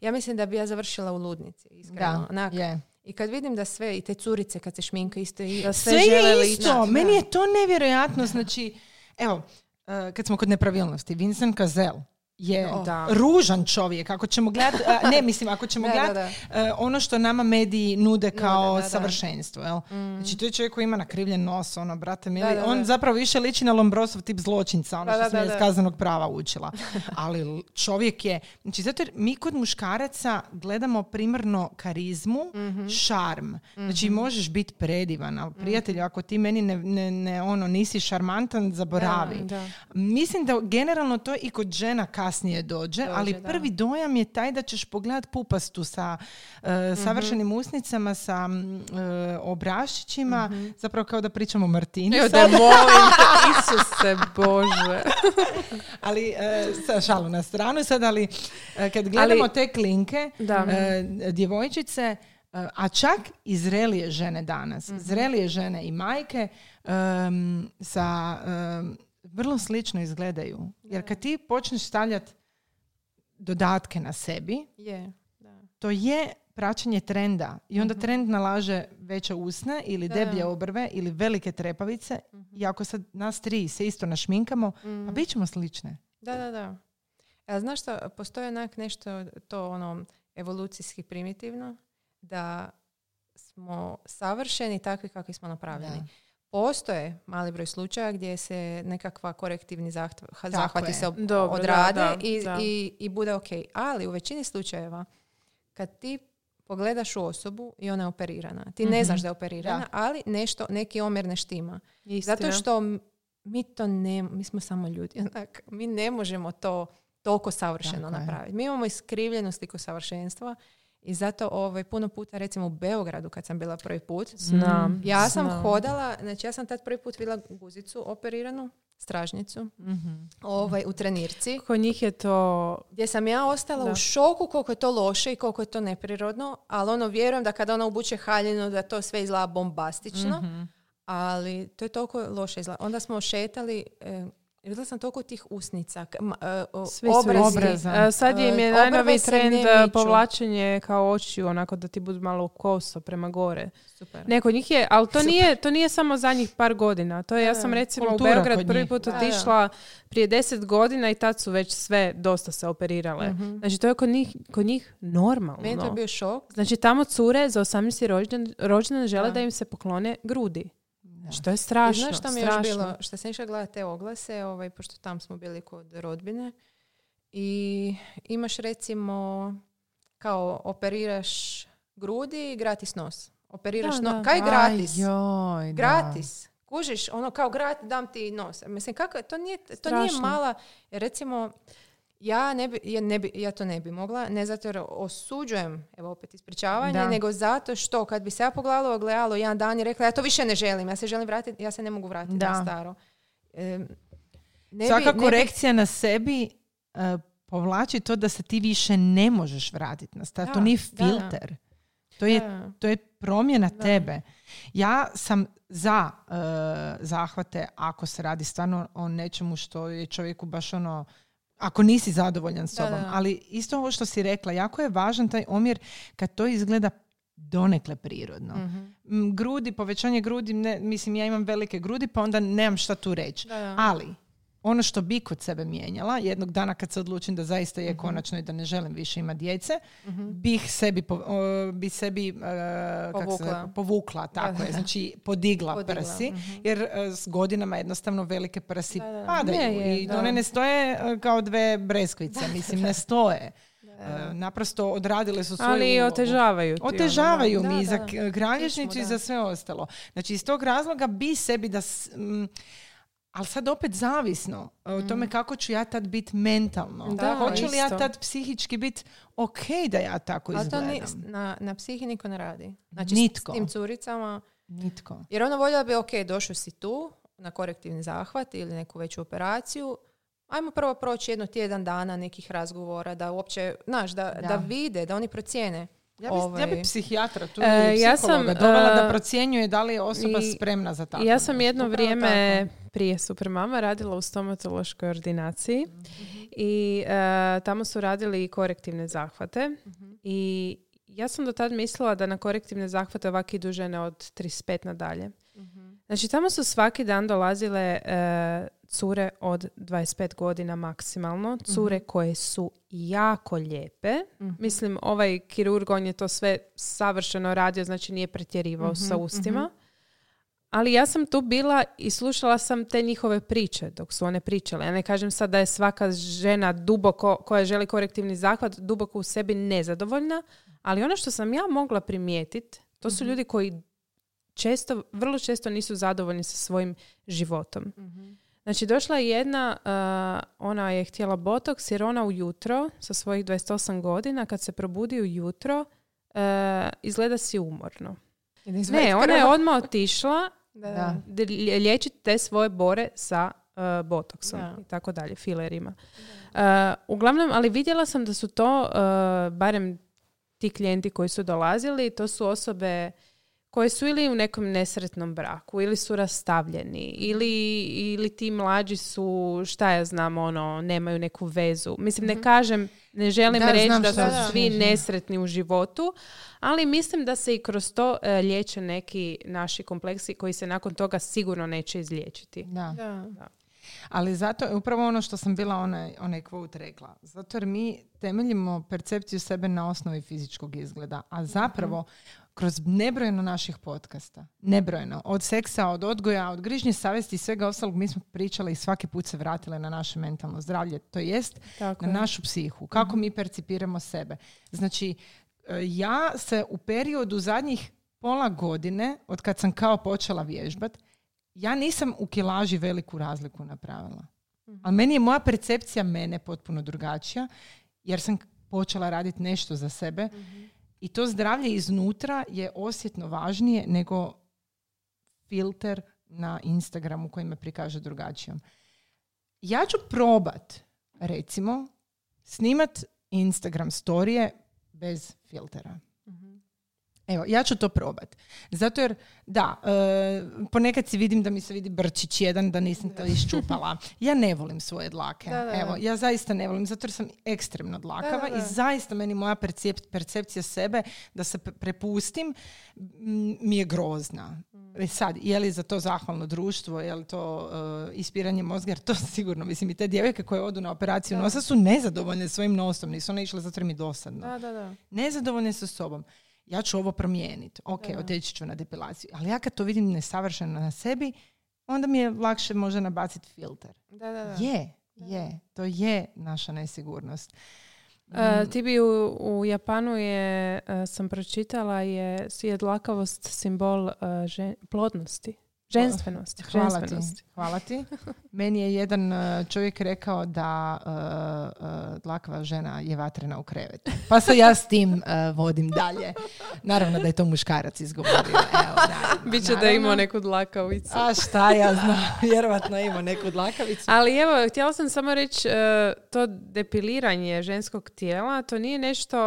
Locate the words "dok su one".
323.89-324.39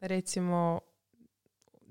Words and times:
recimo, 0.00 0.80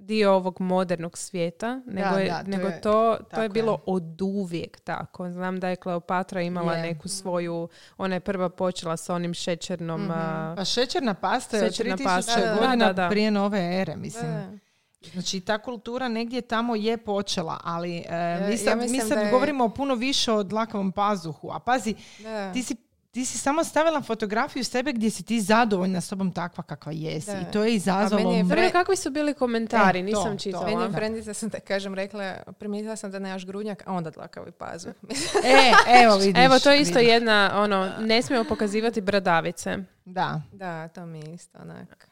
dio 0.06 0.34
ovog 0.34 0.62
modernog 0.62 1.18
svijeta, 1.18 1.82
nego, 1.86 2.16
je, 2.16 2.26
da, 2.26 2.40
to 2.40 2.48
nego 2.48 2.68
je- 2.68 2.82
to, 2.82 3.18
to 3.32 3.38
je 3.38 3.46
je. 3.46 3.50
bilo 3.50 3.80
od 3.86 4.22
uvijek 4.24 4.80
tako. 4.80 5.30
Znam 5.30 5.60
da 5.60 5.70
je 5.70 5.76
Kleopatra 5.76 6.42
imala 6.42 6.74
Je. 6.74 6.82
neku 6.84 7.08
svoju, 7.10 7.68
ona 7.98 8.16
je 8.16 8.20
prva 8.20 8.50
počela 8.50 8.98
sa 8.98 9.14
onim 9.16 9.34
šećernom... 9.34 10.12
a, 10.12 10.54
Pa 10.58 10.66
šećerna 10.66 11.14
pasta 11.16 11.58
je 11.58 11.64
od 11.64 11.70
Šećerna 11.70 11.98
3000 11.98 12.04
pasta, 12.06 12.56
godina 12.56 12.86
da, 12.86 12.94
da. 12.94 13.10
prije 13.10 13.32
nove 13.32 13.82
ere, 13.82 13.96
mislim. 13.96 14.62
Znači, 15.06 15.40
ta 15.40 15.58
kultura 15.58 16.08
negdje 16.08 16.42
tamo 16.42 16.76
je 16.76 16.98
počela, 17.00 17.60
ali 17.64 17.98
e, 18.00 18.04
mi 18.42 18.52
ja 18.54 18.58
sad, 18.60 18.78
mi 18.78 18.84
mislim 18.84 19.02
sad 19.02 19.10
da 19.10 19.22
je- 19.22 19.32
govorimo 19.32 19.70
puno 19.70 19.96
više 19.96 20.32
o 20.32 20.44
dlakavom 20.44 20.92
pazuhu. 20.92 21.50
A 21.50 21.60
pazi, 21.60 21.96
Da. 22.20 22.54
ti 22.54 22.64
si, 22.64 22.76
ti 23.16 23.26
si 23.26 23.38
samo 23.38 23.64
stavila 23.64 24.02
fotografiju 24.02 24.64
sebe 24.64 24.94
gdje 24.94 25.10
si 25.10 25.24
ti 25.24 25.42
zadovoljna 25.42 26.02
sobom 26.02 26.32
takva 26.32 26.64
kakva 26.64 26.92
jesi. 26.92 27.28
Da. 27.28 27.40
I 27.40 27.46
to 27.46 27.64
je 27.64 27.74
izazvalo... 27.74 28.32
je 28.32 28.44
Dobro, 28.44 28.70
kakvi 28.72 28.96
su 28.96 29.10
bili 29.12 29.34
komentari? 29.34 30.00
E, 30.00 30.02
to, 30.02 30.06
Nisam 30.06 30.32
to. 30.32 30.38
čitala. 30.38 30.66
Meni 30.66 30.84
je 30.84 30.92
frendica 30.92 31.34
sam 31.34 31.50
da 31.50 31.60
kažem 31.60 31.94
rekla, 31.94 32.36
primijetila 32.52 32.96
sam 32.96 33.12
da 33.12 33.20
nemaš 33.20 33.46
grudnjak, 33.46 33.84
a 33.86 33.94
onda 33.94 34.10
dlakavi 34.10 34.52
pazu. 34.52 34.90
E, 35.46 35.72
evo 36.02 36.16
vidiš. 36.18 36.44
Evo, 36.46 36.60
to 36.60 36.72
je 36.72 36.82
isto 36.82 37.00
vidiš. 37.00 37.12
jedna, 37.12 37.52
ono, 37.56 37.92
ne 38.00 38.22
smijemo 38.22 38.46
pokazivati 38.46 39.02
bradavice. 39.02 39.78
Da. 40.06 40.42
da, 40.52 40.88
to 40.88 41.06
mi 41.06 41.20
je 41.20 41.34
isto 41.34 41.60
onak 41.62 42.08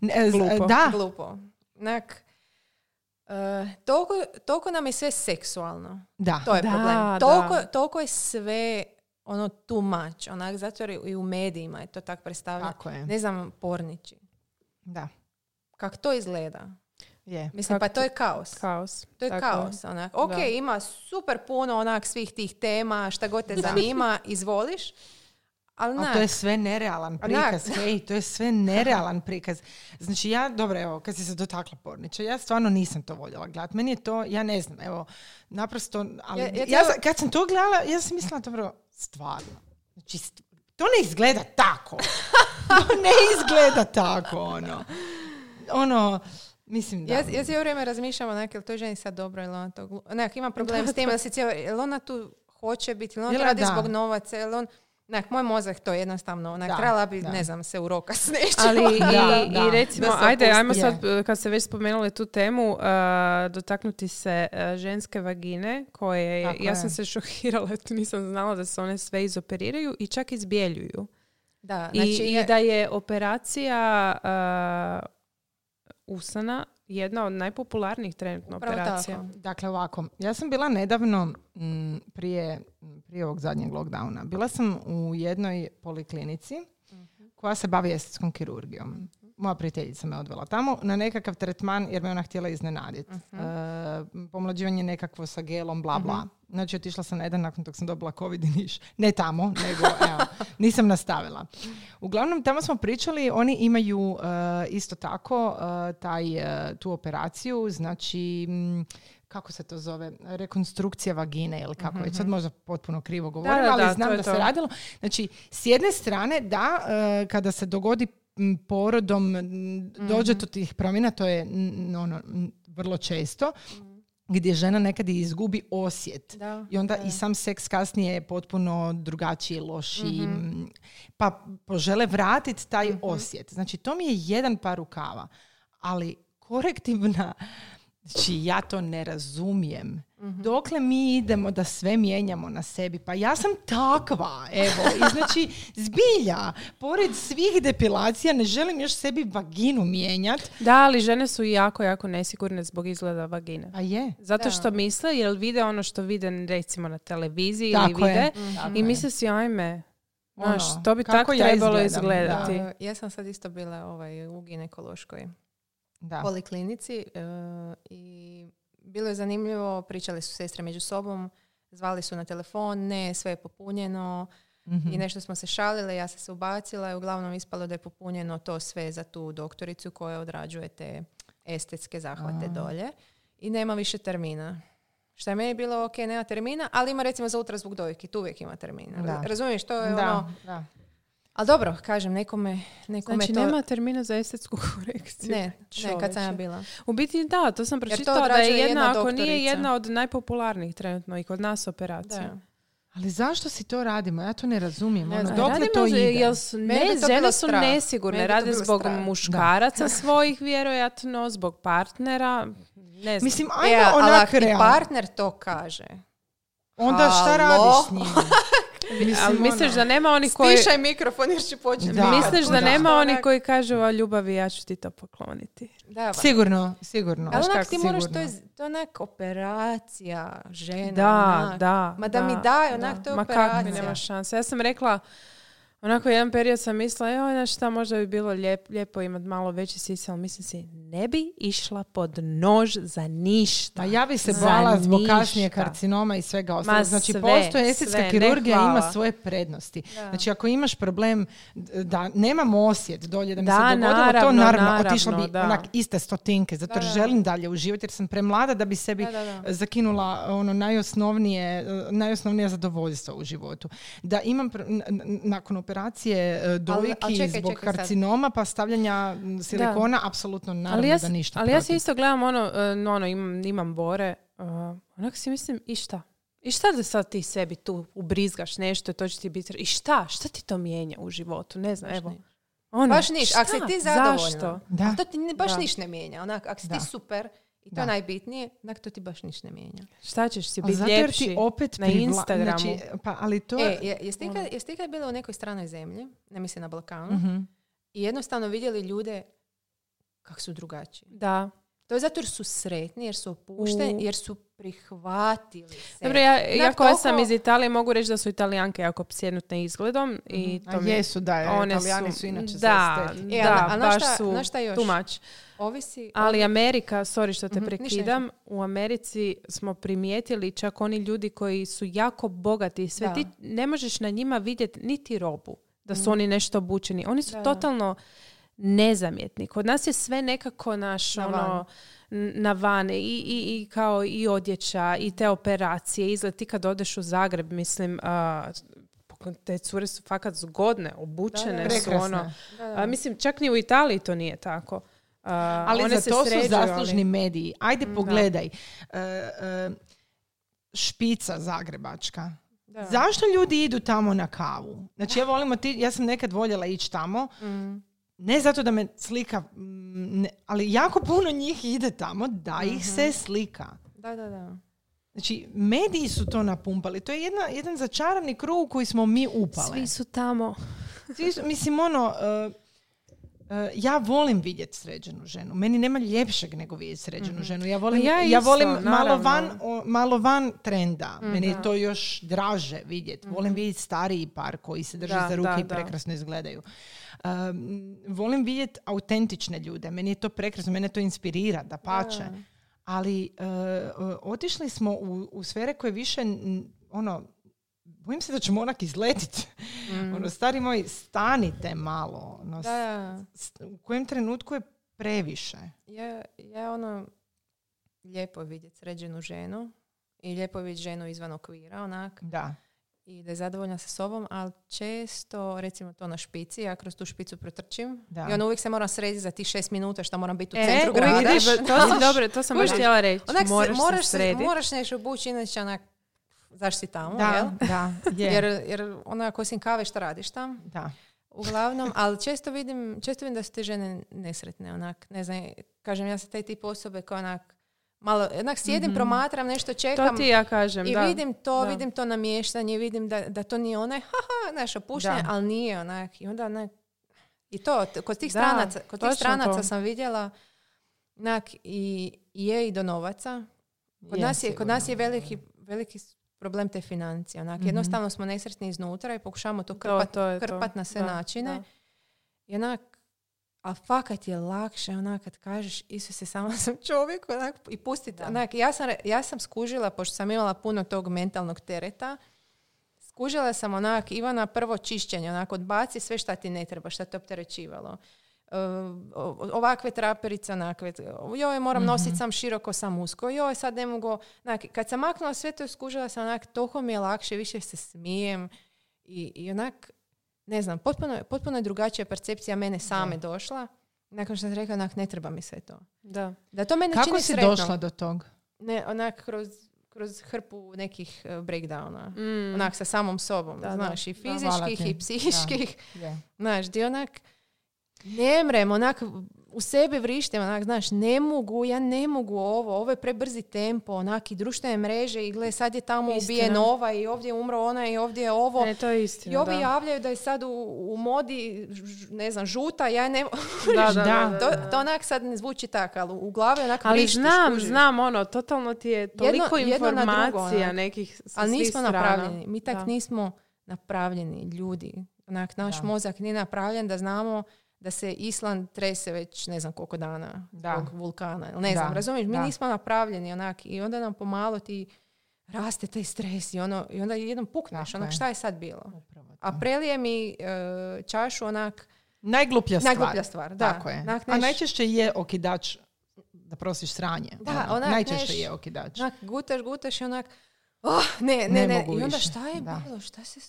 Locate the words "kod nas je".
329.46-329.92, 454.54-454.96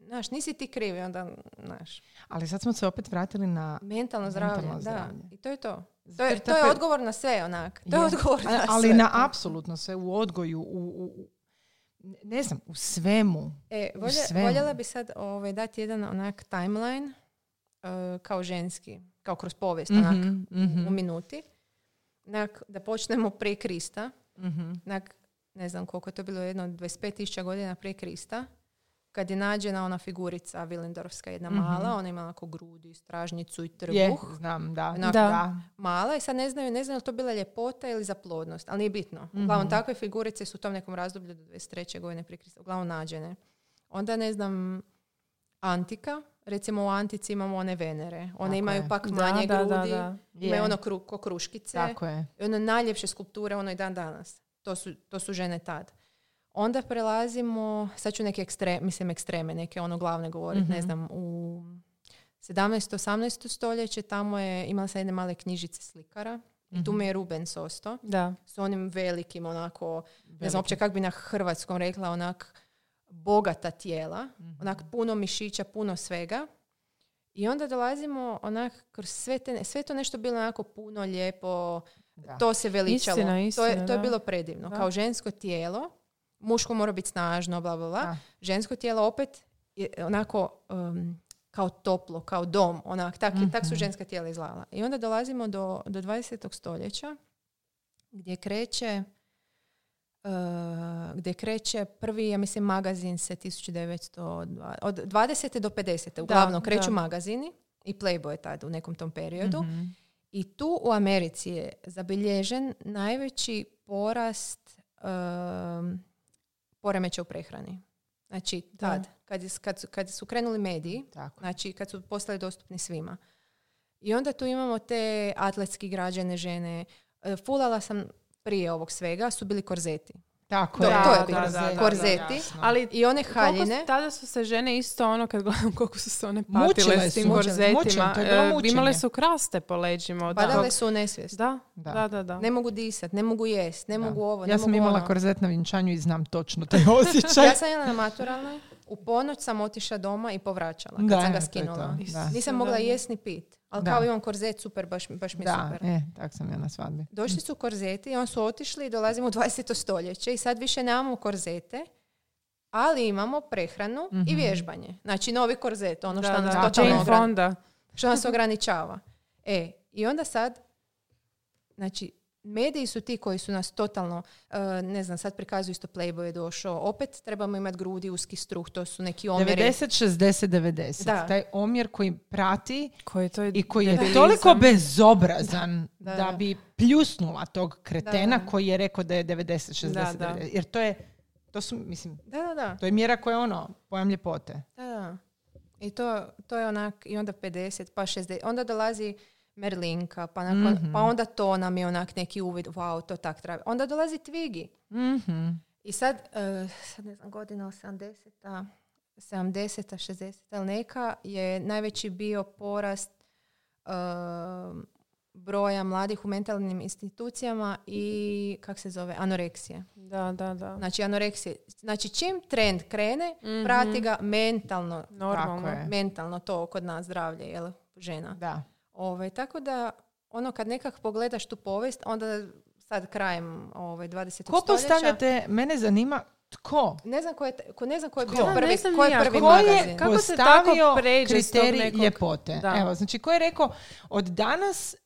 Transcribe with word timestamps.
znaš, 0.00 0.30
nisi 0.30 0.52
ti 0.54 0.66
kriv 0.66 0.96
i 0.96 1.00
onda, 1.00 1.28
znaš, 1.58 2.02
Ali 2.28 2.48
sad 2.48 2.60
smo 2.62 2.72
se 2.72 2.86
opet 2.86 3.10
vratili 3.10 3.46
na... 3.46 3.78
mentalno 3.82 4.30
zdravlje, 4.30 4.54
Mentalno 4.56 4.74
da. 4.74 4.80
zdravlje. 4.80 5.20
I 5.30 5.36
to 5.36 5.48
je 5.48 5.56
to. 5.56 5.84
To 6.16 6.24
je, 6.24 6.38
to 6.38 6.56
je 6.56 6.70
odgovor 6.70 7.00
na 7.00 7.12
sve, 7.12 7.44
onak. 7.44 7.82
To 7.82 7.96
je, 7.96 8.00
Je. 8.00 8.06
odgovor 8.06 8.44
na 8.44 8.64
Ali 8.68 8.82
sve. 8.82 8.94
na 8.94 9.10
apsolutno 9.14 9.76
sve, 9.76 9.94
u 9.94 10.14
odgoju, 10.14 10.60
u, 10.60 10.64
u, 10.64 11.04
u- 11.16 11.28
ne 12.24 12.42
znam, 12.42 12.60
u 12.66 12.74
svemu. 12.74 13.52
E, 13.70 13.90
u 13.94 14.00
volje- 14.00 14.12
svemu. 14.12 14.46
voljela 14.46 14.74
bi 14.74 14.84
sad 14.84 15.10
ovaj, 15.16 15.52
dati 15.52 15.80
jedan 15.80 16.04
onak 16.04 16.44
timeline 16.44 17.12
eh, 17.82 17.88
kao 18.18 18.42
ženski, 18.42 19.00
kao 19.22 19.36
kroz 19.36 19.54
povijest, 19.54 19.90
onak, 19.92 20.16
Mhm, 20.16 20.42
mhm, 20.52 20.86
u 20.86 20.90
minuti. 20.90 21.42
Onak, 22.26 22.62
da 22.68 22.80
počnemo 22.80 23.30
prije 23.30 23.56
Krista. 23.56 24.10
mhm. 24.38 24.72
Onak, 24.86 25.14
ne 25.54 25.68
znam 25.68 25.86
koliko 25.86 26.08
je 26.08 26.14
to 26.14 26.22
bilo, 26.22 26.40
jedno 26.40 26.64
25.000 26.64 27.42
godina 27.42 27.74
prije 27.74 27.94
Krista. 27.94 28.46
Kad 29.12 29.30
je 29.30 29.36
nađena 29.36 29.84
ona 29.84 29.98
figurica 29.98 30.64
Vilendorfska, 30.64 31.30
jedna 31.30 31.50
Mhm. 31.50 31.58
mala, 31.58 31.94
ona 31.94 32.08
je 32.08 32.10
imala 32.10 32.28
ako 32.28 32.46
grudi, 32.46 32.94
stražnicu 32.94 33.64
i 33.64 33.68
trbuh. 33.70 33.96
Je, 33.96 34.16
znam, 34.32 34.74
da. 34.74 34.88
Onak, 34.88 35.12
Da. 35.12 35.56
mala 35.76 36.16
i 36.16 36.20
sad 36.20 36.36
ne 36.36 36.50
znaju, 36.50 36.70
ne 36.70 36.84
znaju 36.84 36.96
li 36.96 37.02
to 37.02 37.12
bila 37.12 37.32
ljepota 37.34 37.88
ili 37.88 38.04
za 38.04 38.14
plodnost, 38.14 38.68
ali 38.68 38.78
nije 38.78 38.90
bitno. 38.90 39.20
Uglavnom, 39.24 39.60
Mhm. 39.60 39.70
takve 39.70 39.94
figurice 39.94 40.44
su 40.44 40.56
u 40.56 40.60
tom 40.60 40.72
nekom 40.72 40.94
razdoblju 40.94 41.28
do 41.28 41.42
23. 41.42 42.00
godine 42.00 42.22
prije 42.22 42.38
Krista, 42.38 42.60
uglavnom 42.60 42.88
nađene. 42.88 43.36
Onda, 43.88 44.16
ne 44.16 44.32
znam, 44.32 44.82
antika, 45.60 46.22
recimo 46.44 46.84
u 46.84 46.88
antici 46.88 47.32
imamo 47.32 47.56
one 47.56 47.76
venere. 47.76 48.18
One 48.18 48.32
Tako 48.40 48.54
imaju 48.54 48.82
je. 48.82 48.88
pak 48.88 49.06
Da, 49.08 49.14
manje 49.16 49.46
da, 49.46 49.56
da, 49.56 49.64
grudi, 49.66 49.90
da. 49.90 50.16
imaju 50.36 50.54
Je. 50.54 50.62
ono 50.62 50.76
kru, 50.76 50.98
ko 51.00 51.18
kruškice. 51.18 51.72
Tako 51.72 52.06
je. 52.06 52.26
I 52.38 52.44
one 52.44 52.58
najljepše 52.58 53.06
skulpture, 53.06 53.56
ono 53.56 53.70
i 53.70 53.74
dan 53.74 53.94
danas. 53.94 54.42
To 54.62 54.74
su, 54.74 54.94
to 54.96 55.18
su 55.18 55.32
žene 55.32 55.58
tad. 55.58 55.92
Onda 56.52 56.82
prelazimo, 56.82 57.88
sad 57.96 58.14
ću 58.14 58.22
neke 58.22 58.42
ekstre, 58.42 58.78
mislim 58.82 59.10
ekstreme, 59.10 59.54
neke 59.54 59.80
ono 59.80 59.98
glavne 59.98 60.30
govoriti, 60.30 60.64
ne 60.64 60.76
Mhm. 60.76 60.82
znam, 60.82 61.08
u 61.10 61.62
17. 62.40 62.56
18. 62.92 63.08
stoljeće 63.48 64.02
tamo 64.02 64.38
je, 64.38 64.66
imala 64.66 64.88
sam 64.88 64.98
jedne 65.00 65.12
male 65.12 65.34
knjižice 65.34 65.82
slikara 65.82 66.40
i 66.70 66.84
tu 66.84 66.90
Mhm. 66.90 66.98
mi 66.98 67.06
je 67.06 67.12
Rubens 67.12 67.56
ostao 67.56 67.98
Da. 68.02 68.34
s 68.46 68.58
onim 68.58 68.88
velikim 68.88 69.46
onako, 69.46 70.02
ne 70.18 70.28
Veliki. 70.28 70.50
znam 70.50 70.58
uopće 70.58 70.76
kako 70.76 70.94
bi 70.94 71.00
na 71.00 71.10
hrvatskom 71.10 71.76
rekla, 71.76 72.10
onak 72.10 72.54
bogata 73.06 73.70
tijela, 73.70 74.24
Mhm. 74.38 74.60
onak 74.60 74.82
puno 74.90 75.14
mišića, 75.14 75.64
puno 75.64 75.96
svega. 75.96 76.46
I 77.34 77.48
onda 77.48 77.66
dolazimo 77.66 78.38
onak 78.42 78.84
kroz 78.92 79.08
sve, 79.08 79.38
te, 79.38 79.64
sve 79.64 79.82
to 79.82 79.94
nešto 79.94 80.18
bilo 80.18 80.36
onako 80.36 80.62
puno 80.62 81.00
lijepo, 81.02 81.80
Da. 82.16 82.38
to 82.38 82.54
se 82.54 82.68
veličalo. 82.68 83.16
Istina, 83.16 83.32
to, 83.32 83.36
je, 83.36 83.46
istina, 83.72 83.86
to 83.86 83.92
je 83.92 83.98
bilo 83.98 84.18
predivno. 84.18 84.68
Da. 84.68 84.76
Kao 84.76 84.90
žensko 84.90 85.30
tijelo, 85.30 85.90
muško 86.40 86.74
mora 86.74 86.92
biti 86.92 87.08
snažno, 87.08 87.60
bla, 87.60 87.76
bla, 87.76 87.88
bla. 87.88 88.02
Da. 88.02 88.16
Žensko 88.40 88.76
tijelo 88.76 89.06
opet 89.06 89.44
je 89.76 89.88
onako 89.98 90.60
um, 90.68 91.20
kao 91.50 91.68
toplo, 91.68 92.20
kao 92.20 92.44
dom. 92.44 92.82
Onak, 92.84 93.18
tak, 93.18 93.34
tak 93.52 93.64
su 93.66 93.72
Mhm. 93.74 93.78
ženska 93.78 94.04
tijela 94.04 94.28
izgledala. 94.28 94.64
I 94.70 94.82
onda 94.84 94.98
dolazimo 94.98 95.48
do, 95.48 95.82
do 95.86 96.00
20. 96.02 96.54
stoljeća 96.54 97.16
gdje 98.12 98.36
kreće 98.36 99.02
uh, 100.24 100.30
gdje 101.14 101.34
kreće 101.34 101.84
prvi, 101.84 102.28
ja 102.28 102.38
mislim, 102.38 102.64
magazin 102.64 103.18
se 103.18 103.36
1900, 103.36 104.76
od 104.82 104.98
20. 105.06 105.58
do 105.58 105.68
50. 105.68 106.20
Uglavnom, 106.22 106.62
kreću 106.62 106.84
da. 106.84 106.90
magazini 106.90 107.52
i 107.84 107.94
Playboy 107.94 108.30
je 108.30 108.36
tad 108.36 108.64
u 108.64 108.70
nekom 108.70 108.94
tom 108.94 109.10
periodu. 109.10 109.62
Mhm. 109.62 109.82
I 110.32 110.44
tu 110.44 110.78
u 110.82 110.92
Americi 110.92 111.50
je 111.50 111.72
zabilježen 111.86 112.74
najveći 112.80 113.64
porast 113.84 114.80
um, 115.02 116.04
poremeća 116.80 117.22
u 117.22 117.24
prehrani. 117.24 117.82
Znači, 118.28 118.60
tad, 118.60 119.08
kad, 119.24 119.42
je- 119.42 119.50
kad, 119.60 119.78
su, 119.78 119.86
kad 119.88 120.10
su 120.10 120.26
krenuli 120.26 120.58
mediji, 120.58 121.04
Tako. 121.12 121.40
znači 121.40 121.72
kad 121.72 121.90
su 121.90 122.02
postali 122.02 122.38
dostupni 122.38 122.78
svima. 122.78 123.16
I 124.00 124.14
onda 124.14 124.32
tu 124.32 124.44
imamo 124.46 124.78
te 124.78 125.32
atletski 125.36 125.88
građane 125.88 126.36
žene. 126.36 126.84
E, 127.22 127.36
Fulala 127.36 127.80
sam 127.80 128.04
prije 128.42 128.72
ovog 128.72 128.90
svega, 128.90 129.30
su 129.30 129.44
bili 129.44 129.62
korzeti. 129.62 130.12
Tako 130.50 130.78
To- 130.78 130.84
je. 130.84 131.02
to 131.04 131.10
je 131.10 131.18
Da, 131.18 131.24
bilo. 131.26 131.40
da, 131.40 131.48
da, 131.50 131.60
da, 131.64 131.78
Korzeti. 131.78 132.40
Ali 132.60 132.88
I 132.90 133.04
one 133.04 133.22
haljine. 133.24 133.80
su- 133.80 133.86
tada 133.86 134.10
su 134.10 134.26
se 134.26 134.44
žene 134.44 134.78
isto 134.78 135.06
ono 135.06 135.26
kad 135.26 135.42
gledam 135.42 135.72
koliko 135.72 135.98
su 135.98 136.10
se 136.10 136.26
one 136.26 136.42
Mučile 136.48 136.66
patile 136.68 137.10
s 137.10 137.14
tim 137.14 137.22
su. 137.22 137.30
korzetima. 137.30 137.78
Mučenje, 137.78 138.04
to 138.14 138.20
je 138.20 138.26
bilo 138.26 138.60
E. 138.60 138.68
Imale 138.68 138.94
su 138.94 139.08
kraste 139.10 139.60
po 139.60 139.76
leđima. 139.76 140.28
od 140.28 140.36
Padale 140.36 140.70
su 140.70 140.86
u 140.86 140.92
nesvijest. 140.92 141.36
Da, 141.36 141.58
Da. 141.74 141.92
da, 141.92 142.08
da. 142.08 142.22
da. 142.24 142.40
Ne 142.40 142.50
mogu 142.50 142.70
disat, 142.70 143.12
ne 143.12 143.22
mogu 143.22 143.46
jest, 143.46 143.88
ne 143.88 143.98
Da. 143.98 144.04
mogu 144.04 144.22
ovo, 144.22 144.46
ne 144.46 144.52
Ja 144.52 144.58
sam 144.58 144.62
mogu 144.62 144.76
imala 144.76 144.94
ono. 144.94 145.06
korzet 145.06 145.40
na 145.40 145.48
vinčanju 145.48 145.92
i 145.92 145.98
znam 145.98 146.24
točno 146.24 146.66
taj 146.66 146.80
osjećaj. 147.00 147.46
Ja 147.46 147.54
sam 147.54 147.68
imala 147.68 147.86
na 147.86 147.92
maturalnoj, 147.94 148.58
u 148.86 148.96
ponoć 148.96 149.40
sam 149.40 149.60
otišla 149.60 149.98
doma 149.98 150.32
i 150.32 150.38
povraćala 150.38 150.96
kad 150.98 151.06
Da, 151.06 151.20
sam 151.20 151.32
ga 151.32 151.40
to. 151.40 151.46
skinula. 151.46 151.96
Nisam 152.34 152.54
mogla 152.56 152.76
jest 152.78 153.08
ni 153.08 153.16
pit. 153.16 153.59
Ali 153.70 153.84
Da. 153.84 153.90
kao 153.90 154.04
imam 154.04 154.20
korzet, 154.20 154.60
super, 154.60 154.86
baš, 154.86 155.08
baš 155.10 155.34
mi 155.34 155.40
je 155.40 155.44
Da, 155.44 155.70
super. 155.72 155.88
e, 155.88 156.00
tak 156.16 156.32
sam 156.32 156.50
ja 156.50 156.58
na 156.58 156.68
svadbi. 156.68 157.06
Došli 157.12 157.40
su 157.40 157.54
korzeti 157.54 158.10
i 158.10 158.16
on 158.16 158.26
su 158.26 158.42
otišli 158.42 158.86
i 158.86 158.90
dolazimo 158.90 159.26
u 159.26 159.30
20. 159.30 159.74
stoljeće 159.74 160.34
i 160.34 160.38
sad 160.38 160.58
više 160.58 160.82
nemamo 160.82 161.16
korzete, 161.16 161.84
ali 162.70 163.08
imamo 163.08 163.40
prehranu 163.40 164.08
i 164.12 164.16
Mhm. 164.16 164.36
vježbanje. 164.36 164.98
Znači 165.02 165.32
novi 165.32 165.54
korzet, 165.56 166.04
ono 166.04 166.22
što 166.22 166.32
nas 166.32 166.54
da. 166.54 166.62
totalno 166.62 166.90
Jane 166.90 167.02
ogra- 167.02 167.18
Fonda. 167.18 167.54
što 167.94 168.08
nas 168.08 168.24
ograničava. 168.24 168.98
E, 169.44 169.70
i 169.92 170.06
onda 170.06 170.24
sad, 170.24 170.58
znači, 171.70 172.12
mediji 172.42 172.86
su 172.86 173.00
ti 173.00 173.16
koji 173.16 173.38
su 173.38 173.52
nas 173.52 173.70
totalno, 173.70 174.22
e, 174.50 174.58
ne 174.82 175.04
znam, 175.04 175.18
sad 175.18 175.36
prikazuju 175.36 175.72
isto 175.72 175.86
Playboy 175.88 176.22
je 176.22 176.32
došao, 176.32 176.78
opet 176.78 177.22
trebamo 177.24 177.56
imati 177.56 177.78
grudi, 177.78 178.10
uski 178.10 178.36
struh, 178.36 178.70
to 178.70 178.84
su 178.84 179.02
neki 179.02 179.28
omjeri. 179.28 179.62
90, 179.62 180.04
60, 180.04 180.46
90. 180.48 181.04
Da. 181.04 181.26
Taj 181.26 181.42
omjer 181.52 181.88
koji 181.88 182.12
prati 182.18 182.90
Koji 183.04 183.28
to 183.28 183.42
je 183.42 183.52
i 183.54 183.62
koji 183.62 183.86
je 183.86 184.12
toliko 184.14 184.54
bezobrazan 184.54 185.88
Da, 185.98 186.14
da, 186.16 186.24
da. 186.24 186.36
bi 186.36 186.56
pljusnula 186.76 187.46
tog 187.46 187.78
kretena 187.82 188.38
Da. 188.38 188.46
koji 188.46 188.66
je 188.66 188.76
rekao 188.76 189.04
da 189.04 189.14
je 189.14 189.24
90, 189.24 189.86
60, 189.86 189.92
Da, 189.92 190.12
da. 190.18 190.34
90. 190.34 190.50
Jer 190.54 190.64
to 190.64 190.80
je, 190.80 190.94
to 191.50 191.60
su, 191.60 191.76
mislim, 191.76 192.18
Da, 192.26 192.38
da, 192.38 192.54
da. 192.54 192.76
to 192.76 192.86
je 192.86 192.92
mjera 192.92 193.16
koja 193.16 193.34
je 193.34 193.38
ono, 193.42 193.68
pojam 193.88 194.10
ljepote. 194.10 194.62
Da, 194.76 194.82
da. 194.84 195.16
I 195.80 195.90
to, 195.90 196.26
to 196.46 196.58
je 196.58 196.68
onak, 196.68 196.94
i 197.04 197.18
onda 197.18 197.32
50, 197.32 197.90
pa 197.94 198.02
60. 198.02 198.38
Onda 198.44 198.64
dolazi 198.64 199.14
Merlinka, 199.60 200.26
pa, 200.26 200.44
nakon, 200.44 200.72
Mhm. 200.74 200.92
pa 200.92 201.00
onda 201.00 201.24
to 201.26 201.56
nam 201.56 201.78
je 201.78 201.86
onak 201.86 202.16
neki 202.16 202.40
uvid, 202.42 202.66
wow, 202.66 203.02
to 203.02 203.16
tak 203.16 203.40
treba. 203.40 203.62
Onda 203.66 203.86
dolazi 203.86 204.18
Twiggy. 204.18 204.68
Mhm. 204.90 205.48
I 205.82 205.92
sad, 205.92 206.16
eh, 206.32 206.68
sad 206.84 207.04
ne 207.04 207.14
znam, 207.14 207.30
godina 207.30 207.66
80-a, 207.66 208.64
70-a, 209.18 209.96
60-a 209.96 210.32
ili 210.52 210.66
neka, 210.66 211.14
je 211.24 211.60
najveći 211.60 212.10
bio 212.10 212.42
porast 212.44 213.10
eh, 213.86 213.90
broja 215.34 215.84
mladih 215.84 216.24
u 216.24 216.28
mentalnim 216.28 216.80
institucijama 216.80 217.76
i, 217.86 218.08
kak 218.60 218.78
se 218.78 218.90
zove, 218.90 219.14
anoreksije. 219.18 219.84
Da, 219.94 220.32
da, 220.32 220.54
da. 220.54 220.76
Znači, 220.76 221.02
anoreksije. 221.02 221.56
Znači, 221.70 222.08
čim 222.08 222.40
trend 222.40 222.82
krene, 222.82 223.34
Mhm. 223.36 223.64
prati 223.64 224.00
ga 224.00 224.18
mentalno, 224.20 225.04
Normalno. 225.10 225.62
Tako 225.62 225.78
je. 225.78 225.86
mentalno 225.86 226.38
to 226.38 226.66
kod 226.66 226.84
nas 226.84 227.04
zdravlje, 227.04 227.44
jel, 227.44 227.70
žena. 227.96 228.34
Da. 228.34 228.62
Ovaj, 228.92 229.30
tako 229.30 229.60
da, 229.60 229.90
ono, 230.30 230.52
kad 230.52 230.68
nekak 230.68 231.00
pogledaš 231.00 231.46
tu 231.46 231.56
povijest, 231.56 232.02
onda 232.06 232.26
sad 232.78 233.06
krajem 233.10 233.70
ovaj, 233.74 234.08
20. 234.08 234.42
Ko 234.50 234.60
stoljeća... 234.60 234.88
postavljate, 234.88 235.44
mene 235.48 235.78
zanima 235.78 236.24
tko? 236.50 236.96
Ne 237.04 237.22
znam 237.22 237.34
ko 237.34 237.46
je, 237.46 237.52
ko, 237.74 237.86
ne 237.86 237.98
znam 237.98 238.10
ko 238.10 238.20
je 238.20 238.26
Tko? 238.26 238.36
bio 238.36 238.44
prvi, 238.54 238.68
ne 238.70 238.76
znam 238.76 238.96
ko 238.96 239.04
je 239.04 239.18
prvi 239.20 239.40
Ko 239.40 239.46
magazin. 239.46 239.90
je 239.90 239.96
Kako 239.96 240.18
se 240.18 240.36
tako 240.36 240.96
pređe 240.96 241.42
s 241.42 241.50
tog 241.50 241.60
kriterij 241.60 241.84
nekog- 241.84 242.00
ljepote? 242.00 242.58
Da. 242.62 242.74
Evo, 242.78 242.94
znači 242.94 243.18
ko 243.18 243.32
je 243.32 243.38
rekao 243.38 243.72
od 244.08 244.24
danas 244.24 244.94
e, 244.94 244.98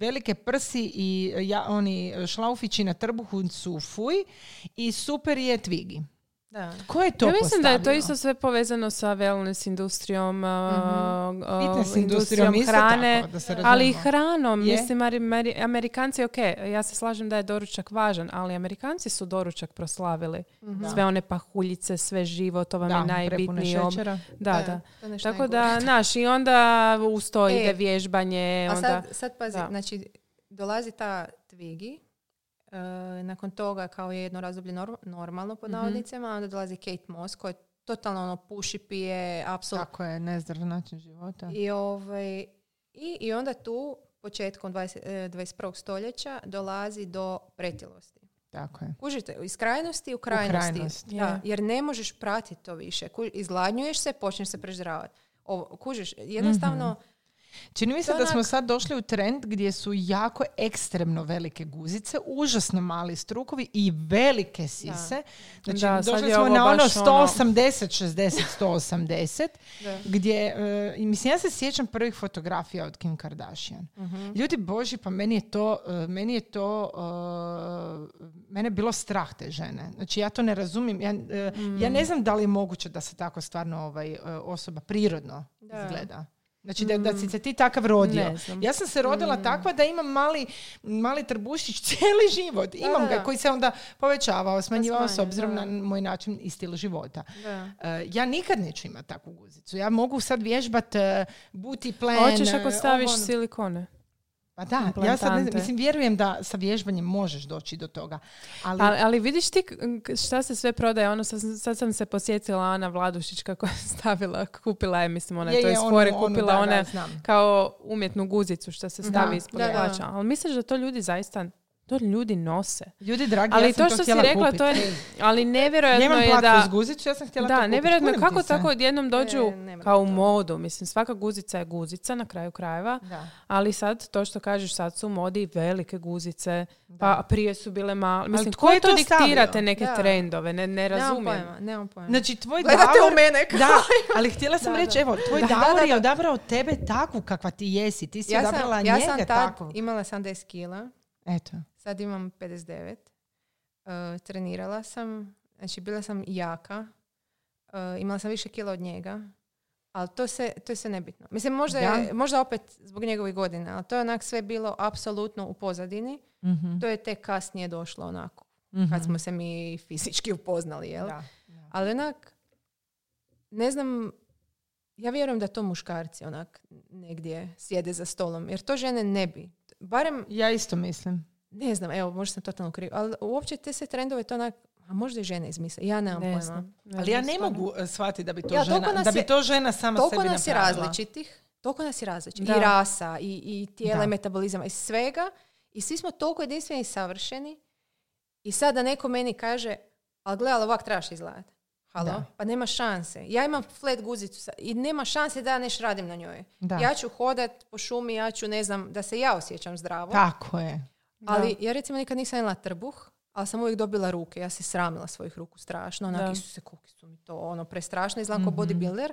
velike 0.00 0.34
prsi 0.34 0.92
i 0.94 1.34
ja, 1.38 1.64
oni 1.68 2.14
šlaufići 2.26 2.84
na 2.84 2.94
trbuhu 2.94 3.48
su 3.48 3.80
fuj 3.80 4.14
i 4.76 4.92
super 4.92 5.38
je 5.38 5.58
tvigi. 5.58 6.02
Da. 6.54 6.72
Ko 6.86 7.02
je 7.02 7.10
to 7.10 7.26
ja 7.26 7.32
mislim 7.42 7.62
da 7.62 7.68
je 7.68 7.74
to 7.74 7.78
postavio? 7.78 7.98
isto 7.98 8.16
sve 8.16 8.34
povezano 8.34 8.90
sa 8.90 9.08
wellness 9.16 9.68
industrijom, 9.68 10.44
a, 10.44 10.48
a, 11.46 11.60
Fitness 11.60 11.96
industrijom 11.96 12.54
isto 12.54 12.72
hrane, 12.72 13.20
tako, 13.20 13.32
da 13.32 13.40
se 13.40 13.56
ali 13.64 13.88
i 13.88 13.92
hranom. 13.92 14.66
Je. 14.66 14.72
Mislim, 14.76 14.98
Mari- 14.98 15.64
Amerikanci, 15.64 16.24
ok, 16.24 16.38
ja 16.72 16.82
se 16.82 16.94
slažem 16.94 17.28
da 17.28 17.36
je 17.36 17.42
doručak 17.42 17.90
važan, 17.90 18.30
ali 18.32 18.54
Amerikanci 18.54 19.10
su 19.10 19.26
doručak 19.26 19.72
proslavili. 19.72 20.44
Mhm. 20.62 20.84
Sve 20.92 21.04
one 21.04 21.20
pahuljice, 21.20 21.96
sve 21.96 22.24
živo, 22.24 22.64
to 22.64 22.78
vam 22.78 22.88
Da, 22.88 22.96
je 22.96 23.04
najbitnije. 23.06 23.80
Da, 24.38 24.80
da. 25.02 25.08
nešto 25.08 25.32
Tako 25.32 25.46
da, 25.46 25.78
znaš, 25.80 26.16
i 26.16 26.26
onda 26.26 26.98
uz 27.10 27.30
to 27.30 27.48
E, 27.48 27.72
vježbanje. 27.72 28.68
A 28.70 28.74
onda, 28.76 28.88
sad, 28.88 29.04
sad 29.10 29.38
pazi, 29.38 29.58
da. 29.58 29.66
znači, 29.70 30.06
dolazi 30.50 30.90
ta 30.90 31.26
Twiggy, 31.52 32.03
e, 32.74 32.78
nakon 33.22 33.50
toga 33.50 33.88
kao 33.88 34.12
je 34.12 34.22
jedno 34.22 34.40
razdoblje 34.40 34.72
nor- 34.72 34.96
normalno 35.02 35.56
pod 35.56 35.70
Mhm. 35.70 35.72
navodnicima, 35.72 36.28
onda 36.28 36.46
dolazi 36.46 36.76
Kate 36.76 37.04
Moss 37.08 37.34
koja 37.34 37.52
totalno 37.84 38.22
ono 38.22 38.36
puši, 38.38 38.78
pije, 38.78 39.44
apsolutno. 39.46 39.84
Tako 39.84 40.04
je, 40.04 40.20
nezdrav 40.20 40.66
način 40.66 40.98
života. 40.98 41.50
I, 41.52 41.70
ovaj, 41.70 42.40
i, 42.94 43.16
I 43.20 43.32
onda 43.32 43.54
tu, 43.54 43.96
početkom 44.20 44.72
20, 44.72 44.98
e, 45.02 45.28
21. 45.28 45.74
stoljeća, 45.74 46.40
dolazi 46.44 47.06
do 47.06 47.38
pretilosti. 47.56 48.20
Tako 48.50 48.84
je. 48.84 48.94
Kužite, 49.00 49.36
iz 49.42 49.56
krajnosti 49.56 50.14
u 50.14 50.18
krajnosti. 50.18 50.72
krajnost, 50.72 51.08
da, 51.08 51.16
je. 51.16 51.40
jer 51.44 51.62
ne 51.62 51.82
možeš 51.82 52.12
pratiti 52.12 52.62
to 52.62 52.74
više. 52.74 53.08
Ku- 53.08 53.24
Izgladnjuješ 53.24 53.98
se, 53.98 54.12
počneš 54.12 54.48
se 54.48 54.60
preždravati. 54.60 55.14
Ovo, 55.44 55.64
kužiš, 55.66 56.14
jednostavno, 56.18 56.96
Čini 57.72 57.94
mi 57.94 58.02
se 58.02 58.12
To 58.12 58.18
da 58.18 58.26
smo 58.26 58.42
sad 58.42 58.64
došli 58.64 58.96
u 58.96 59.02
trend 59.02 59.46
gdje 59.46 59.72
su 59.72 59.92
jako 59.94 60.44
ekstremno 60.58 61.22
velike 61.22 61.64
guzice, 61.64 62.18
užasno 62.26 62.80
mali 62.80 63.16
strukovi 63.16 63.68
i 63.72 63.92
velike 63.92 64.68
sise. 64.68 65.22
Znači, 65.64 65.80
Da, 65.80 66.00
došli 66.02 66.32
smo 66.32 66.48
na 66.48 66.66
ono 66.66 66.76
baš 66.76 66.96
ono- 66.96 67.04
180, 67.06 67.88
60, 67.88 68.30
180, 68.50 69.48
Da. 69.80 69.98
gdje, 70.04 70.54
i 70.96 71.06
mislim, 71.06 71.30
ja 71.30 71.38
se 71.38 71.50
sjećam 71.50 71.86
prvih 71.86 72.14
fotografija 72.14 72.86
od 72.86 72.96
Kim 72.96 73.16
Kardashian. 73.16 73.86
Mhm. 73.96 74.32
Ljudi 74.32 74.56
boži, 74.56 74.96
pa 74.96 75.10
meni 75.10 75.34
je 75.34 75.40
to, 75.42 75.78
e, 75.86 76.06
meni 76.06 76.34
je 76.34 76.40
to, 76.42 76.90
e, 76.90 78.24
mene 78.48 78.66
je 78.66 78.70
bilo 78.70 78.92
strah 78.92 79.34
te 79.34 79.50
žene. 79.50 79.90
Znači, 79.94 80.20
ja 80.20 80.30
to 80.30 80.42
ne 80.42 80.54
razumijem. 80.54 81.00
Ja, 81.00 81.10
e, 81.10 81.52
ja 81.74 81.88
Mm. 81.88 81.92
ne 81.92 82.04
znam 82.04 82.22
da 82.22 82.34
li 82.34 82.42
je 82.42 82.46
moguće 82.48 82.88
da 82.88 83.00
se 83.00 83.16
tako 83.16 83.40
stvarno 83.40 83.78
ovaj, 83.78 84.16
osoba 84.44 84.80
prirodno 84.80 85.44
Da. 85.60 85.84
izgleda. 85.84 86.26
Znači 86.64 86.84
da, 86.84 86.98
da 86.98 87.18
si 87.18 87.28
se 87.28 87.38
ti 87.38 87.52
takav 87.52 87.86
rodio. 87.86 88.34
Ja 88.60 88.72
sam 88.72 88.86
se 88.86 89.02
rodila 89.02 89.36
takva 89.36 89.72
da 89.72 89.84
imam 89.84 90.06
mali, 90.06 90.46
mali 90.82 91.24
trbušić 91.24 91.80
cijeli 91.86 92.28
život. 92.34 92.74
Imam 92.74 93.02
da, 93.02 93.08
ga 93.08 93.14
da. 93.14 93.22
koji 93.22 93.36
se 93.36 93.50
onda 93.50 93.70
povećavao, 93.98 94.62
smanjivao 94.62 95.08
s 95.08 95.18
obzirom 95.18 95.54
da. 95.54 95.64
na 95.64 95.82
moj 95.82 96.00
način 96.00 96.38
i 96.42 96.50
stil 96.50 96.76
života. 96.76 97.22
E, 97.82 98.06
ja 98.12 98.24
nikad 98.24 98.58
neću 98.58 98.86
imati 98.86 99.08
takvu 99.08 99.32
guzicu. 99.32 99.76
Ja 99.76 99.90
mogu 99.90 100.20
sad 100.20 100.42
vježbat 100.42 100.94
uh, 100.94 101.00
booty 101.52 101.92
plan. 101.92 102.30
Hoćeš 102.30 102.54
ako 102.54 102.68
e, 102.68 102.72
staviš 102.72 103.10
ovo, 103.10 103.18
silikone. 103.18 103.86
Pa 104.54 104.64
da, 104.64 104.76
ja 104.76 104.82
sad 104.92 105.04
ne, 105.04 105.06
implantante. 105.08 105.58
mislim, 105.58 105.76
vjerujem 105.76 106.16
da 106.16 106.38
sa 106.42 106.56
vježbanjem 106.56 107.04
možeš 107.04 107.42
doći 107.42 107.76
do 107.76 107.86
toga. 107.88 108.18
Ali, 108.64 108.82
Ali, 108.82 108.98
ali 109.00 109.20
vidiš 109.20 109.50
ti 109.50 109.62
šta 110.26 110.42
se 110.42 110.56
sve 110.56 110.72
prodaje, 110.72 111.10
ono 111.10 111.24
sad, 111.24 111.40
sad 111.60 111.78
sam 111.78 111.92
se 111.92 112.06
posjetila 112.06 112.64
Ana 112.64 112.88
Vladušić 112.88 113.42
kako 113.42 113.66
je 113.66 113.72
stavila, 113.98 114.46
kupila 114.46 115.02
je, 115.02 115.08
mislim 115.08 115.38
ona 115.38 115.50
je, 115.50 115.62
to 115.62 115.68
iz 115.68 115.78
fore, 115.90 116.10
onu, 116.14 116.26
kupila 116.26 116.58
ona 116.58 116.84
znam. 116.84 117.22
kao 117.26 117.76
umjetnu 117.84 118.26
guzicu 118.28 118.72
što 118.72 118.88
se 118.88 119.02
stavi 119.02 119.30
Da, 119.30 119.36
ispod 119.36 119.60
hlača. 119.60 120.04
Ali 120.06 120.24
misliš 120.26 120.54
da 120.54 120.62
to 120.62 120.76
ljudi 120.76 121.02
zaista, 121.02 121.44
to 121.86 121.98
ljudi 121.98 122.36
nose. 122.36 122.84
Ljudi 123.00 123.26
dragi, 123.26 123.52
Ali 123.54 123.66
ja 123.66 123.72
sam 123.72 123.84
to 123.84 123.88
to 123.88 123.88
što 123.88 123.96
si 123.96 124.02
htjela 124.02 124.22
rekla, 124.22 124.46
kupit. 124.46 124.58
to 124.58 124.66
je, 124.66 124.74
ali 125.20 125.42
Ja 125.42 125.46
nevjerojatno 125.46 126.04
imam 126.06 126.20
je 126.20 126.40
da... 126.42 126.62
s 126.62 126.70
guzicu, 126.70 127.08
ja 127.08 127.14
sam 127.14 127.28
htjela 127.28 127.48
to 127.48 127.54
Da, 127.54 127.58
kupit. 127.58 127.70
nevjerojatno 127.70 128.08
je 128.08 128.14
Kunim 128.14 128.28
kako 128.28 128.42
tako 128.44 128.68
odjednom 128.68 129.10
dođu 129.10 129.38
E, 129.70 129.80
kao 129.80 129.98
u 129.98 130.06
to. 130.06 130.12
modu. 130.12 130.58
Mislim, 130.58 130.86
svaka 130.86 131.12
guzica 131.14 131.58
je 131.58 131.64
guzica 131.64 132.14
na 132.14 132.24
kraju 132.26 132.50
krajeva. 132.50 132.98
Da. 133.00 133.26
Ali 133.46 133.72
sad, 133.72 134.08
to 134.08 134.24
što 134.24 134.40
kažeš, 134.40 134.74
sad 134.74 134.96
su 134.96 135.06
u 135.06 135.10
modi 135.10 135.48
velike 135.54 135.98
guzice, 135.98 136.66
Da. 136.88 136.98
pa 136.98 137.22
prije 137.24 137.54
su 137.54 137.70
bile 137.70 137.94
male. 137.94 138.28
Mislim, 138.28 138.52
tko 138.52 138.60
ko 138.60 138.72
je 138.72 138.80
to 138.80 138.88
to 138.88 138.94
diktira 138.94 139.18
stavio? 139.18 139.46
te 139.46 139.62
neke 139.62 139.84
Da. 139.84 139.94
trendove? 139.94 140.52
Ne, 140.52 140.66
ne 140.66 140.82
Nemam 140.82 140.98
razumijem. 141.00 141.24
pojma, 141.38 141.60
nemam 141.60 141.88
pojma. 141.88 142.08
Znači, 142.08 142.36
tvoj 142.36 142.62
Gledate 142.62 142.84
Davor... 142.94 143.12
u 143.12 143.14
mene 143.14 143.44
kao- 143.44 143.58
Da, 143.58 143.68
ali 144.16 144.30
htjela 144.30 144.58
sam 144.58 144.72
Da, 144.72 144.78
reći, 144.78 144.94
da. 144.94 145.00
evo, 145.00 145.16
tvoj 145.28 145.40
Da, 145.40 145.46
Davor 145.46 145.74
da, 145.74 145.80
je 145.80 145.88
da. 145.88 145.96
odabrao 145.96 146.36
tebe 146.38 146.76
takvu 146.78 147.22
kakva 147.22 147.50
ti 147.50 147.66
jesi. 147.66 148.06
Ti 148.06 148.22
si 148.22 148.32
ja 148.32 148.40
odabrala 148.40 148.76
sam, 148.76 148.86
ja 148.86 148.94
njega 148.94 149.06
sam 149.06 149.18
tad 149.18 149.26
takvu. 149.26 149.70
imala 149.74 150.00
70 150.02 150.44
kila, 150.44 150.88
Eto. 151.26 151.52
Sad 151.84 152.00
imam 152.00 152.30
59. 152.30 152.96
Uh, 153.84 153.90
trenirala 154.20 154.82
sam, 154.82 155.34
znači 155.56 155.80
bila 155.80 156.02
sam 156.02 156.24
jaka, 156.26 156.86
uh, 157.66 157.72
imala 157.98 158.18
sam 158.18 158.30
više 158.30 158.48
kila 158.48 158.72
od 158.72 158.80
njega, 158.80 159.20
ali 159.92 160.08
to, 160.08 160.26
se, 160.26 160.52
to 160.66 160.72
je 160.72 160.76
sve 160.76 160.90
nebitno. 160.90 161.26
Mislim, 161.30 161.52
možda, 161.52 161.78
je, 161.78 162.06
Da. 162.06 162.14
možda 162.14 162.40
opet 162.40 162.60
zbog 162.80 163.04
njegovih 163.04 163.34
godina, 163.34 163.74
ali 163.74 163.84
to 163.84 163.94
je 163.94 164.00
onak 164.00 164.22
sve 164.22 164.42
bilo 164.42 164.74
apsolutno 164.78 165.46
u 165.46 165.54
pozadini. 165.54 166.18
Mhm. 166.44 166.78
To 166.78 166.86
je 166.86 166.96
tek 166.96 167.20
kasnije 167.20 167.68
došlo 167.68 168.06
onako, 168.06 168.44
Mhm. 168.72 168.90
kad 168.90 169.04
smo 169.04 169.18
se 169.18 169.32
mi 169.32 169.78
fizički 169.78 170.32
upoznali, 170.32 170.88
jel? 170.88 171.06
Da, 171.06 171.22
da. 171.46 171.68
Ali 171.70 171.90
onak, 171.90 172.34
ne 173.50 173.70
znam, 173.70 174.12
ja 174.96 175.10
vjerujem 175.10 175.38
da 175.38 175.46
to 175.46 175.62
muškarci 175.62 176.24
onak 176.24 176.60
negdje 176.90 177.54
sjede 177.58 177.92
za 177.92 178.04
stolom, 178.04 178.48
jer 178.48 178.60
to 178.60 178.76
žene 178.76 179.04
ne 179.04 179.26
bi. 179.26 179.50
Barem, 179.80 180.26
Ja 180.28 180.50
isto 180.50 180.76
mislim. 180.76 181.33
Ne 181.56 181.74
znam, 181.74 181.90
evo, 181.90 182.10
možda 182.10 182.32
sam 182.32 182.42
totalno 182.42 182.72
krivo, 182.72 182.90
ali 182.94 183.14
uopće 183.20 183.56
te 183.56 183.72
se 183.72 183.86
trendove 183.86 184.22
to 184.22 184.34
onak, 184.34 184.54
a 184.80 184.92
možda 184.92 185.20
i 185.20 185.24
žene 185.24 185.48
izmisle, 185.48 185.86
ja 185.86 186.00
nemam 186.00 186.22
Ne 186.22 186.26
pojma. 186.26 186.40
znam. 186.42 186.74
Ne 186.84 186.98
Ali 186.98 187.10
ja 187.10 187.20
ne 187.20 187.32
stvarno. 187.32 187.50
mogu 187.50 187.72
e, 187.76 187.86
shvatiti 187.86 188.24
da 188.24 188.32
bi 188.32 188.42
to 188.42 188.54
Ja, 188.54 188.64
žena, 188.64 188.76
toliko 188.76 188.92
nas 188.92 189.04
da 189.04 189.10
bi 189.10 189.18
je- 189.18 189.26
to 189.26 189.42
žena 189.42 189.72
sama 189.72 189.98
Toliko 189.98 190.16
sebi 190.16 190.28
nas 190.28 190.46
je 190.46 190.54
napravila. 190.54 190.78
različitih, 190.78 191.40
toliko 191.60 191.82
nas 191.82 192.02
je 192.02 192.06
različitih. 192.06 192.46
Da. 192.46 192.56
I 192.56 192.60
rasa, 192.60 193.18
i, 193.20 193.32
i 193.44 193.68
tijela, 193.68 194.04
i 194.04 194.08
metabolizama, 194.08 194.64
i 194.64 194.70
svega. 194.70 195.30
I 195.72 195.80
svi 195.80 195.96
smo 195.96 196.10
toliko 196.10 196.42
jedinstveni 196.42 196.80
i 196.80 196.86
savršeni. 196.86 197.60
I 198.42 198.52
sad 198.52 198.74
da 198.74 198.82
neko 198.82 199.08
meni 199.08 199.32
kaže, 199.34 199.76
ali 200.22 200.36
gledaj, 200.36 200.54
ali 200.54 200.64
ovak 200.64 200.82
trebaš 200.82 201.12
izgledati. 201.12 201.52
Halo? 201.86 202.04
Da. 202.06 202.24
Pa 202.36 202.44
nema 202.44 202.66
šanse. 202.66 203.24
Ja 203.26 203.44
imam 203.44 203.62
flat 203.64 204.00
guzicu 204.00 204.40
sa- 204.40 204.52
i 204.58 204.74
nema 204.74 205.04
šanse 205.04 205.42
da 205.42 205.50
ja 205.50 205.58
nešto 205.58 205.82
radim 205.82 206.06
na 206.08 206.16
njoj. 206.16 206.44
Da. 206.60 206.74
Ja 206.76 206.94
ću 206.94 207.08
hodat 207.08 207.50
po 207.64 207.78
šumi, 207.78 208.14
ja 208.14 208.30
ću, 208.30 208.48
ne 208.48 208.64
znam, 208.64 208.92
da 208.92 209.02
se 209.02 209.18
ja 209.18 209.36
osjećam 209.36 209.78
zdravo. 209.78 210.12
Tako 210.12 210.58
je. 210.58 210.86
Ali 211.26 211.56
ja 211.60 211.72
recimo 211.72 211.98
nikad 211.98 212.16
nisam 212.16 212.38
imala 212.38 212.54
trbuh, 212.54 212.94
ali 213.32 213.46
sam 213.46 213.60
uvijek 213.60 213.78
dobila 213.78 214.10
ruke. 214.10 214.40
Ja 214.40 214.50
se 214.50 214.62
sramila 214.62 215.06
svojih 215.06 215.38
ruku 215.38 215.58
strašno. 215.58 216.08
Onak, 216.08 216.20
Da. 216.20 216.30
Isuse, 216.32 216.60
koliko 216.60 216.88
su 216.88 217.06
mi 217.06 217.16
to 217.16 217.38
ono, 217.38 217.64
prestrašno. 217.64 218.22
Izgledam 218.22 218.42
Mhm. 218.42 218.50
kao 218.50 218.64
bodybuilder. 218.64 219.12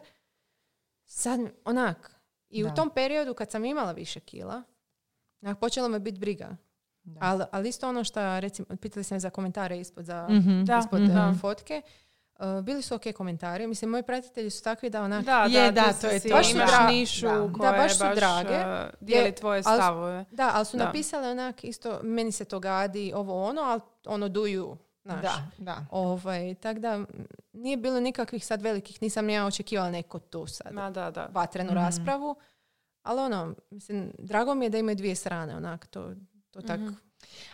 Sad, 1.06 1.40
onak. 1.66 2.16
I 2.50 2.64
Da. 2.64 2.70
u 2.70 2.76
tom 2.76 2.90
periodu 2.90 3.34
kad 3.34 3.52
sam 3.52 3.66
imala 3.66 3.92
više 3.92 4.20
kila, 4.20 4.64
onak, 5.42 5.60
počelo 5.60 5.88
me 5.88 6.00
biti 6.00 6.20
briga. 6.20 6.56
Da. 7.04 7.20
Ali, 7.22 7.44
ali 7.52 7.70
isto 7.70 7.90
ono 7.90 8.04
što, 8.04 8.40
recimo, 8.40 8.66
pitali 8.78 9.04
ste 9.04 9.16
me 9.16 9.20
za 9.20 9.30
komentare 9.30 9.80
ispod, 9.80 10.06
za, 10.06 10.28
Mhm. 10.30 10.64
Da, 10.64 10.80
ispod 10.80 11.02
mhm. 11.02 11.18
uh, 11.20 11.40
fotke. 11.40 11.82
Uh, 12.44 12.62
bili 12.62 12.82
su 12.82 12.96
ok 12.96 13.04
komentari. 13.12 13.68
Mislim, 13.68 13.92
moji 13.92 14.04
pratitelji 14.04 14.50
su 14.50 14.64
takvi 14.64 14.90
da 14.90 15.04
onak... 15.04 15.26
Da, 15.26 15.44
Je, 15.44 15.72
da, 15.72 15.82
da, 15.82 15.94
to 15.94 16.08
je 16.08 16.20
to. 16.20 16.30
Baš 16.30 16.52
su 16.52 16.58
dra- 16.58 16.90
nišu 16.90 17.26
da. 17.26 17.50
koja 17.52 17.72
Da, 17.72 17.78
je 17.78 17.84
baš 17.84 17.94
su 17.94 18.04
drage. 18.16 18.50
uh, 18.56 18.90
dijeli 19.02 19.26
Je, 19.26 19.36
tvoje 19.36 19.62
ali- 19.66 19.78
stavove. 19.78 20.26
Da, 20.32 20.52
ali 20.54 20.66
su 20.66 20.78
Da. 20.78 20.86
napisali 20.86 21.28
onak 21.28 21.64
isto, 21.64 22.00
meni 22.04 22.32
se 22.32 22.46
to 22.46 22.60
gadi, 22.60 23.14
ovo 23.16 23.44
ono, 23.44 23.62
ali 23.62 23.82
ono 24.06 24.30
do 24.30 24.42
you. 24.42 24.78
Znaš. 25.04 25.22
Da, 25.22 25.32
da. 25.58 25.86
Ovaj, 25.92 26.56
tak 26.56 26.80
da 26.80 27.00
nije 27.54 27.78
bilo 27.78 28.00
nikakvih 28.00 28.46
sad 28.46 28.62
velikih, 28.62 29.02
nisam 29.02 29.30
ja 29.30 29.46
očekivala 29.46 29.92
neko 29.92 30.20
tu 30.20 30.48
sad 30.48 30.74
Ma 30.74 30.90
da, 30.90 31.12
da. 31.12 31.28
vatrenu 31.28 31.72
Mhm. 31.72 31.78
raspravu. 31.78 32.36
Ali 33.04 33.22
ono, 33.22 33.56
mislim, 33.70 34.12
drago 34.20 34.56
mi 34.56 34.66
je 34.66 34.70
da 34.70 34.78
imaju 34.78 34.96
dvije 34.96 35.16
strane, 35.16 35.56
onak, 35.56 35.88
to, 35.88 36.12
to 36.52 36.62
tak... 36.62 36.80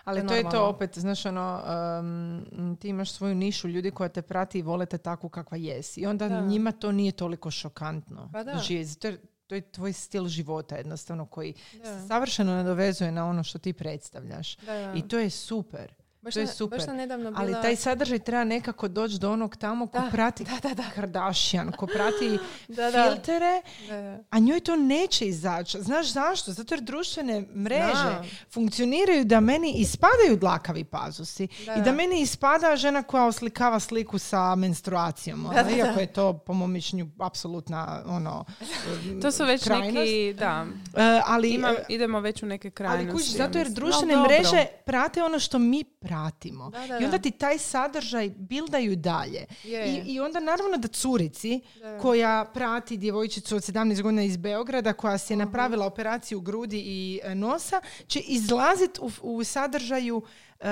Ali 0.04 0.22
To 0.22 0.28
to 0.28 0.34
je 0.34 0.38
je 0.40 0.50
to 0.50 0.66
opet, 0.66 0.98
znaš 0.98 1.26
ono, 1.26 1.62
um, 2.00 2.78
ti 2.80 2.88
imaš 2.88 3.12
svoju 3.12 3.36
nišu 3.36 3.68
ljudi 3.68 3.92
koja 3.92 4.10
te 4.10 4.22
prati 4.22 4.60
i 4.60 4.62
vole 4.62 4.86
te 4.86 4.98
takvu 4.98 5.30
kakva 5.30 5.58
jesi. 5.58 6.02
I 6.02 6.06
onda 6.06 6.30
Da. 6.30 6.42
njima 6.42 6.72
to 6.72 6.92
nije 6.92 7.12
toliko 7.12 7.52
šokantno. 7.52 8.30
Pa 8.34 8.44
da. 8.44 8.60
Zato 8.84 9.08
jer 9.08 9.18
to 9.48 9.56
je 9.56 9.62
tvoj 9.62 9.94
stil 9.94 10.28
života 10.28 10.76
jednostavno 10.76 11.26
koji 11.26 11.54
Da. 11.84 12.08
savršeno 12.08 12.54
nadovezuje 12.54 13.12
na 13.12 13.26
ono 13.26 13.44
što 13.44 13.60
ti 13.60 13.74
predstavljaš. 13.74 14.56
Da, 14.58 14.74
da. 14.74 14.94
I 14.94 15.02
to 15.02 15.20
je 15.20 15.30
super. 15.30 15.94
Baš 16.22 16.34
to 16.34 16.40
je 16.40 16.48
super. 16.48 16.80
Baš 16.80 16.88
nedavno 16.88 17.32
bila... 17.32 17.42
Ali 17.42 17.54
taj 17.54 17.76
sadržaj 17.76 18.20
treba 18.20 18.44
nekako 18.44 18.88
doći 18.88 19.20
do 19.20 19.32
onog 19.32 19.56
tamo 19.56 19.88
ko 19.88 20.00
Da, 20.00 20.10
prati 20.12 20.44
da, 20.44 20.60
da, 20.64 20.74
da. 20.74 20.84
Kardashian, 20.96 21.72
ko 21.72 21.88
prati 21.88 22.38
Da, 22.68 22.92
da. 22.92 23.06
filtere, 23.06 23.62
Da, 23.88 23.96
da. 23.96 24.20
a 24.30 24.40
njoj 24.40 24.60
to 24.60 24.76
neće 24.76 25.28
izaći. 25.28 25.78
Znaš 25.82 26.08
zašto? 26.08 26.52
Zato 26.52 26.74
jer 26.74 26.82
društvene 26.82 27.42
mreže 27.56 28.18
funkcioniraju 28.52 29.26
da 29.26 29.40
meni 29.40 29.74
ispadaju 29.74 30.38
dlakavi 30.38 30.84
pazusi 30.84 31.48
Da, 31.66 31.74
i 31.74 31.82
da 31.82 31.92
meni 31.92 32.22
ispada 32.22 32.76
žena 32.76 33.04
koja 33.04 33.26
oslikava 33.26 33.80
sliku 33.80 34.18
sa 34.18 34.56
menstruacijom. 34.56 35.46
ono, 35.46 35.54
Da, 35.54 35.64
da, 35.64 35.70
Iako 35.72 36.00
je 36.00 36.08
to 36.08 36.34
po 36.36 36.54
mom 36.54 36.72
mišljenju 36.72 37.08
apsolutna 37.20 38.04
ono, 38.08 38.46
To 39.22 39.32
su 39.32 39.46
već 39.46 39.64
krajnost. 39.64 39.94
neki, 39.96 40.34
da, 40.34 40.66
E, 40.96 41.22
ali, 41.26 41.50
Imam, 41.50 41.74
e, 41.74 41.84
idemo 41.90 42.20
već 42.20 42.44
u 42.44 42.46
neke 42.46 42.72
krajnosti. 42.72 43.12
ali 43.32 43.42
ja 43.42 43.46
zato 43.46 43.58
jer 43.58 43.70
društvene 43.70 44.18
mreže 44.18 44.66
prate 44.86 45.24
ono 45.24 45.40
što 45.40 45.60
mi 45.60 45.84
pratimo. 46.08 46.70
Da, 46.70 46.80
da, 46.80 46.94
I 46.94 47.06
onda 47.06 47.18
da. 47.18 47.18
ti 47.20 47.32
taj 47.32 47.58
sadržaj 47.58 48.30
bildaju 48.30 48.96
dalje. 48.96 49.46
Je, 49.64 49.88
I. 49.88 50.04
I 50.06 50.20
onda 50.20 50.40
naravno 50.40 50.78
da 50.78 50.88
curici 50.88 51.60
Da. 51.76 51.98
koja 51.98 52.46
prati 52.46 52.98
djevojčicu 52.98 53.56
od 53.56 53.62
17 53.64 54.02
godina 54.02 54.24
iz 54.24 54.38
Beograda 54.38 54.94
koja 54.94 55.18
si 55.18 55.34
je 55.34 55.38
Mhm. 55.38 55.46
napravila 55.46 55.86
operaciju 55.86 56.40
grudi 56.42 56.80
i 56.80 57.20
e, 57.24 57.36
nosa 57.36 57.78
će 58.08 58.20
izlazit 58.20 59.00
u, 59.00 59.12
u 59.22 59.44
sadržaju 59.44 60.22
e, 60.60 60.66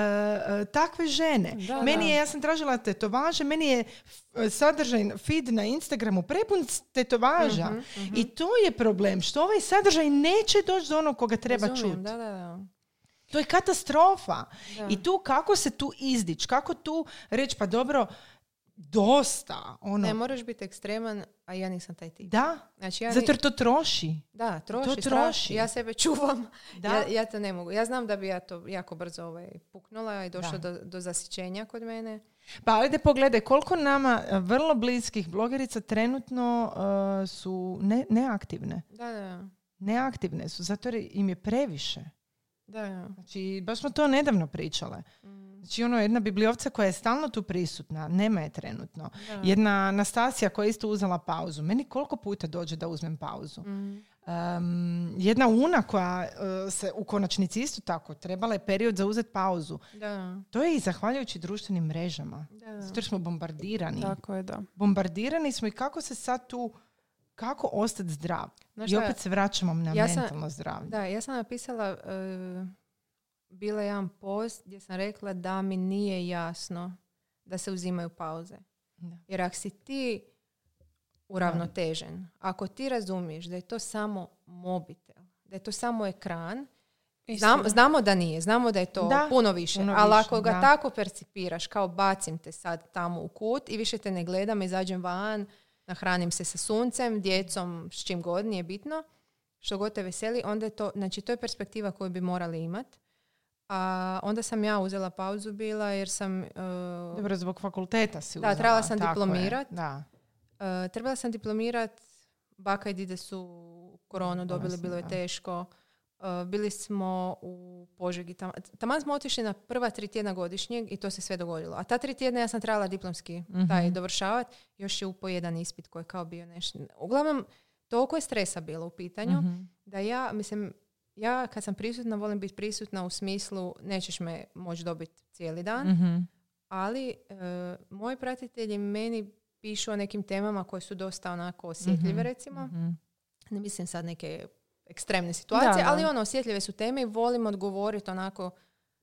takve 0.66 1.06
žene. 1.06 1.52
Da, 1.58 1.82
meni 1.82 2.08
je, 2.08 2.16
ja 2.16 2.26
sam 2.26 2.40
tražila 2.40 2.76
tetovaže, 2.78 3.44
meni 3.44 3.66
je 3.66 3.84
sadržaj, 4.50 5.10
feed 5.18 5.48
na 5.48 5.64
Instagramu 5.64 6.22
prepun 6.22 6.58
tetovaža. 6.92 7.70
Mhm, 7.70 8.14
I 8.14 8.24
to 8.26 8.48
je 8.64 8.70
problem, 8.72 9.20
što 9.20 9.42
ovaj 9.42 9.60
sadržaj 9.60 10.10
neće 10.10 10.58
doći 10.66 10.88
do 10.88 10.98
onog 10.98 11.18
koga 11.18 11.36
treba 11.36 11.66
Razumijem, 11.66 11.96
čuti. 11.96 12.02
Da, 12.02 12.12
da, 12.12 12.24
da. 12.24 12.58
To 13.32 13.38
je 13.38 13.44
katastrofa. 13.44 14.44
Da. 14.78 14.86
I 14.90 15.02
tu 15.02 15.20
kako 15.24 15.56
se 15.56 15.70
tu 15.70 15.92
izdić, 15.98 16.46
kako 16.46 16.74
tu 16.74 17.06
reći 17.30 17.56
pa 17.58 17.66
dobro, 17.66 18.06
dosta. 18.76 19.76
Ono, 19.80 20.06
Ne, 20.06 20.14
moraš 20.14 20.44
biti 20.44 20.64
ekstreman, 20.64 21.24
a 21.46 21.54
ja 21.54 21.68
nisam 21.68 21.94
taj 21.94 22.10
tip. 22.10 22.30
da, 22.30 22.58
Znači, 22.78 23.04
ja 23.04 23.12
zato 23.12 23.32
jer 23.32 23.36
to 23.36 23.50
troši. 23.50 24.14
Da, 24.32 24.60
troši, 24.60 24.88
To 24.88 24.96
troši. 25.10 25.54
Ja 25.54 25.68
sebe 25.68 25.94
čuvam. 25.94 26.46
Da. 26.78 26.88
Ja, 26.88 27.06
ja 27.08 27.24
to 27.26 27.38
ne 27.38 27.52
mogu. 27.52 27.70
Ja 27.70 27.84
znam 27.84 28.06
da 28.06 28.16
bi 28.16 28.26
ja 28.26 28.40
to 28.40 28.66
jako 28.68 28.94
brzo 28.94 29.24
ovaj, 29.24 29.48
puknula 29.72 30.24
i 30.24 30.30
došlo 30.30 30.58
Da. 30.58 30.72
do, 30.72 30.78
do 30.84 31.00
zasićenja 31.00 31.64
kod 31.64 31.82
mene. 31.82 32.20
Pa 32.64 32.78
ajde 32.80 32.98
pogledaj 32.98 33.40
koliko 33.40 33.76
nama 33.76 34.22
e, 34.28 34.38
vrlo 34.38 34.74
bliskih 34.74 35.28
blogerica 35.28 35.80
trenutno 35.80 36.72
e, 37.22 37.26
su 37.26 37.78
ne, 37.82 38.04
neaktivne. 38.10 38.82
Da, 38.90 39.12
da, 39.12 39.44
Neaktivne 39.78 40.48
su, 40.48 40.62
zato 40.62 40.88
jer 40.88 41.08
im 41.10 41.28
je 41.28 41.34
previše. 41.36 42.00
Da. 42.66 43.08
Znači, 43.08 43.62
baš 43.64 43.80
smo 43.80 43.90
to 43.90 44.08
nedavno 44.08 44.46
pričale. 44.46 45.02
Mm, 45.22 45.46
Znači, 45.56 45.84
ono, 45.84 45.98
jedna 45.98 46.20
bibliovca 46.20 46.70
koja 46.70 46.86
je 46.86 46.92
stalno 46.92 47.28
tu 47.28 47.42
prisutna, 47.42 48.08
nema 48.08 48.40
je 48.40 48.50
trenutno. 48.50 49.10
da. 49.28 49.40
Jedna 49.44 49.70
Anastasija 49.70 50.50
koja 50.50 50.64
je 50.64 50.70
isto 50.70 50.88
uzela 50.88 51.18
pauzu. 51.18 51.62
Meni 51.62 51.84
koliko 51.84 52.16
puta 52.16 52.46
dođe 52.46 52.76
da 52.76 52.88
uzmem 52.88 53.16
pauzu? 53.16 53.60
Mm, 53.60 54.04
Um, 54.26 55.14
jedna 55.18 55.46
Una 55.48 55.82
koja 55.82 56.24
e, 56.24 56.30
se 56.70 56.92
u 56.94 57.04
konačnici 57.04 57.60
isto 57.60 57.80
tako 57.80 58.14
trebala 58.14 58.52
je 58.52 58.66
period 58.66 58.96
za 58.96 59.06
uzeti 59.06 59.30
pauzu. 59.30 59.78
da, 59.94 60.36
To 60.50 60.62
je 60.62 60.76
i 60.76 60.80
zahvaljujući 60.80 61.38
društvenim 61.38 61.84
mrežama. 61.84 62.46
da, 62.50 62.66
da. 62.66 62.80
Zato 62.80 62.98
jer 62.98 63.04
smo 63.04 63.18
bombardirani. 63.18 64.00
Tako 64.02 64.34
je, 64.34 64.42
da. 64.42 64.62
Bombardirani 64.74 65.52
smo 65.52 65.68
i 65.68 65.72
kako 65.72 66.00
se 66.00 66.14
sad 66.14 66.46
tu, 66.46 66.72
kako 67.34 67.70
ostati 67.72 68.08
zdrav. 68.10 68.48
Znaš 68.76 68.92
I 68.92 68.96
opet 68.96 69.18
se 69.18 69.28
vraćamo 69.28 69.74
na 69.74 69.92
Ja 69.94 70.08
sam- 70.08 70.20
mentalno 70.20 70.50
zdravlje. 70.50 70.88
Da, 70.88 71.04
ja 71.04 71.20
sam 71.20 71.36
napisala, 71.36 71.96
uh, 72.04 72.68
bila 73.48 73.82
je 73.82 73.86
jedan 73.86 74.08
post 74.08 74.62
gdje 74.64 74.80
sam 74.80 74.96
rekla 74.96 75.32
da 75.32 75.62
mi 75.62 75.76
nije 75.76 76.28
jasno 76.28 76.96
da 77.44 77.58
se 77.58 77.70
uzimaju 77.70 78.08
pauze. 78.08 78.56
Da. 78.96 79.16
Jer 79.28 79.42
ako 79.42 79.56
si 79.56 79.70
ti 79.70 80.22
uravnotežen, 81.28 82.28
ako 82.38 82.66
ti 82.66 82.88
razumiješ 82.88 83.44
da 83.44 83.54
je 83.56 83.60
to 83.60 83.78
samo 83.78 84.28
mobitel, 84.46 85.24
da 85.44 85.56
je 85.56 85.60
to 85.60 85.72
samo 85.72 86.06
ekran, 86.06 86.66
znam, 87.38 87.68
znamo 87.68 88.00
da 88.00 88.14
nije, 88.14 88.40
znamo 88.40 88.72
da 88.72 88.80
je 88.80 88.86
to 88.86 89.08
Da, 89.08 89.26
puno 89.28 89.52
više, 89.52 89.78
puno 89.80 89.94
ali 89.96 90.16
više, 90.16 90.26
ako 90.26 90.40
ga 90.40 90.50
da. 90.52 90.60
tako 90.60 90.90
percipiraš, 90.90 91.66
kao 91.66 91.88
bacim 91.88 92.38
te 92.38 92.52
sad 92.52 92.92
tamo 92.92 93.22
u 93.22 93.28
kut 93.28 93.68
i 93.68 93.76
više 93.76 93.98
te 93.98 94.10
ne 94.10 94.24
gledam, 94.24 94.62
izađem 94.62 95.02
van, 95.02 95.46
nahranim 95.86 96.30
se 96.30 96.44
sa 96.44 96.58
suncem, 96.58 97.20
djecom, 97.20 97.90
s 97.92 98.04
čim 98.04 98.22
god, 98.22 98.46
nije 98.46 98.62
bitno, 98.62 99.02
što 99.58 99.78
god 99.78 99.92
te 99.92 100.02
veseli, 100.02 100.42
onda 100.44 100.66
je 100.66 100.70
to, 100.70 100.90
znači 100.94 101.20
to 101.20 101.32
je 101.32 101.36
perspektiva 101.36 101.90
koju 101.90 102.10
bi 102.10 102.20
morali 102.20 102.62
imati. 102.62 102.98
A 103.68 104.20
onda 104.22 104.42
sam 104.42 104.64
ja 104.64 104.78
uzela 104.78 105.10
pauzu 105.10 105.52
bila 105.52 105.90
jer 105.90 106.08
sam 106.08 106.42
uh, 106.42 106.46
Dobro, 107.16 107.36
zbog 107.36 107.60
fakulteta 107.60 108.20
si 108.20 108.40
Da, 108.40 108.48
uzela, 108.48 108.54
trebala 108.54 108.82
sam 108.82 108.98
tako 108.98 109.08
je, 109.08 109.14
diplomirat. 109.14 109.66
Da. 109.70 110.04
Uh, 110.58 110.92
trebala 110.92 111.16
sam 111.16 111.30
diplomirat, 111.30 112.00
baka 112.56 112.90
i 112.90 112.94
dide 112.94 113.16
su 113.16 113.98
koronu 114.08 114.44
dobili, 114.44 114.76
bilo 114.76 114.96
je 114.96 115.02
da. 115.02 115.08
teško. 115.08 115.64
Uh, 116.18 116.24
bili 116.46 116.70
smo 116.70 117.36
u 117.42 117.56
Požegi, 117.96 118.34
tam, 118.34 118.50
taman 118.78 119.00
smo 119.00 119.14
otišli 119.14 119.44
na 119.44 119.52
prva 119.52 119.90
tri 119.90 120.08
tjedna 120.08 120.32
godišnjeg 120.32 120.92
i 120.92 120.96
to 120.96 121.10
se 121.10 121.20
sve 121.20 121.36
dogodilo. 121.36 121.76
A 121.76 121.84
ta 121.84 121.98
tri 121.98 122.14
tjedna 122.14 122.40
ja 122.40 122.48
sam 122.48 122.60
trebala 122.60 122.88
diplomski 122.88 123.40
Mhm. 123.40 123.66
taj 123.68 123.90
dovršavati, 123.90 124.56
još 124.78 125.02
je 125.02 125.06
upo 125.06 125.28
jedan 125.28 125.56
ispit 125.56 125.86
koji 125.86 126.00
je 126.00 126.06
kao 126.06 126.24
bio 126.24 126.46
nešto. 126.46 126.78
Uglavnom, 126.98 127.46
toliko 127.88 128.16
je 128.16 128.20
stresa 128.20 128.60
bilo 128.60 128.86
u 128.86 128.90
pitanju 128.90 129.38
Mhm. 129.38 129.62
da 129.84 129.98
ja, 129.98 130.30
mislim, 130.32 130.72
ja 131.16 131.46
kad 131.46 131.64
sam 131.64 131.74
prisutna 131.74 132.16
volim 132.16 132.40
biti 132.40 132.54
prisutna 132.54 133.04
u 133.04 133.10
smislu 133.10 133.74
nećeš 133.80 134.20
me 134.20 134.44
moći 134.54 134.84
dobiti 134.84 135.22
cijeli 135.24 135.62
dan, 135.62 135.88
Mhm. 135.88 136.16
ali 136.68 137.08
e, 137.10 137.14
moji 137.90 138.16
pratitelji 138.16 138.78
meni 138.78 139.30
pišu 139.60 139.92
o 139.92 139.96
nekim 139.96 140.22
temama 140.22 140.64
koje 140.64 140.80
su 140.80 140.94
dosta 140.94 141.32
onako 141.32 141.68
osjetljive 141.68 142.12
Mhm. 142.12 142.20
recimo. 142.22 142.66
Mhm. 142.66 142.88
Ne 143.50 143.60
mislim 143.60 143.86
sad 143.86 144.04
neke 144.04 144.46
ekstremne 144.86 145.32
situacije, 145.32 145.72
Da, 145.74 145.82
da. 145.82 145.90
ali 145.90 146.04
ono 146.04 146.20
osjetljive 146.20 146.60
su 146.60 146.72
teme 146.72 147.02
i 147.02 147.06
volim 147.06 147.46
odgovoriti 147.46 148.10
onako 148.10 148.50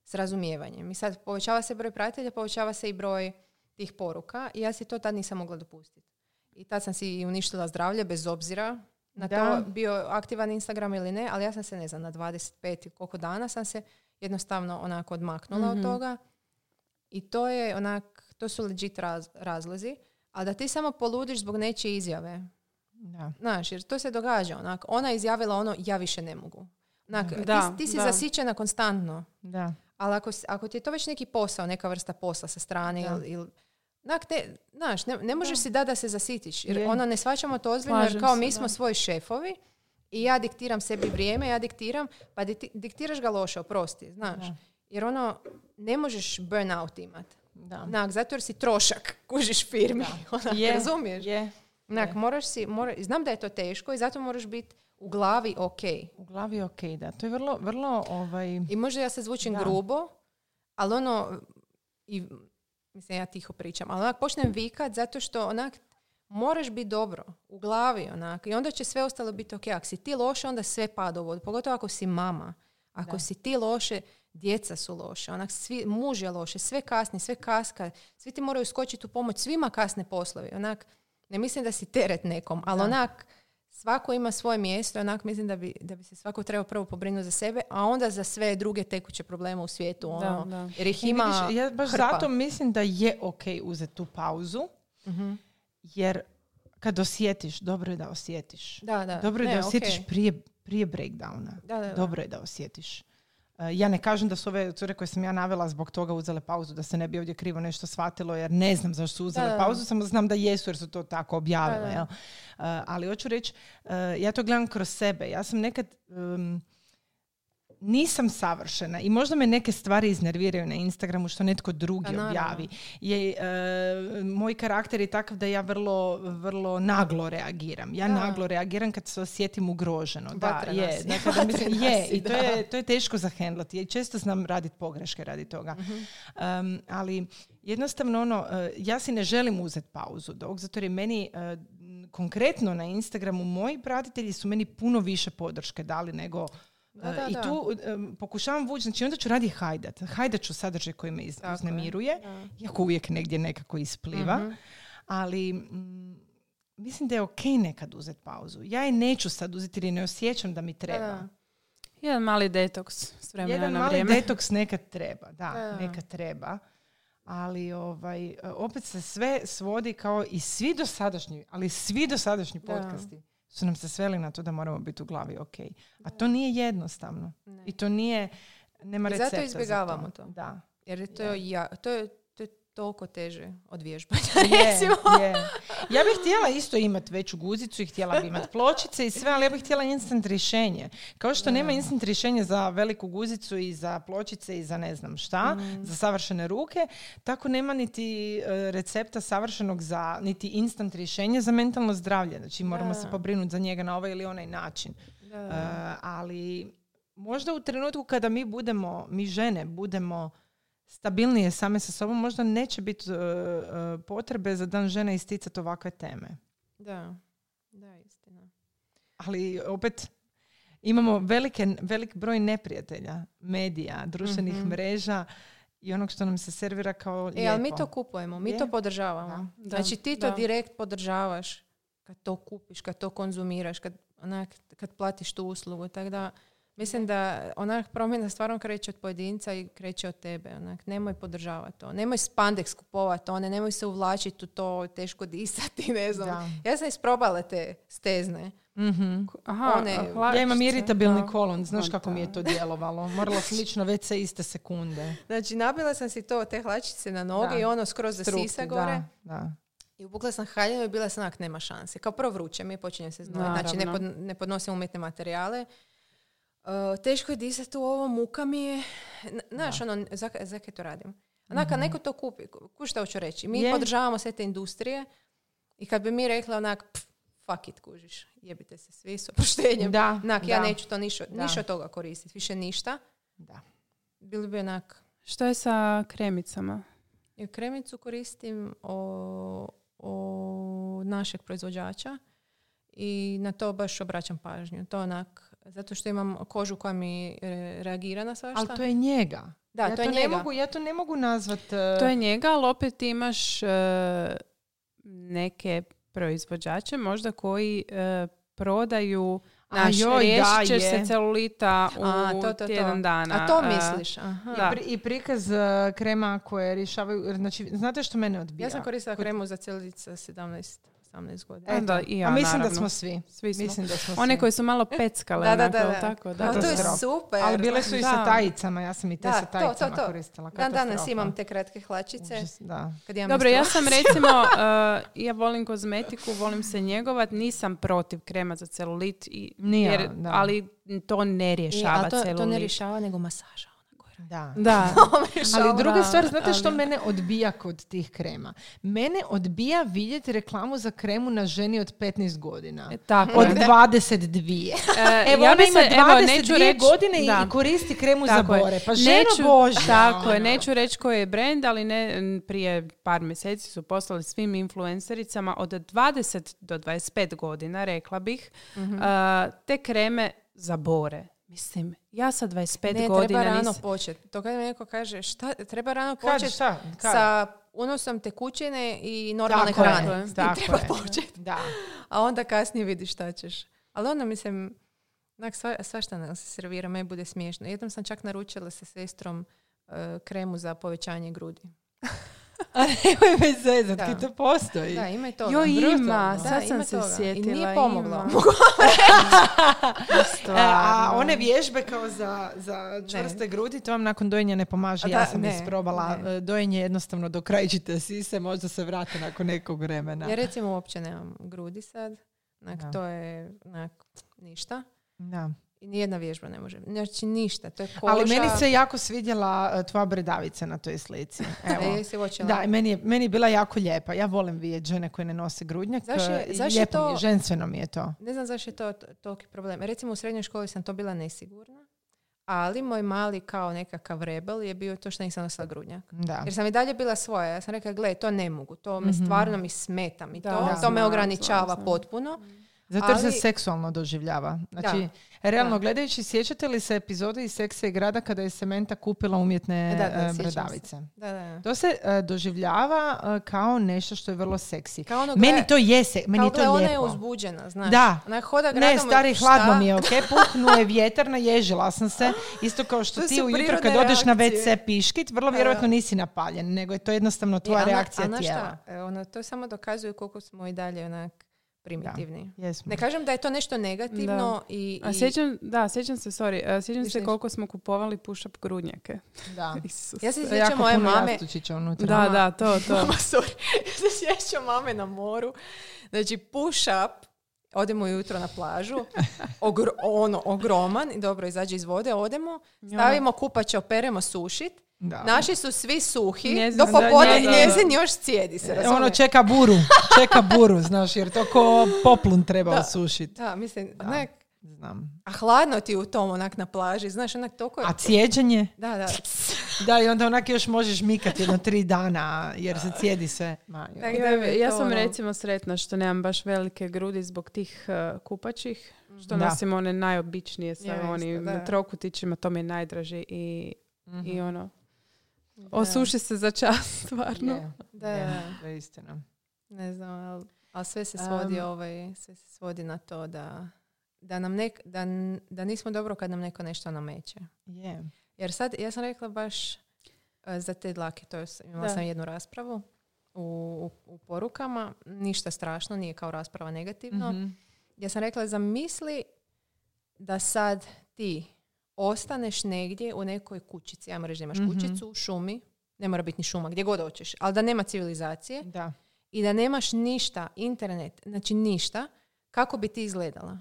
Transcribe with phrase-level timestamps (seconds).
[0.04, 0.90] s razumijevanjem.
[0.90, 3.32] I sad povećava se broj pratitelja, povećava se i broj
[3.74, 6.08] tih poruka i ja si to tad nisam mogla dopustiti.
[6.52, 8.78] I tad sam si uništila zdravlje bez obzira
[9.14, 9.36] na Da.
[9.56, 12.52] to bio aktivan Instagram ili ne, ali ja sam se ne znam na 25
[12.86, 13.82] i koliko dana sam se
[14.20, 15.78] jednostavno onako odmaknula Mhm.
[15.78, 16.16] od toga.
[17.10, 18.04] I to je onak,
[18.38, 19.96] to su legit raz- razlozi.
[20.32, 22.40] A da ti samo poludiš zbog nečije izjave.
[23.04, 23.32] Da.
[23.38, 24.58] Znaš, jer to se događa.
[24.58, 26.66] Onak, ona je izjavila ono, ja više ne mogu.
[27.08, 28.02] Onak, Da, ti, ti si da.
[28.02, 29.24] zasićena konstantno.
[29.42, 29.72] Da.
[29.96, 33.08] Ali ako, ako ti je to već neki posao, neka vrsta posla sa strane Da.
[33.10, 33.28] ili...
[33.28, 33.50] ili
[34.04, 36.64] onak, ne, znaš, ne, ne možeš si da da se zasitiš.
[36.64, 36.88] Jer Je.
[36.88, 38.52] ono, ne shvaćamo to ozbiljno, jer Slažem kao se, mi da.
[38.52, 39.54] smo svoji šefovi
[40.10, 44.38] i ja diktiram sebi vrijeme, ja diktiram, pa dikti- diktiraš ga loše, oprosti, znaš.
[44.38, 44.56] Da.
[44.90, 45.38] Jer ono,
[45.76, 47.26] ne možeš burnout imat.
[47.54, 47.82] Da.
[47.82, 50.04] Onak, zato jer si trošak, kužiš firmi.
[50.32, 51.26] Onak, Je, razumiješ?
[51.26, 51.50] Je.
[51.98, 52.14] Onak, je.
[52.14, 55.80] moraš si, mora, znam da je to teško i zato moraš biti u glavi ok.
[56.16, 57.12] U glavi okej, da.
[57.12, 58.60] To je vrlo, vrlo ovaj...
[58.68, 59.58] I možda ja se zvučim Da.
[59.58, 60.08] grubo,
[60.74, 61.40] ali ono,
[62.06, 62.22] i,
[62.92, 65.80] mislim ja tiho pričam, ali onak počnem vikat zato što onak
[66.28, 69.66] moraš biti dobro u glavi onak i onda će sve ostalo biti ok.
[69.66, 71.40] Ako si ti loše, onda sve pada u vodu.
[71.40, 72.54] Pogotovo ako si mama.
[72.92, 73.18] Ako Da.
[73.18, 74.00] si ti loše,
[74.32, 75.32] djeca su loše.
[75.32, 77.90] Onak, svi, muž je loše, sve kasni, sve kaska.
[78.16, 80.50] Svi ti moraju skočiti u pomoć, svima kasne poslovi.
[80.54, 80.86] Onak,
[81.34, 82.84] ne mislim da si teret nekom, ali Da.
[82.84, 83.26] onak,
[83.70, 87.24] svako ima svoje mjesto onak mislim da bi, da bi se svako trebao prvo pobrinuti
[87.24, 90.10] za sebe, a onda za sve druge tekuće probleme u svijetu.
[90.10, 90.70] Ono, Da, da.
[90.76, 92.08] Jer ih I ima vidiš, ja baš hrpa.
[92.10, 94.68] zato mislim da je ok uzeti tu pauzu,
[95.06, 95.32] Mhm.
[95.84, 96.20] jer
[96.80, 98.80] kad osjetiš, dobro je da osjetiš.
[98.80, 99.20] Da, da.
[99.20, 100.06] Dobro je Ne, da osjetiš ok.
[100.06, 100.32] prije,
[100.62, 101.60] prije breakdowna.
[101.62, 101.94] Da, da, da.
[101.94, 103.02] Dobro je da osjetiš.
[103.58, 106.40] E, Ja ne kažem da su ove cure koje sam ja navela zbog toga uzele
[106.40, 109.46] pauzu, da se ne bi ovdje krivo nešto shvatilo, jer ne znam zašto su uzele
[109.46, 109.64] Da, da, da.
[109.64, 111.90] pauzu, samo znam da jesu jer su to tako objavile.
[111.92, 112.02] Jel?
[112.04, 112.06] E,
[112.86, 113.52] ali hoću reći,
[113.84, 115.30] e, ja to gledam kroz sebe.
[115.30, 115.86] Ja sam nekad...
[117.84, 122.68] nisam savršena i možda me neke stvari iznerviraju na Instagramu što netko drugi Pa objavi.
[123.00, 127.94] Je, e, moj karakter je takav da ja vrlo, vrlo naglo reagiram.
[127.94, 128.14] Ja Da.
[128.14, 130.30] naglo reagiram kad se osjetim ugroženo.
[130.34, 131.02] Da, je.
[131.04, 132.08] Dakle, da mislim, je.
[132.10, 133.80] I to je, to je teško zahendlati.
[133.80, 135.76] I često znam raditi pogreške radi toga.
[135.76, 137.26] Um, ali
[137.62, 141.56] jednostavno ono, e, ja si ne želim uzeti pauzu dok, zato jer je meni e,
[142.10, 146.46] konkretno na Instagramu moji pratitelji su meni puno više podrške dali nego
[146.94, 150.00] Da, e, da, i tu em, pokušavam vući, znači onda ću radi hajdat.
[150.02, 152.20] Hajdat ću sadržaj koji me iz- uznemiruje,
[152.60, 154.52] iako uvijek negdje nekako ispliva, Mhm.
[155.06, 156.16] ali mm,
[156.76, 158.60] mislim da je ok nekad uzeti pauzu.
[158.62, 160.98] Ja je neću sad uzeti jer je ne osjećam da mi treba.
[160.98, 161.28] Da, da.
[162.02, 164.10] Jedan mali detoks s vremena Jedan na mali vrijeme.
[164.12, 165.76] detoks nekad treba, da, Da.
[165.78, 166.58] nekad treba.
[167.24, 172.66] Ali ovaj, e, opet se sve svodi kao i svi dosadašnji, ali svi dosadašnji Da.
[172.66, 173.22] podcasti
[173.54, 175.54] su nam se sveli na to da moramo biti u glavi ok.
[176.04, 177.32] A to nije jednostavno.
[177.46, 177.62] Ne.
[177.66, 178.28] I to nije,
[178.82, 180.24] nema I zato recepta za izbjegavamo to.
[180.24, 180.60] Da.
[180.86, 182.23] Jer je to, ja, to, je, to je
[182.74, 184.22] toliko teže od vježbanja,
[184.52, 184.94] Je, recimo.
[185.20, 185.30] je.
[185.90, 189.44] Ja bih htjela isto imati veću guzicu i htjela bi imati pločice i sve, ali
[189.44, 190.88] ja bih htjela instant rješenje.
[191.18, 195.16] Kao što nema instant rješenje za veliku guzicu i za pločice i za ne znam
[195.16, 195.84] šta, Mhm.
[195.84, 196.86] za savršene ruke,
[197.24, 198.04] tako nema niti
[198.38, 202.38] e, recepta savršenog za, niti instant rješenje za mentalno zdravlje.
[202.38, 202.94] Znači moramo Da.
[202.94, 204.94] se pobrinuti za njega na ovaj ili onaj način.
[205.22, 205.96] Da, da.
[206.02, 206.72] ali
[207.16, 210.30] možda u trenutku kada mi budemo, mi žene, budemo
[210.94, 213.18] stabilnije same sa sobom, možda neće biti e, e,
[213.98, 216.36] potrebe za dan žene isticati ovakve teme.
[216.78, 217.14] da.
[217.72, 218.48] Da, istina.
[219.16, 220.10] Ali opet
[220.82, 224.68] imamo velike, velik broj neprijatelja, medija, društvenih Mhm.
[224.68, 225.24] mreža
[225.80, 227.76] i onog što nam se servira kao E, ali mi lijepo.
[227.76, 228.58] to kupujemo, mi Je.
[228.58, 229.48] to podržavamo.
[229.56, 229.76] Da.
[229.76, 230.36] Znači ti to Da.
[230.36, 231.64] direkt podržavaš
[232.04, 235.88] kad to kupiš, kad to konzumiraš, kad, onak, kad platiš tu uslugu.
[235.88, 236.30] Tako da
[236.76, 240.50] mislim da onak promjena stvarno kreće od pojedinca i kreće od tebe.
[240.56, 241.92] Onak, nemoj podržavati to.
[241.92, 246.28] Nemoj spandex kupovati one, nemoj se uvlačiti u to, teško disati, ne znam.
[246.62, 246.70] Da.
[246.70, 248.50] Ja sam isprobala te stezne.
[248.76, 249.24] Mhm.
[249.44, 251.26] Aha, One- Ja imam iritabilni da.
[251.26, 253.08] kolon, znaš kako mi je to djelovalo.
[253.08, 255.16] Morala sam ići na WC iste sekunde.
[255.26, 257.58] Znači, nabila sam si to, te hlačice na noge Da.
[257.58, 259.02] i ono skroz do Strukti, sisa gore.
[259.22, 259.52] Da, da.
[259.98, 261.98] I ubukla sam haljinu i bila sam onak, nema šanse.
[261.98, 263.60] Kao prvo vruće mi, počinje se znojiti.
[263.60, 265.64] Znači, ne, pod, ne podnosim umjetne materijale.
[266.64, 266.70] Uh,
[267.02, 268.82] teško je disati u ovo, muka mi je.
[269.50, 271.14] Znaš, ono, zak- zakaj to radim?
[271.48, 273.48] Onak, kad neko to kupi, ku- šta hoću reći?
[273.48, 273.72] Mi Je.
[273.72, 275.04] podržavamo sve te industrije
[275.78, 277.06] i kad bi mi rekla onak, pff,
[277.46, 279.92] fuck it, kužiš, jebite se svi s oproštenjem.
[279.92, 280.66] Da, Onak, ja da.
[280.66, 282.98] neću to ništa, ništa od toga koristiti, više ništa.
[283.36, 283.60] Da.
[284.20, 286.82] Bili bi onak, Što je sa kremicama?
[287.36, 289.68] I kremicu koristim o,
[289.98, 290.12] o
[291.04, 292.18] našeg proizvođača
[292.92, 294.86] i na to baš obraćam pažnju.
[294.86, 297.36] To onak, zato što imam kožu koja mi e,
[297.82, 298.66] reagira na svašta.
[298.68, 299.52] Ali to je njega.
[299.72, 300.36] Da, ja to je ne njega.
[300.36, 301.60] Mogu, ja to ne mogu nazvat...
[301.98, 303.66] To je njega, ali opet imaš e,
[305.04, 305.82] neke
[306.12, 310.26] proizvođače možda koji e, prodaju A naš joj,
[310.68, 310.80] da, je.
[310.80, 312.66] se celulita u A, to, to, to.
[312.66, 313.34] tjedan dana.
[313.34, 314.18] A to misliš?
[314.18, 314.54] Aha.
[314.56, 314.72] Da.
[314.72, 315.50] I, pri- I prikaz
[315.96, 317.34] krema koje rješavaju...
[317.34, 318.66] Znači, znate što mene odbija?
[318.66, 320.78] Ja sam koristila kremu za celulit sa 17,
[321.14, 321.72] 18 godina.
[321.72, 322.76] E, da, i ja, A mislim da naravno.
[322.76, 323.20] smo svi.
[323.28, 323.64] Svi smo.
[323.64, 324.40] Mislim da smo One svi.
[324.40, 326.00] koje su malo peckale, Da, da, da, da.
[326.00, 326.34] tako?
[326.34, 326.82] Da, A da, to je da.
[326.82, 327.40] super.
[327.42, 328.24] Ali bile su i sa Da.
[328.24, 330.06] tajicama, ja sam i te Da, sa to, to, tajicama to.
[330.06, 330.50] koristila.
[330.50, 332.34] Dan danas imam te kratke hlačice.
[332.34, 332.92] Užas, da.
[333.06, 334.58] Kad imam Dobro, ja sam recimo, uh,
[335.16, 340.08] ja volim kozmetiku, volim se njegovat, nisam protiv krema za celulit, i, Ni ja, jer,
[340.10, 340.30] da.
[340.32, 340.68] ali
[341.00, 342.36] to ne rješava ali to, celulit.
[342.36, 343.73] to ne rješava, nego masaža.
[344.18, 344.54] Da.
[344.56, 344.94] Da,
[345.54, 348.52] Ali druga Da, stvar, znate što ali- mene odbija kod tih krema?
[348.82, 352.88] Mene odbija vidjeti reklamu za kremu na ženi od 15 godina.
[352.92, 353.54] E, tako Od je.
[353.56, 354.72] 22.
[354.98, 357.44] E, Evo, ja ona ima se, evo, 22 neću reći, godine i- da.
[357.46, 358.80] i koristi kremu Tako za bore.
[358.80, 359.80] Pa ženo Neću- Božja.
[359.86, 360.44] Tako je, ono.
[360.44, 365.70] neću reći koji je brand, ali ne, prije par mjeseci su poslali svim influencericama od
[365.72, 368.98] 20 do 25 godina, rekla bih, Mhm.
[369.02, 371.26] a, te kreme za bore.
[371.54, 374.28] Mislim, ja sa 25 Ne, godina treba rano nisam- početi.
[374.28, 376.50] To kad mi neko kaže, šta, treba rano početi
[377.02, 380.34] sa unosom tekućine i normalne Tako je, hrane.
[380.34, 380.86] tako treba je.
[380.88, 381.32] početi.
[381.36, 381.58] Da.
[382.08, 383.64] A onda kasnije vidiš šta ćeš.
[383.92, 384.74] Ali onda mislim,
[385.38, 387.66] onak sva, svašta nam se servira, meni bude smiješno.
[387.66, 389.46] Jednom sam čak naručila sa sestrom
[389.88, 391.62] e, kremu za povećanje grudi.
[392.72, 394.94] A nemoj me zezat, to postoji.
[394.94, 395.52] Da, ima i toga.
[395.52, 397.08] Jo, ima, sad Da, sam ima se toga.
[397.08, 397.52] sjetila.
[397.52, 397.74] I nije.
[397.74, 398.08] Mogu
[400.48, 405.08] E, a one vježbe kao za, za čvrste grudi, to vam nakon dojenja ne pomaže.
[405.08, 406.16] Ja sam ne, isprobala.
[406.16, 406.36] ne.
[406.36, 410.28] E, Dojenje jednostavno do krajičite sise, možda se vrate nakon nekog vremena.
[410.28, 412.16] Ja recimo uopće nemam grudi sad.
[412.60, 412.90] Onak, Da.
[412.90, 413.92] to je onak,
[414.36, 414.82] ništa.
[415.18, 415.50] Da.
[415.84, 416.80] I nijedna vježba ne može.
[416.86, 417.70] Znači ništa.
[417.70, 418.12] To je koža.
[418.12, 421.42] Ali meni se jako svidjela e, tvoja bredavica na toj slici.
[421.64, 421.96] E, Evo.
[421.96, 422.48] jesi uočila?
[422.48, 424.12] Da, i meni je, meni je bila jako lijepa.
[424.14, 426.04] Ja volim vidjeti žene koje ne nose grudnjak.
[426.04, 428.14] Zašto je- e, zašto je lijepo mi je, to- ženstveno mi je to.
[428.20, 429.82] Ne znam zašto je to toliki problem.
[429.82, 431.86] Recimo u srednjoj školi sam to bila nesigurna.
[432.46, 436.04] Ali moj mali kao nekakav rebel je bio to što nisam nosila grudnjak.
[436.12, 436.42] Da.
[436.44, 437.46] Jer sam i dalje bila svoja.
[437.46, 438.76] Ja sam rekla, gle, to ne mogu.
[438.76, 439.24] To me Mhm.
[439.24, 440.26] stvarno mi smeta.
[440.26, 441.84] Mi Da, to, da, to me ograničava znam, znam.
[442.88, 444.58] Zato jer se seksualno doživljava.
[444.72, 445.08] Znači, Da.
[445.42, 445.78] realno Da.
[445.78, 449.96] gledajući, sjećate li se epizode iz Seksa i grada kada je Sementa kupila umjetne E,
[449.96, 451.02] da, da, e, sjećam se.
[451.62, 455.04] To se e, doživljava e, kao nešto što je vrlo seksi.
[455.04, 457.90] Kao ono, Meni to je, se, meni kao, je to ona je uzbuđena, znaš.
[457.90, 458.20] Da.
[458.26, 459.44] Ona hoda Ne, stari, šta?
[459.46, 460.04] hladno mi je, ok?
[460.28, 462.32] Puhnuo je vjetar, naježila sam se.
[462.62, 464.34] Isto kao što To ti ujutro kad odeš na.
[464.34, 468.28] WC piškit, vrlo vjerojatno nisi napaljen, nego je to jednostavno I tvoja ona- reakcija a
[468.28, 468.76] znaš tijela.
[468.82, 468.92] šta?
[468.92, 471.43] E, ono, to samo dokazuje koliko smo i dalje onak
[471.84, 472.52] primitivni.
[472.56, 472.90] Jesmo.
[472.90, 476.76] Ne kažem da je to nešto negativno i, A i- sjećam, da, sjećam se, sorry,
[476.78, 479.18] uh, sjećam se koliko smo kupovali push-up grudnjake.
[479.56, 479.76] Da.
[480.22, 481.38] Ja se Jako sjećam moje mame,
[481.70, 482.06] unutra.
[482.06, 482.94] Da, da, to, to.
[482.96, 483.52] Mama, sorry.
[483.76, 484.06] Ja se
[484.40, 485.54] sjećam mame na moru.
[486.10, 487.26] Znači, push up,
[487.74, 489.04] odemo ujutro na plažu,
[489.60, 494.72] ogr- ono, ogroman, i dobro, izađe iz vode, odemo, stavimo kupače, operemo sušit,
[495.04, 495.24] Da.
[495.24, 497.50] naši su svi suhi, Njezin- do da, popodne da, da.
[497.52, 499.16] njezin još cijedi se, E, Ono razumiješ?
[499.16, 499.74] čeka buru,
[500.16, 501.62] čeka buru, znaš, jer to ko
[502.04, 502.80] poplun treba Da.
[502.80, 503.34] osušiti.
[503.34, 504.06] Da, mislim, Da.
[504.06, 504.30] onak,
[504.62, 505.22] Znam.
[505.24, 507.86] a hladno ti u tom onak na plaži, znaš, onak toliko je...
[507.86, 508.66] A cijeđenje?
[508.76, 509.06] Da, da.
[509.86, 513.56] Da, i onda onak još možeš mikati jedno tri dana, jer se cijedi sve.
[513.66, 517.50] Ma, da je ja to sam ono- recimo sretna što nemam baš velike grudi zbog
[517.50, 519.44] tih uh, kupačih, što Da.
[519.44, 521.64] nosim one najobičnije sa Ja onim da.
[521.64, 523.72] trokutićima, to mi je najdraži i,
[524.06, 524.26] Mhm.
[524.26, 524.68] i ono,
[525.56, 525.68] Da.
[525.72, 526.76] osuši se za čas,
[527.06, 527.52] stvarno.
[527.52, 528.42] Je, Da, je, da.
[528.60, 529.20] to je istina.
[529.68, 531.68] Ne znam, ali, ali sve se svodi Am.
[531.68, 533.68] ovaj, sve se svodi na to da,
[534.20, 535.04] da nam nek, da,
[535.50, 537.40] da nismo dobro kad nam neko nešto nameće.
[537.66, 538.10] Je.
[538.36, 539.80] Jer sad, ja sam rekla baš e,
[540.58, 541.88] za te dlake, to je, imala Da.
[541.88, 542.82] sam jednu raspravu
[543.34, 543.40] u,
[544.06, 547.32] u, u porukama, ništa strašno, nije kao rasprava negativno.
[547.32, 547.46] Mhm.
[547.96, 549.22] Ja sam rekla, zamisli
[550.18, 551.44] da sad ti
[551.96, 554.68] ostaneš negdje u nekoj kućici, reći da imaš Mhm.
[554.68, 555.60] kućicu u šumi,
[555.98, 558.92] ne mora biti ni šuma, gdje god hoćeš, ali da nema civilizacije Da.
[559.30, 562.06] i da nemaš ništa, internet, znači ništa,
[562.50, 563.58] kako bi ti izgledala?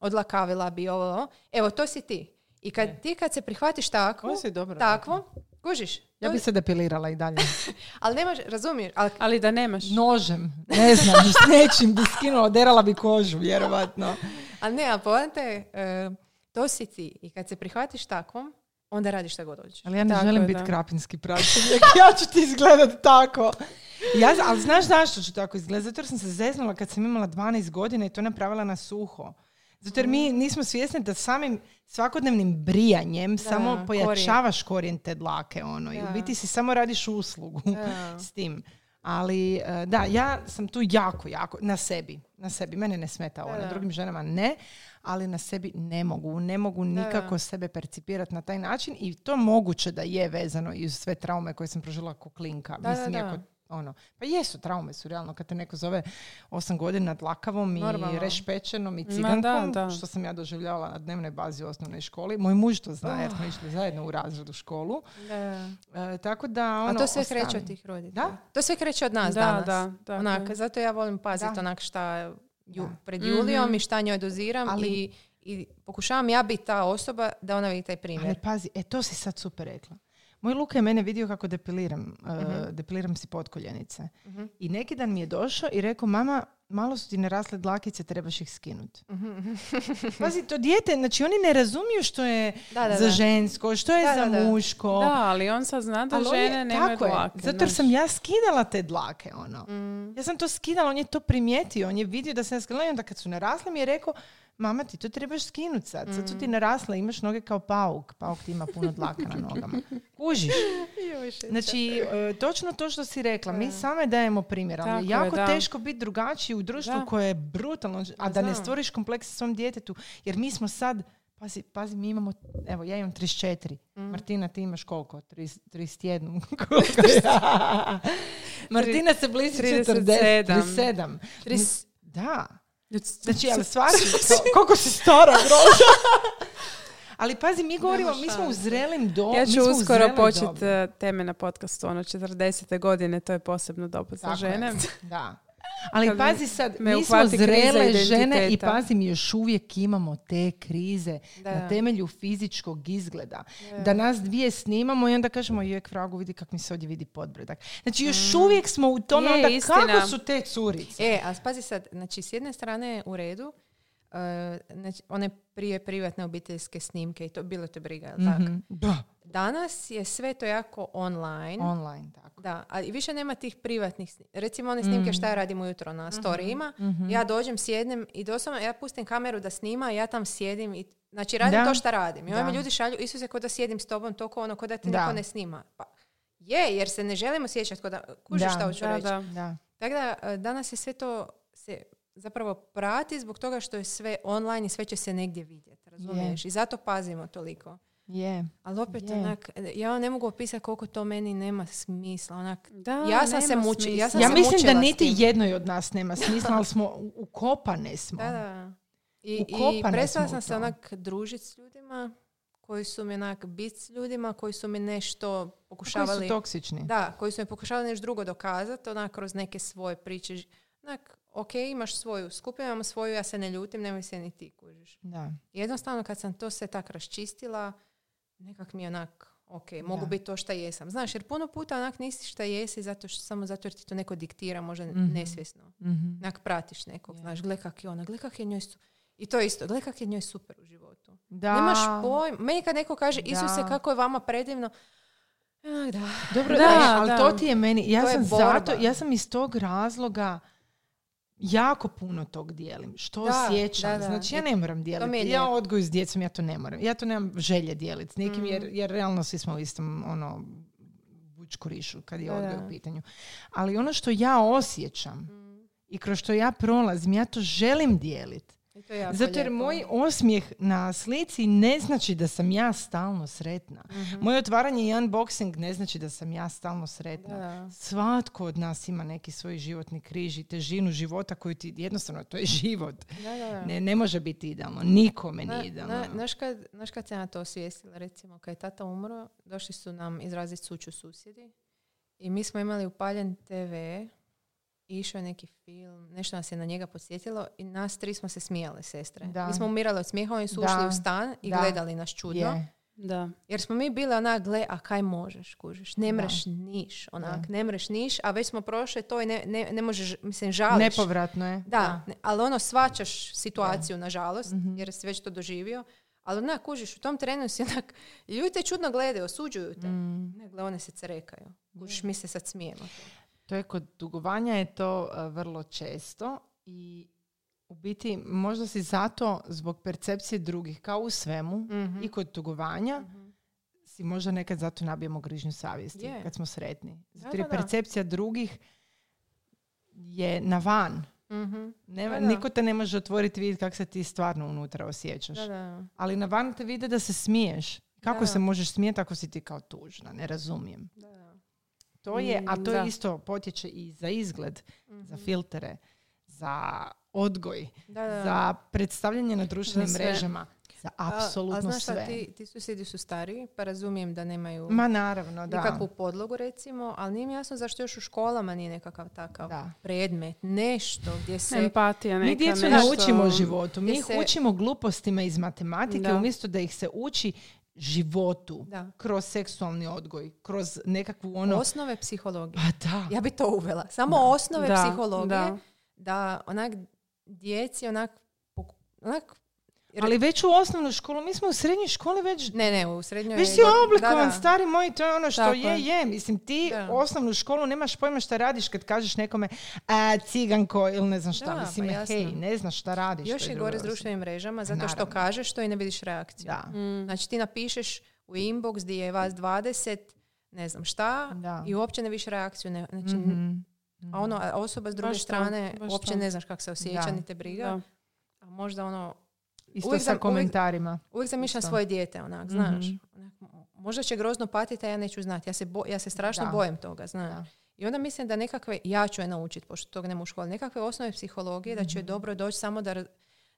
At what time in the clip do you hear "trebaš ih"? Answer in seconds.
88.04-88.52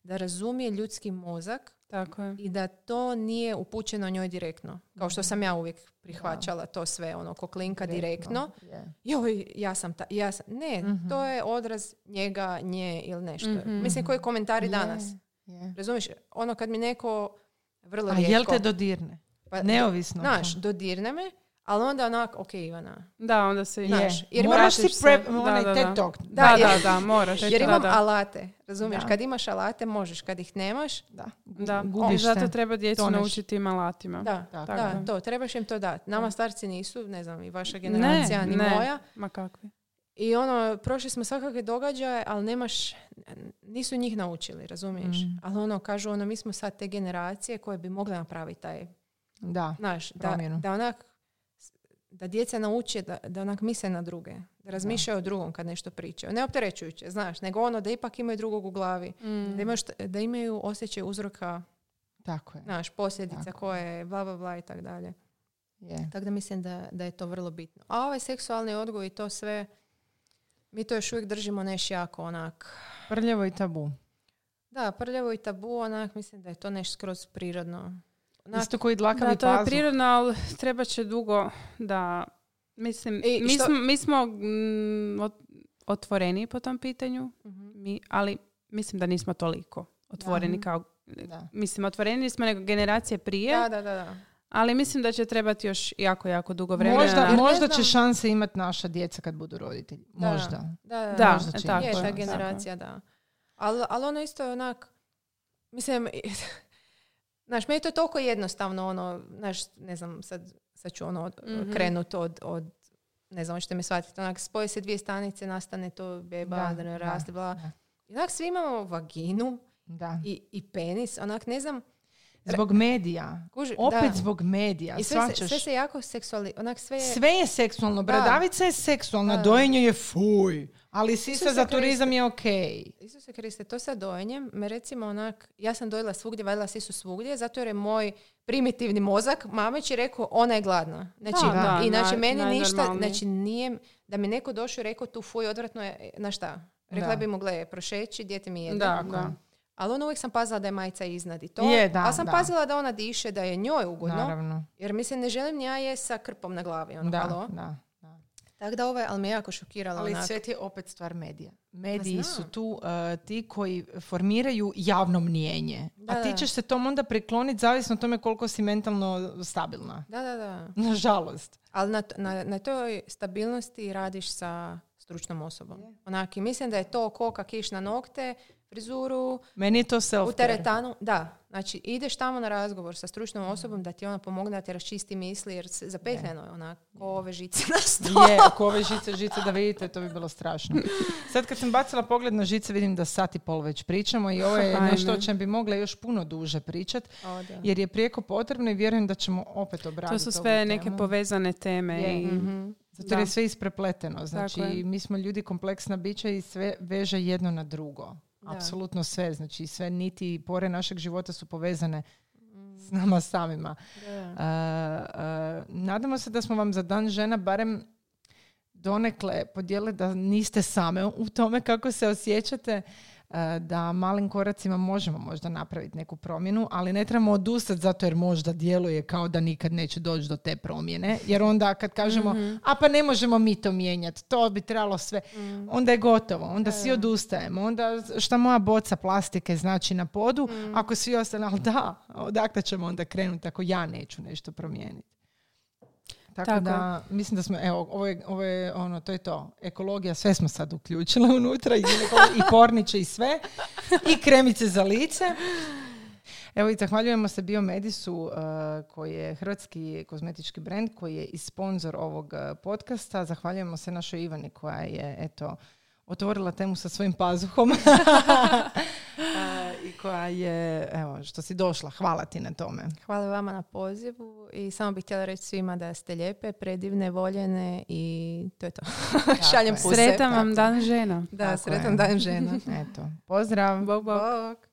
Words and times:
da 0.03 0.17
razumije 0.17 0.71
ljudski 0.71 1.11
mozak 1.11 1.73
Tako 1.87 2.23
je. 2.23 2.35
i 2.39 2.49
da 2.49 2.67
to 2.67 3.15
nije 3.15 3.55
upućeno 3.55 4.11
njoj 4.11 4.29
direktno. 4.29 4.81
Kao 4.99 5.11
što 5.11 5.23
sam 5.23 5.43
ja 5.43 5.55
uvijek 5.55 5.77
prihvaćala 6.01 6.67
to 6.67 6.87
sve, 6.87 7.17
ono, 7.17 7.35
ko 7.35 7.47
klinka 7.47 7.87
direktno. 7.87 8.51
Je. 8.63 8.93
Joj, 9.05 9.47
ja 9.55 9.75
sam 9.75 9.95
ta, 9.95 10.05
ja 10.11 10.33
sam. 10.33 10.47
Ne, 10.49 10.83
Mhm. 10.83 11.09
to 11.09 11.25
je 11.25 11.43
odraz 11.45 11.95
njega, 12.05 12.61
nje 12.61 13.01
ili 13.01 13.23
nešto. 13.23 13.51
Mhm. 13.51 13.71
Mislim, 13.73 14.05
koji 14.05 14.19
komentari 14.19 14.67
Je, 14.67 14.71
danas. 14.71 15.03
Je. 15.47 15.75
Razumiješ? 15.77 16.07
Ono 16.31 16.55
kad 16.55 16.69
mi 16.69 16.79
neko 16.79 17.37
vrlo 17.83 18.11
A 18.11 18.15
rijetko... 18.15 18.33
jel 18.33 18.45
te 18.45 18.59
dodirne? 18.61 19.19
pa, 19.51 19.63
Neovisno. 19.63 20.21
Znaš, 20.21 20.55
dodirne 20.55 21.13
me, 21.13 21.31
ali 21.65 21.85
onda 21.85 22.07
onak, 22.07 22.35
ok 22.37 22.55
Ivana. 22.55 22.97
Da, 23.19 23.45
onda 23.45 23.65
se... 23.65 23.83
Je. 23.83 23.89
znaš, 23.89 24.25
jer 24.31 24.45
Moraš 24.47 24.75
si 24.75 24.89
prep, 25.03 25.27
Da, 25.27 25.41
onaj 25.41 25.65
da, 25.65 25.75
TED 25.75 25.87
da. 25.87 25.95
Talk. 25.95 26.19
Da, 26.19 26.25
Da, 26.43 26.57
da, 26.59 26.69
jer- 26.69 26.83
da, 26.83 27.01
moraš. 27.01 27.43
Jer 27.43 27.51
da, 27.53 27.59
imam 27.59 27.83
da. 27.83 27.89
alate, 27.91 28.49
razumiješ? 28.67 29.03
Da. 29.03 29.09
Kad 29.09 29.21
imaš 29.21 29.49
alate, 29.49 29.87
možeš. 29.87 30.21
Kad 30.21 30.41
ih 30.41 30.57
nemaš, 30.57 31.03
Da. 31.03 31.25
Da, 31.45 31.83
i 31.85 31.89
Gubiš 31.89 32.23
zato 32.23 32.49
treba 32.49 32.77
djecu 32.77 32.97
toneš. 32.99 33.19
naučiti 33.19 33.43
tim 33.45 33.67
alatima. 33.67 34.23
da, 34.23 34.47
Tako 34.53 34.67
da, 34.67 34.83
je. 34.89 35.05
to, 35.07 35.21
trebaš 35.21 35.55
im 35.55 35.65
to 35.65 35.79
dati. 35.79 36.11
Nama 36.11 36.31
starci 36.31 36.69
nisu, 36.69 37.03
ne 37.03 37.25
znam, 37.25 37.43
i 37.43 37.51
vaša 37.51 37.79
generacija, 37.79 38.47
ni 38.47 38.57
ne. 38.57 38.71
moja. 38.71 38.99
Ma 39.15 39.29
kakvi. 39.29 39.71
I 40.17 40.37
ono, 40.37 40.77
prošli 40.77 41.11
smo 41.11 41.25
svakakve 41.25 41.63
događaje, 41.63 42.25
ali 42.27 42.45
nemaš, 42.45 42.95
nisu 43.63 43.97
njih 43.97 44.17
naučili, 44.17 44.67
razumiješ? 44.67 45.17
Mm. 45.17 45.39
Ali 45.43 45.59
ono, 45.59 45.79
kažu, 45.79 46.11
ono, 46.11 46.27
mi 46.27 46.37
smo 46.37 46.53
sad 46.53 46.79
te 46.79 46.87
generacije 46.87 47.59
koje 47.59 47.79
bi 47.79 47.89
mogle 47.89 48.17
napraviti 48.17 48.61
taj, 48.61 48.87
Da. 49.41 49.77
znaš, 49.79 50.13
da, 50.13 50.39
da 50.63 50.73
onak, 50.73 51.05
da 52.11 52.27
djeca 52.27 52.59
nauče 52.59 53.03
da, 53.03 53.19
da 53.29 53.43
onak 53.43 53.61
misle 53.61 53.91
na 53.91 54.03
druge, 54.03 54.35
da 54.59 54.71
razmišljaju 54.71 55.19
o 55.19 55.21
drugom 55.21 55.53
kad 55.53 55.67
nešto 55.67 55.91
pričaju. 55.91 56.33
Ne 56.33 56.45
opterećujuće, 56.45 57.11
znaš, 57.11 57.41
nego 57.41 57.63
ono 57.63 57.81
da 57.81 57.91
ipak 57.91 58.19
imaju 58.19 58.37
drugog 58.37 58.65
u 58.67 58.71
glavi. 58.71 59.09
Mm. 59.09 59.57
Da, 59.57 59.63
imaju 59.63 59.77
da 59.99 60.21
imaju 60.21 60.61
osjećaj 60.63 61.03
uzroka, 61.07 61.63
Tako 62.23 62.59
je. 62.59 62.65
znaš, 62.65 62.91
posljedica 62.91 63.45
Tako. 63.45 63.59
koje, 63.59 64.05
bla, 64.05 64.25
bla, 64.25 64.37
bla 64.37 64.59
i 64.59 64.63
tako 64.63 64.81
dalje. 64.81 65.13
Je. 65.81 66.09
Tako 66.13 66.25
da 66.25 66.31
mislim 66.31 66.63
da, 66.63 66.89
da 66.93 67.05
je 67.05 67.11
to 67.11 67.27
vrlo 67.27 67.51
bitno. 67.51 67.83
A 67.89 68.07
ovaj 68.07 68.21
seksualni 68.21 68.75
odgoj 68.75 69.07
i 69.07 69.11
to 69.11 69.29
sve, 69.29 69.67
mi 70.77 70.85
to 70.85 70.95
još 70.95 71.13
uvijek 71.13 71.27
držimo 71.27 71.63
neš 71.63 71.91
jako 71.91 72.23
onak, 72.23 72.77
Prljavo 73.09 73.45
i 73.45 73.51
tabu. 73.51 73.91
da, 74.71 74.93
prljavo 74.93 75.33
i 75.33 75.39
tabu, 75.39 75.77
onak, 75.77 76.15
mislim 76.15 76.43
da 76.43 76.49
je 76.49 76.55
to 76.55 76.71
nešto 76.71 76.93
skroz 76.93 77.27
prirodno. 77.27 78.01
Onak, 78.45 78.63
Isto 78.63 78.79
koji 78.79 78.97
dlakavi 78.97 79.31
Da, 79.31 79.37
to 79.37 79.53
je 79.53 79.65
prirodno, 79.67 80.05
ali 80.05 80.35
treba 80.57 80.85
će 80.85 81.05
dugo 81.05 81.51
da... 81.79 82.25
Mislim, 82.77 83.23
I 83.25 83.41
mi, 83.43 83.49
što- 83.49 83.65
smo, 83.65 83.75
mi 83.77 83.97
smo 83.97 84.27
mm, 84.27 84.31
ot- 85.17 85.45
otvoreni 85.87 86.47
po 86.47 86.61
tom 86.61 86.79
pitanju, 86.79 87.31
Mhm. 87.45 87.71
mi, 87.75 88.01
ali 88.09 88.37
mislim 88.69 89.01
da 89.01 89.07
nismo 89.07 89.35
toliko 89.35 89.85
otvoreni 90.09 90.57
Da. 90.57 90.63
kao... 90.63 90.83
Da. 91.07 91.49
Mislim, 91.53 91.85
otvoreni 91.85 92.31
smo 92.31 92.45
nego 92.45 92.61
generacije 92.61 93.19
prije, 93.19 93.57
Da, 93.57 93.69
da, 93.69 93.83
da, 93.83 93.95
da. 93.95 94.17
Ali 94.49 94.75
mislim 94.75 95.03
da 95.03 95.13
će 95.13 95.25
trebati 95.25 95.67
još 95.67 95.95
jako, 95.99 96.29
jako 96.29 96.55
dugo 96.55 96.77
vremena. 96.77 97.03
Možda, 97.03 97.29
možda 97.33 97.69
će 97.69 97.85
šanse 97.85 98.29
imati 98.29 98.59
naša 98.59 98.89
djeca 98.89 99.23
kad 99.23 99.35
budu 99.35 99.59
roditelji. 99.59 100.05
Da. 100.09 100.33
Možda. 100.33 100.61
Da, 100.83 101.01
da, 101.01 101.13
Da, 101.15 101.33
Možda 101.33 101.53
će 101.53 101.67
tako 101.67 101.87
je, 101.87 101.93
ta 101.93 102.07
je, 102.07 102.13
generacija, 102.15 102.77
da. 102.77 103.01
Ali 103.57 103.85
al 103.89 104.05
ono 104.05 104.21
isto 104.21 104.45
je 104.45 104.53
onak, 104.53 104.89
mislim, 105.71 106.09
znaš, 107.47 107.69
meni 107.69 107.77
je 107.77 107.83
to 107.83 107.91
toliko 107.91 108.19
jednostavno, 108.19 108.89
ono, 108.89 109.21
znaš, 109.31 109.59
ne 109.77 109.97
znam, 109.97 110.23
sad, 110.23 110.41
sad 110.75 110.93
ću 110.93 111.07
ono 111.07 111.25
od- 111.25 111.41
Mhm. 111.45 111.73
krenut 111.73 112.15
od, 112.15 112.39
od, 112.43 112.65
ne 113.31 113.45
znam, 113.45 113.57
hoćete 113.57 113.75
me 113.75 113.83
shvatiti, 113.83 114.21
onak, 114.21 114.39
spoje 114.39 114.69
se 114.69 114.81
dvije 114.81 114.99
stanice, 114.99 115.47
nastane 115.47 115.91
to 115.91 116.21
beba, 116.21 116.57
Da, 116.59 116.75
da, 116.75 116.83
ne 116.83 116.99
raste, 116.99 117.33
bla. 117.33 117.55
da. 117.55 117.71
I 118.09 118.15
onak, 118.15 118.31
svi 118.31 118.47
imamo 118.47 118.85
vaginu 118.85 119.59
Da. 119.87 120.21
i, 120.25 120.43
i 120.53 120.63
penis, 120.65 121.19
onak, 121.19 121.47
ne 121.47 121.61
znam, 121.61 121.81
Zbog 122.47 122.73
medija. 122.73 123.49
kuži, 123.51 123.75
Opet 123.79 124.01
da. 124.03 124.17
zbog 124.17 124.43
medija. 124.43 124.97
I 124.97 125.05
sve 125.05 125.21
se, 125.29 125.49
sve 125.49 125.59
se 125.59 125.73
jako 125.73 126.03
seksuali, 126.03 126.53
onak, 126.57 126.79
sve 126.79 126.97
je, 126.97 127.03
Sve 127.05 127.29
je 127.29 127.47
seksualno. 127.47 128.03
Bradavica 128.03 128.65
je 128.65 128.73
seksualna, 128.73 129.37
Da. 129.37 129.43
dojenje 129.43 129.81
je 129.81 129.93
fuj. 129.93 130.69
Ali 130.91 131.17
sisa 131.17 131.31
Isuse 131.33 131.53
za 131.53 131.65
turizam 131.67 132.13
je 132.13 132.25
okej. 132.25 132.85
Isuse 133.01 133.33
Kriste, 133.33 133.65
to 133.65 133.79
sa 133.79 133.95
dojenjem, 133.95 134.51
me 134.53 134.69
recimo 134.69 135.07
onak, 135.07 135.49
ja 135.59 135.75
sam 135.75 135.91
dojela 135.91 136.15
svugdje, 136.15 136.45
vadila 136.45 136.67
sisu 136.67 136.93
svugdje, 136.93 137.37
zato 137.37 137.61
jer 137.61 137.67
je 137.67 137.75
moj 137.75 138.13
primitivni 138.45 139.01
mozak 139.01 139.47
mamići 139.47 139.97
rekao, 139.97 140.29
ona 140.31 140.55
je 140.55 140.61
gladna. 140.61 141.13
Znači, 141.19 141.39
Da, 141.45 141.53
da, 141.53 141.81
I 141.85 141.89
znači, 141.89 142.15
naj- 142.17 142.19
meni 142.19 142.45
ništa, 142.51 142.95
znači 142.99 143.27
nije, 143.27 143.79
da 144.07 144.17
mi 144.17 144.29
neko 144.29 144.53
došao 144.53 144.83
i 144.83 144.85
rekao 144.85 145.07
tu 145.07 145.23
fuj, 145.23 145.47
odvratno 145.47 145.83
je, 145.83 146.11
na 146.17 146.31
šta? 146.31 146.61
Rekla 146.91 147.09
Da. 147.09 147.17
bi 147.17 147.27
mu, 147.27 147.39
gle, 147.39 147.65
prošeći, 147.65 148.25
dijete 148.25 148.51
mi 148.51 148.65
jede. 148.65 148.79
Da, 148.79 149.05
da. 149.11 149.33
Ali 149.77 149.95
ono 149.95 150.05
uvijek 150.05 150.19
sam 150.19 150.31
pazila 150.31 150.59
da 150.59 150.69
je 150.69 150.73
majica 150.73 151.05
iznad 151.05 151.43
i 151.43 151.49
to. 151.49 151.63
Je, 151.63 151.89
da, 151.89 152.05
ali 152.05 152.15
sam 152.15 152.27
da. 152.27 152.33
pazila 152.33 152.67
da 152.67 152.79
ona 152.79 152.93
diše, 152.93 153.31
da 153.31 153.43
je 153.43 153.57
njoj 153.57 153.85
ugodno. 153.85 154.17
Naravno. 154.17 154.65
Jer 154.79 154.93
mislim, 154.93 155.21
ne 155.21 155.29
želim 155.29 155.57
ni 155.57 155.65
ja 155.65 155.77
je 155.77 155.97
sa 155.97 156.19
krpom 156.19 156.55
na 156.55 156.63
glavi. 156.63 156.97
Ono, 156.97 157.11
Da, 157.11 157.19
halo. 157.19 157.47
da, 157.49 157.55
da. 157.55 157.77
Tako 158.59 158.77
da 158.77 158.89
ovo 158.89 158.99
je, 158.99 159.07
ali 159.09 159.21
me 159.21 159.29
jako 159.29 159.53
šokiralo. 159.53 160.01
Ali 160.01 160.13
onak. 160.13 160.27
sve 160.27 160.41
ti 160.41 160.51
je 160.51 160.59
opet 160.59 160.89
stvar 160.89 161.15
medija. 161.15 161.53
Mediji 161.73 162.17
Pa 162.17 162.23
su 162.23 162.45
tu 162.45 162.63
uh, 162.63 163.25
ti 163.25 163.49
koji 163.49 163.85
formiraju 164.01 164.73
javno 164.77 165.21
mnijenje. 165.21 165.89
Da, 165.97 166.13
A 166.13 166.23
ti 166.23 166.33
ćeš 166.37 166.51
se 166.51 166.63
tom 166.63 166.87
onda 166.87 167.03
prikloniti 167.03 167.61
zavisno 167.61 167.95
o 167.95 167.99
tome 167.99 168.19
koliko 168.19 168.49
si 168.49 168.63
mentalno 168.63 169.45
stabilna. 169.45 170.05
Da, 170.09 170.23
da, 170.23 170.37
da. 170.37 170.69
Nažalost. 170.77 171.61
Ali 171.71 171.93
na, 171.93 172.03
na, 172.17 172.45
na 172.45 172.59
toj 172.59 173.01
stabilnosti 173.07 173.93
radiš 173.93 174.33
sa 174.33 174.79
stručnom 174.99 175.43
osobom. 175.43 175.99
Onak, 176.05 176.37
i 176.37 176.41
mislim 176.41 176.71
da 176.71 176.77
je 176.77 176.91
to 176.91 177.11
koka 177.11 177.45
kiš 177.45 177.71
na 177.71 177.81
nokte, 177.81 178.35
frizuru, 178.69 179.39
Meni 179.55 179.79
je 179.79 179.85
to 179.85 179.97
u 179.97 180.01
self 180.01 180.35
teretanu. 180.35 180.95
Da, 181.01 181.37
znači 181.49 181.81
ideš 181.85 182.17
tamo 182.17 182.41
na 182.41 182.49
razgovor 182.49 182.97
sa 182.97 183.07
stručnom 183.07 183.45
osobom 183.45 183.83
da 183.83 183.93
ti 183.93 184.07
ona 184.07 184.19
pomogne 184.19 184.51
da 184.51 184.61
ti 184.61 184.73
raščisti 184.73 185.17
misli 185.17 185.55
jer 185.55 185.69
se 185.69 185.89
zapetljeno 185.89 186.45
je 186.45 186.51
onak, 186.51 186.79
ko 186.99 187.07
ove 187.07 187.33
žice 187.33 187.65
na 187.71 187.79
stolu. 187.79 188.29
Je, 188.29 188.39
ako 188.39 188.67
ove 188.67 188.83
žice, 188.83 189.13
žice 189.13 189.35
da 189.45 189.51
vidite, 189.51 189.89
to 189.89 190.01
bi 190.01 190.09
bilo 190.09 190.29
strašno. 190.29 190.77
Sad 191.31 191.47
kad 191.47 191.59
sam 191.59 191.73
bacila 191.73 192.03
pogled 192.03 192.35
na 192.35 192.45
žice, 192.45 192.73
vidim 192.73 192.97
da 192.97 193.05
sat 193.05 193.35
i 193.35 193.39
pol 193.39 193.61
već 193.61 193.83
pričamo 193.83 194.31
i 194.31 194.43
ovo 194.43 194.57
je 194.57 194.75
Ajme. 194.75 194.91
nešto 194.91 195.13
o 195.13 195.17
čem 195.17 195.39
bi 195.39 195.47
mogla 195.47 195.77
još 195.77 195.95
puno 195.95 196.25
duže 196.25 196.61
pričat, 196.61 197.05
O, 197.25 197.43
jer 197.63 197.79
je 197.79 197.87
prijeko 197.87 198.21
potrebno 198.21 198.71
i 198.71 198.75
vjerujem 198.75 199.07
da 199.07 199.15
ćemo 199.15 199.45
opet 199.47 199.87
obraditi 199.87 200.15
To 200.15 200.19
su 200.21 200.29
ovu 200.31 200.33
sve 200.35 200.53
temu. 200.53 200.69
neke 200.69 200.91
povezane 200.93 201.53
teme. 201.53 202.03
Je. 202.03 202.23
I, 202.23 202.27
Mhm. 202.27 202.71
Zato 202.93 203.15
je 203.15 203.27
sve 203.27 203.45
isprepleteno. 203.45 204.27
Znači, 204.27 204.61
mi 204.85 204.99
smo 204.99 205.17
ljudi 205.17 205.43
kompleksna 205.43 205.97
bića 205.97 206.29
i 206.29 206.41
sve 206.43 206.75
veže 206.81 207.21
jedno 207.21 207.51
na 207.51 207.65
drugo. 207.65 208.17
Apsolutno 208.47 209.05
sve. 209.05 209.35
Znači, 209.35 209.67
sve 209.67 209.91
niti 209.91 210.43
pore 210.47 210.69
našeg 210.69 210.99
života 210.99 211.33
su 211.33 211.47
povezane 211.47 212.03
s 212.77 212.91
nama 212.91 213.21
samima. 213.21 213.75
Da. 214.07 214.29
Uh, 214.31 215.69
uh, 215.69 215.75
nadamo 215.77 216.19
se 216.19 216.31
da 216.31 216.43
smo 216.43 216.57
vam 216.57 216.73
za 216.73 216.83
dan 216.83 217.09
žena 217.09 217.37
barem 217.37 217.97
donekle 218.73 219.47
podijeli 219.55 219.93
da 219.93 220.15
niste 220.15 220.63
same 220.63 221.05
u 221.05 221.29
tome 221.29 221.61
kako 221.61 221.93
se 221.93 222.09
osjećate, 222.09 222.83
da 223.61 223.93
malim 223.93 224.29
koracima 224.29 224.77
možemo 224.77 225.19
možda 225.19 225.49
napraviti 225.49 225.97
neku 225.97 226.17
promjenu, 226.17 226.69
ali 226.71 226.93
ne 226.93 227.05
trebamo 227.05 227.33
odustati 227.33 227.81
zato 227.81 228.07
jer 228.07 228.15
možda 228.15 228.53
djeluje 228.53 229.03
kao 229.03 229.29
da 229.29 229.41
nikad 229.41 229.73
neće 229.73 230.01
doći 230.01 230.29
do 230.29 230.37
te 230.37 230.57
promjene, 230.57 231.19
jer 231.27 231.43
onda 231.43 231.75
kad 231.75 231.93
kažemo, 231.93 232.35
a 232.65 232.75
pa 232.75 232.89
ne 232.89 233.03
možemo 233.03 233.39
mi 233.39 233.55
to 233.55 233.73
mijenjati, 233.73 234.25
to 234.25 234.51
bi 234.51 234.61
trebalo 234.61 234.99
sve, 234.99 235.21
onda 235.71 235.93
je 235.93 235.99
gotovo, 235.99 236.47
onda 236.47 236.73
svi 236.73 236.91
odustajemo, 236.91 237.63
onda 237.63 238.03
šta 238.19 238.37
moja 238.37 238.59
boca 238.59 238.97
plastike 238.97 239.57
znači 239.57 239.95
na 239.95 240.07
podu, 240.07 240.49
ako 240.75 240.95
svi 240.95 241.17
ostane, 241.17 241.47
ali 241.47 241.61
da, 241.61 241.95
odakle 242.15 242.63
ćemo 242.63 242.87
onda 242.87 243.05
krenuti 243.05 243.49
ako 243.49 243.63
ja 243.63 243.87
neću 243.87 244.23
nešto 244.23 244.53
promijeniti. 244.53 245.16
Tako, 246.37 246.51
Tako 246.51 246.61
da, 246.61 247.03
mislim 247.11 247.37
da 247.37 247.43
smo, 247.43 247.59
evo, 247.63 247.89
ovo 247.91 248.07
je, 248.07 248.23
ovo 248.27 248.43
je 248.43 248.75
ono, 248.75 249.01
to 249.01 249.13
je 249.13 249.19
to. 249.19 249.51
Ekologija, 249.63 250.15
sve 250.15 250.35
smo 250.35 250.49
sad 250.49 250.73
uključile 250.73 251.37
unutra, 251.37 251.77
i, 251.77 251.81
i 252.37 252.41
porniče 252.51 253.01
i 253.01 253.05
sve, 253.05 253.39
i 254.11 254.21
kremice 254.21 254.67
za 254.67 254.83
lice. 254.83 255.25
Evo 256.55 256.69
i 256.69 256.77
zahvaljujemo 256.81 257.29
se 257.29 257.43
Biomedisu 257.43 258.15
uh, 258.15 258.33
koji 258.95 259.15
je 259.15 259.35
hrvatski 259.35 260.05
kozmetički 260.09 260.61
brend 260.61 260.91
koji 260.95 261.17
je 261.17 261.25
i 261.25 261.39
sponzor 261.39 261.97
ovog 261.97 262.33
uh, 262.33 262.59
podcasta. 262.63 263.25
Zahvaljujemo 263.25 263.77
se 263.77 263.91
našoj 263.91 264.23
Ivani 264.23 264.51
koja 264.51 264.81
je 264.81 265.17
eto 265.19 265.57
otvorila 266.07 266.53
temu 266.53 266.77
sa 266.77 266.89
svojim 266.89 267.13
pazuhom 267.13 267.73
Uh, 269.19 269.56
i 269.89 269.93
koja 269.93 270.27
je, 270.29 270.89
evo, 270.93 271.25
što 271.25 271.43
si 271.43 271.55
došla. 271.55 271.91
Hvala 271.91 272.25
ti 272.25 272.41
na 272.41 272.51
tome. 272.53 272.83
Hvala 273.07 273.27
vama 273.27 273.53
na 273.53 273.63
pozivu 273.63 274.49
i 274.53 274.71
samo 274.71 274.93
bih 274.93 275.05
htjela 275.05 275.25
reći 275.25 275.43
svima 275.43 275.77
da 275.77 275.95
ste 275.95 276.15
lijepe, 276.15 276.53
predivne, 276.53 277.11
voljene 277.11 277.85
i 277.89 278.49
to 278.59 278.67
je 278.67 278.71
to. 278.71 278.83
Šaljem 279.51 279.75
je. 279.75 279.83
puse. 279.83 279.95
Sretan 279.95 280.33
vam 280.33 280.55
dan 280.55 280.81
žena. 280.81 281.27
Da, 281.33 281.45
Tako 281.45 281.59
sretan 281.59 281.91
je. 281.93 281.97
dan 281.97 282.19
žena. 282.19 282.53
Eto, 282.81 283.03
pozdrav. 283.27 283.85
Bog, 283.85 284.05
bog. 284.05 284.21
Bog. 284.21 284.66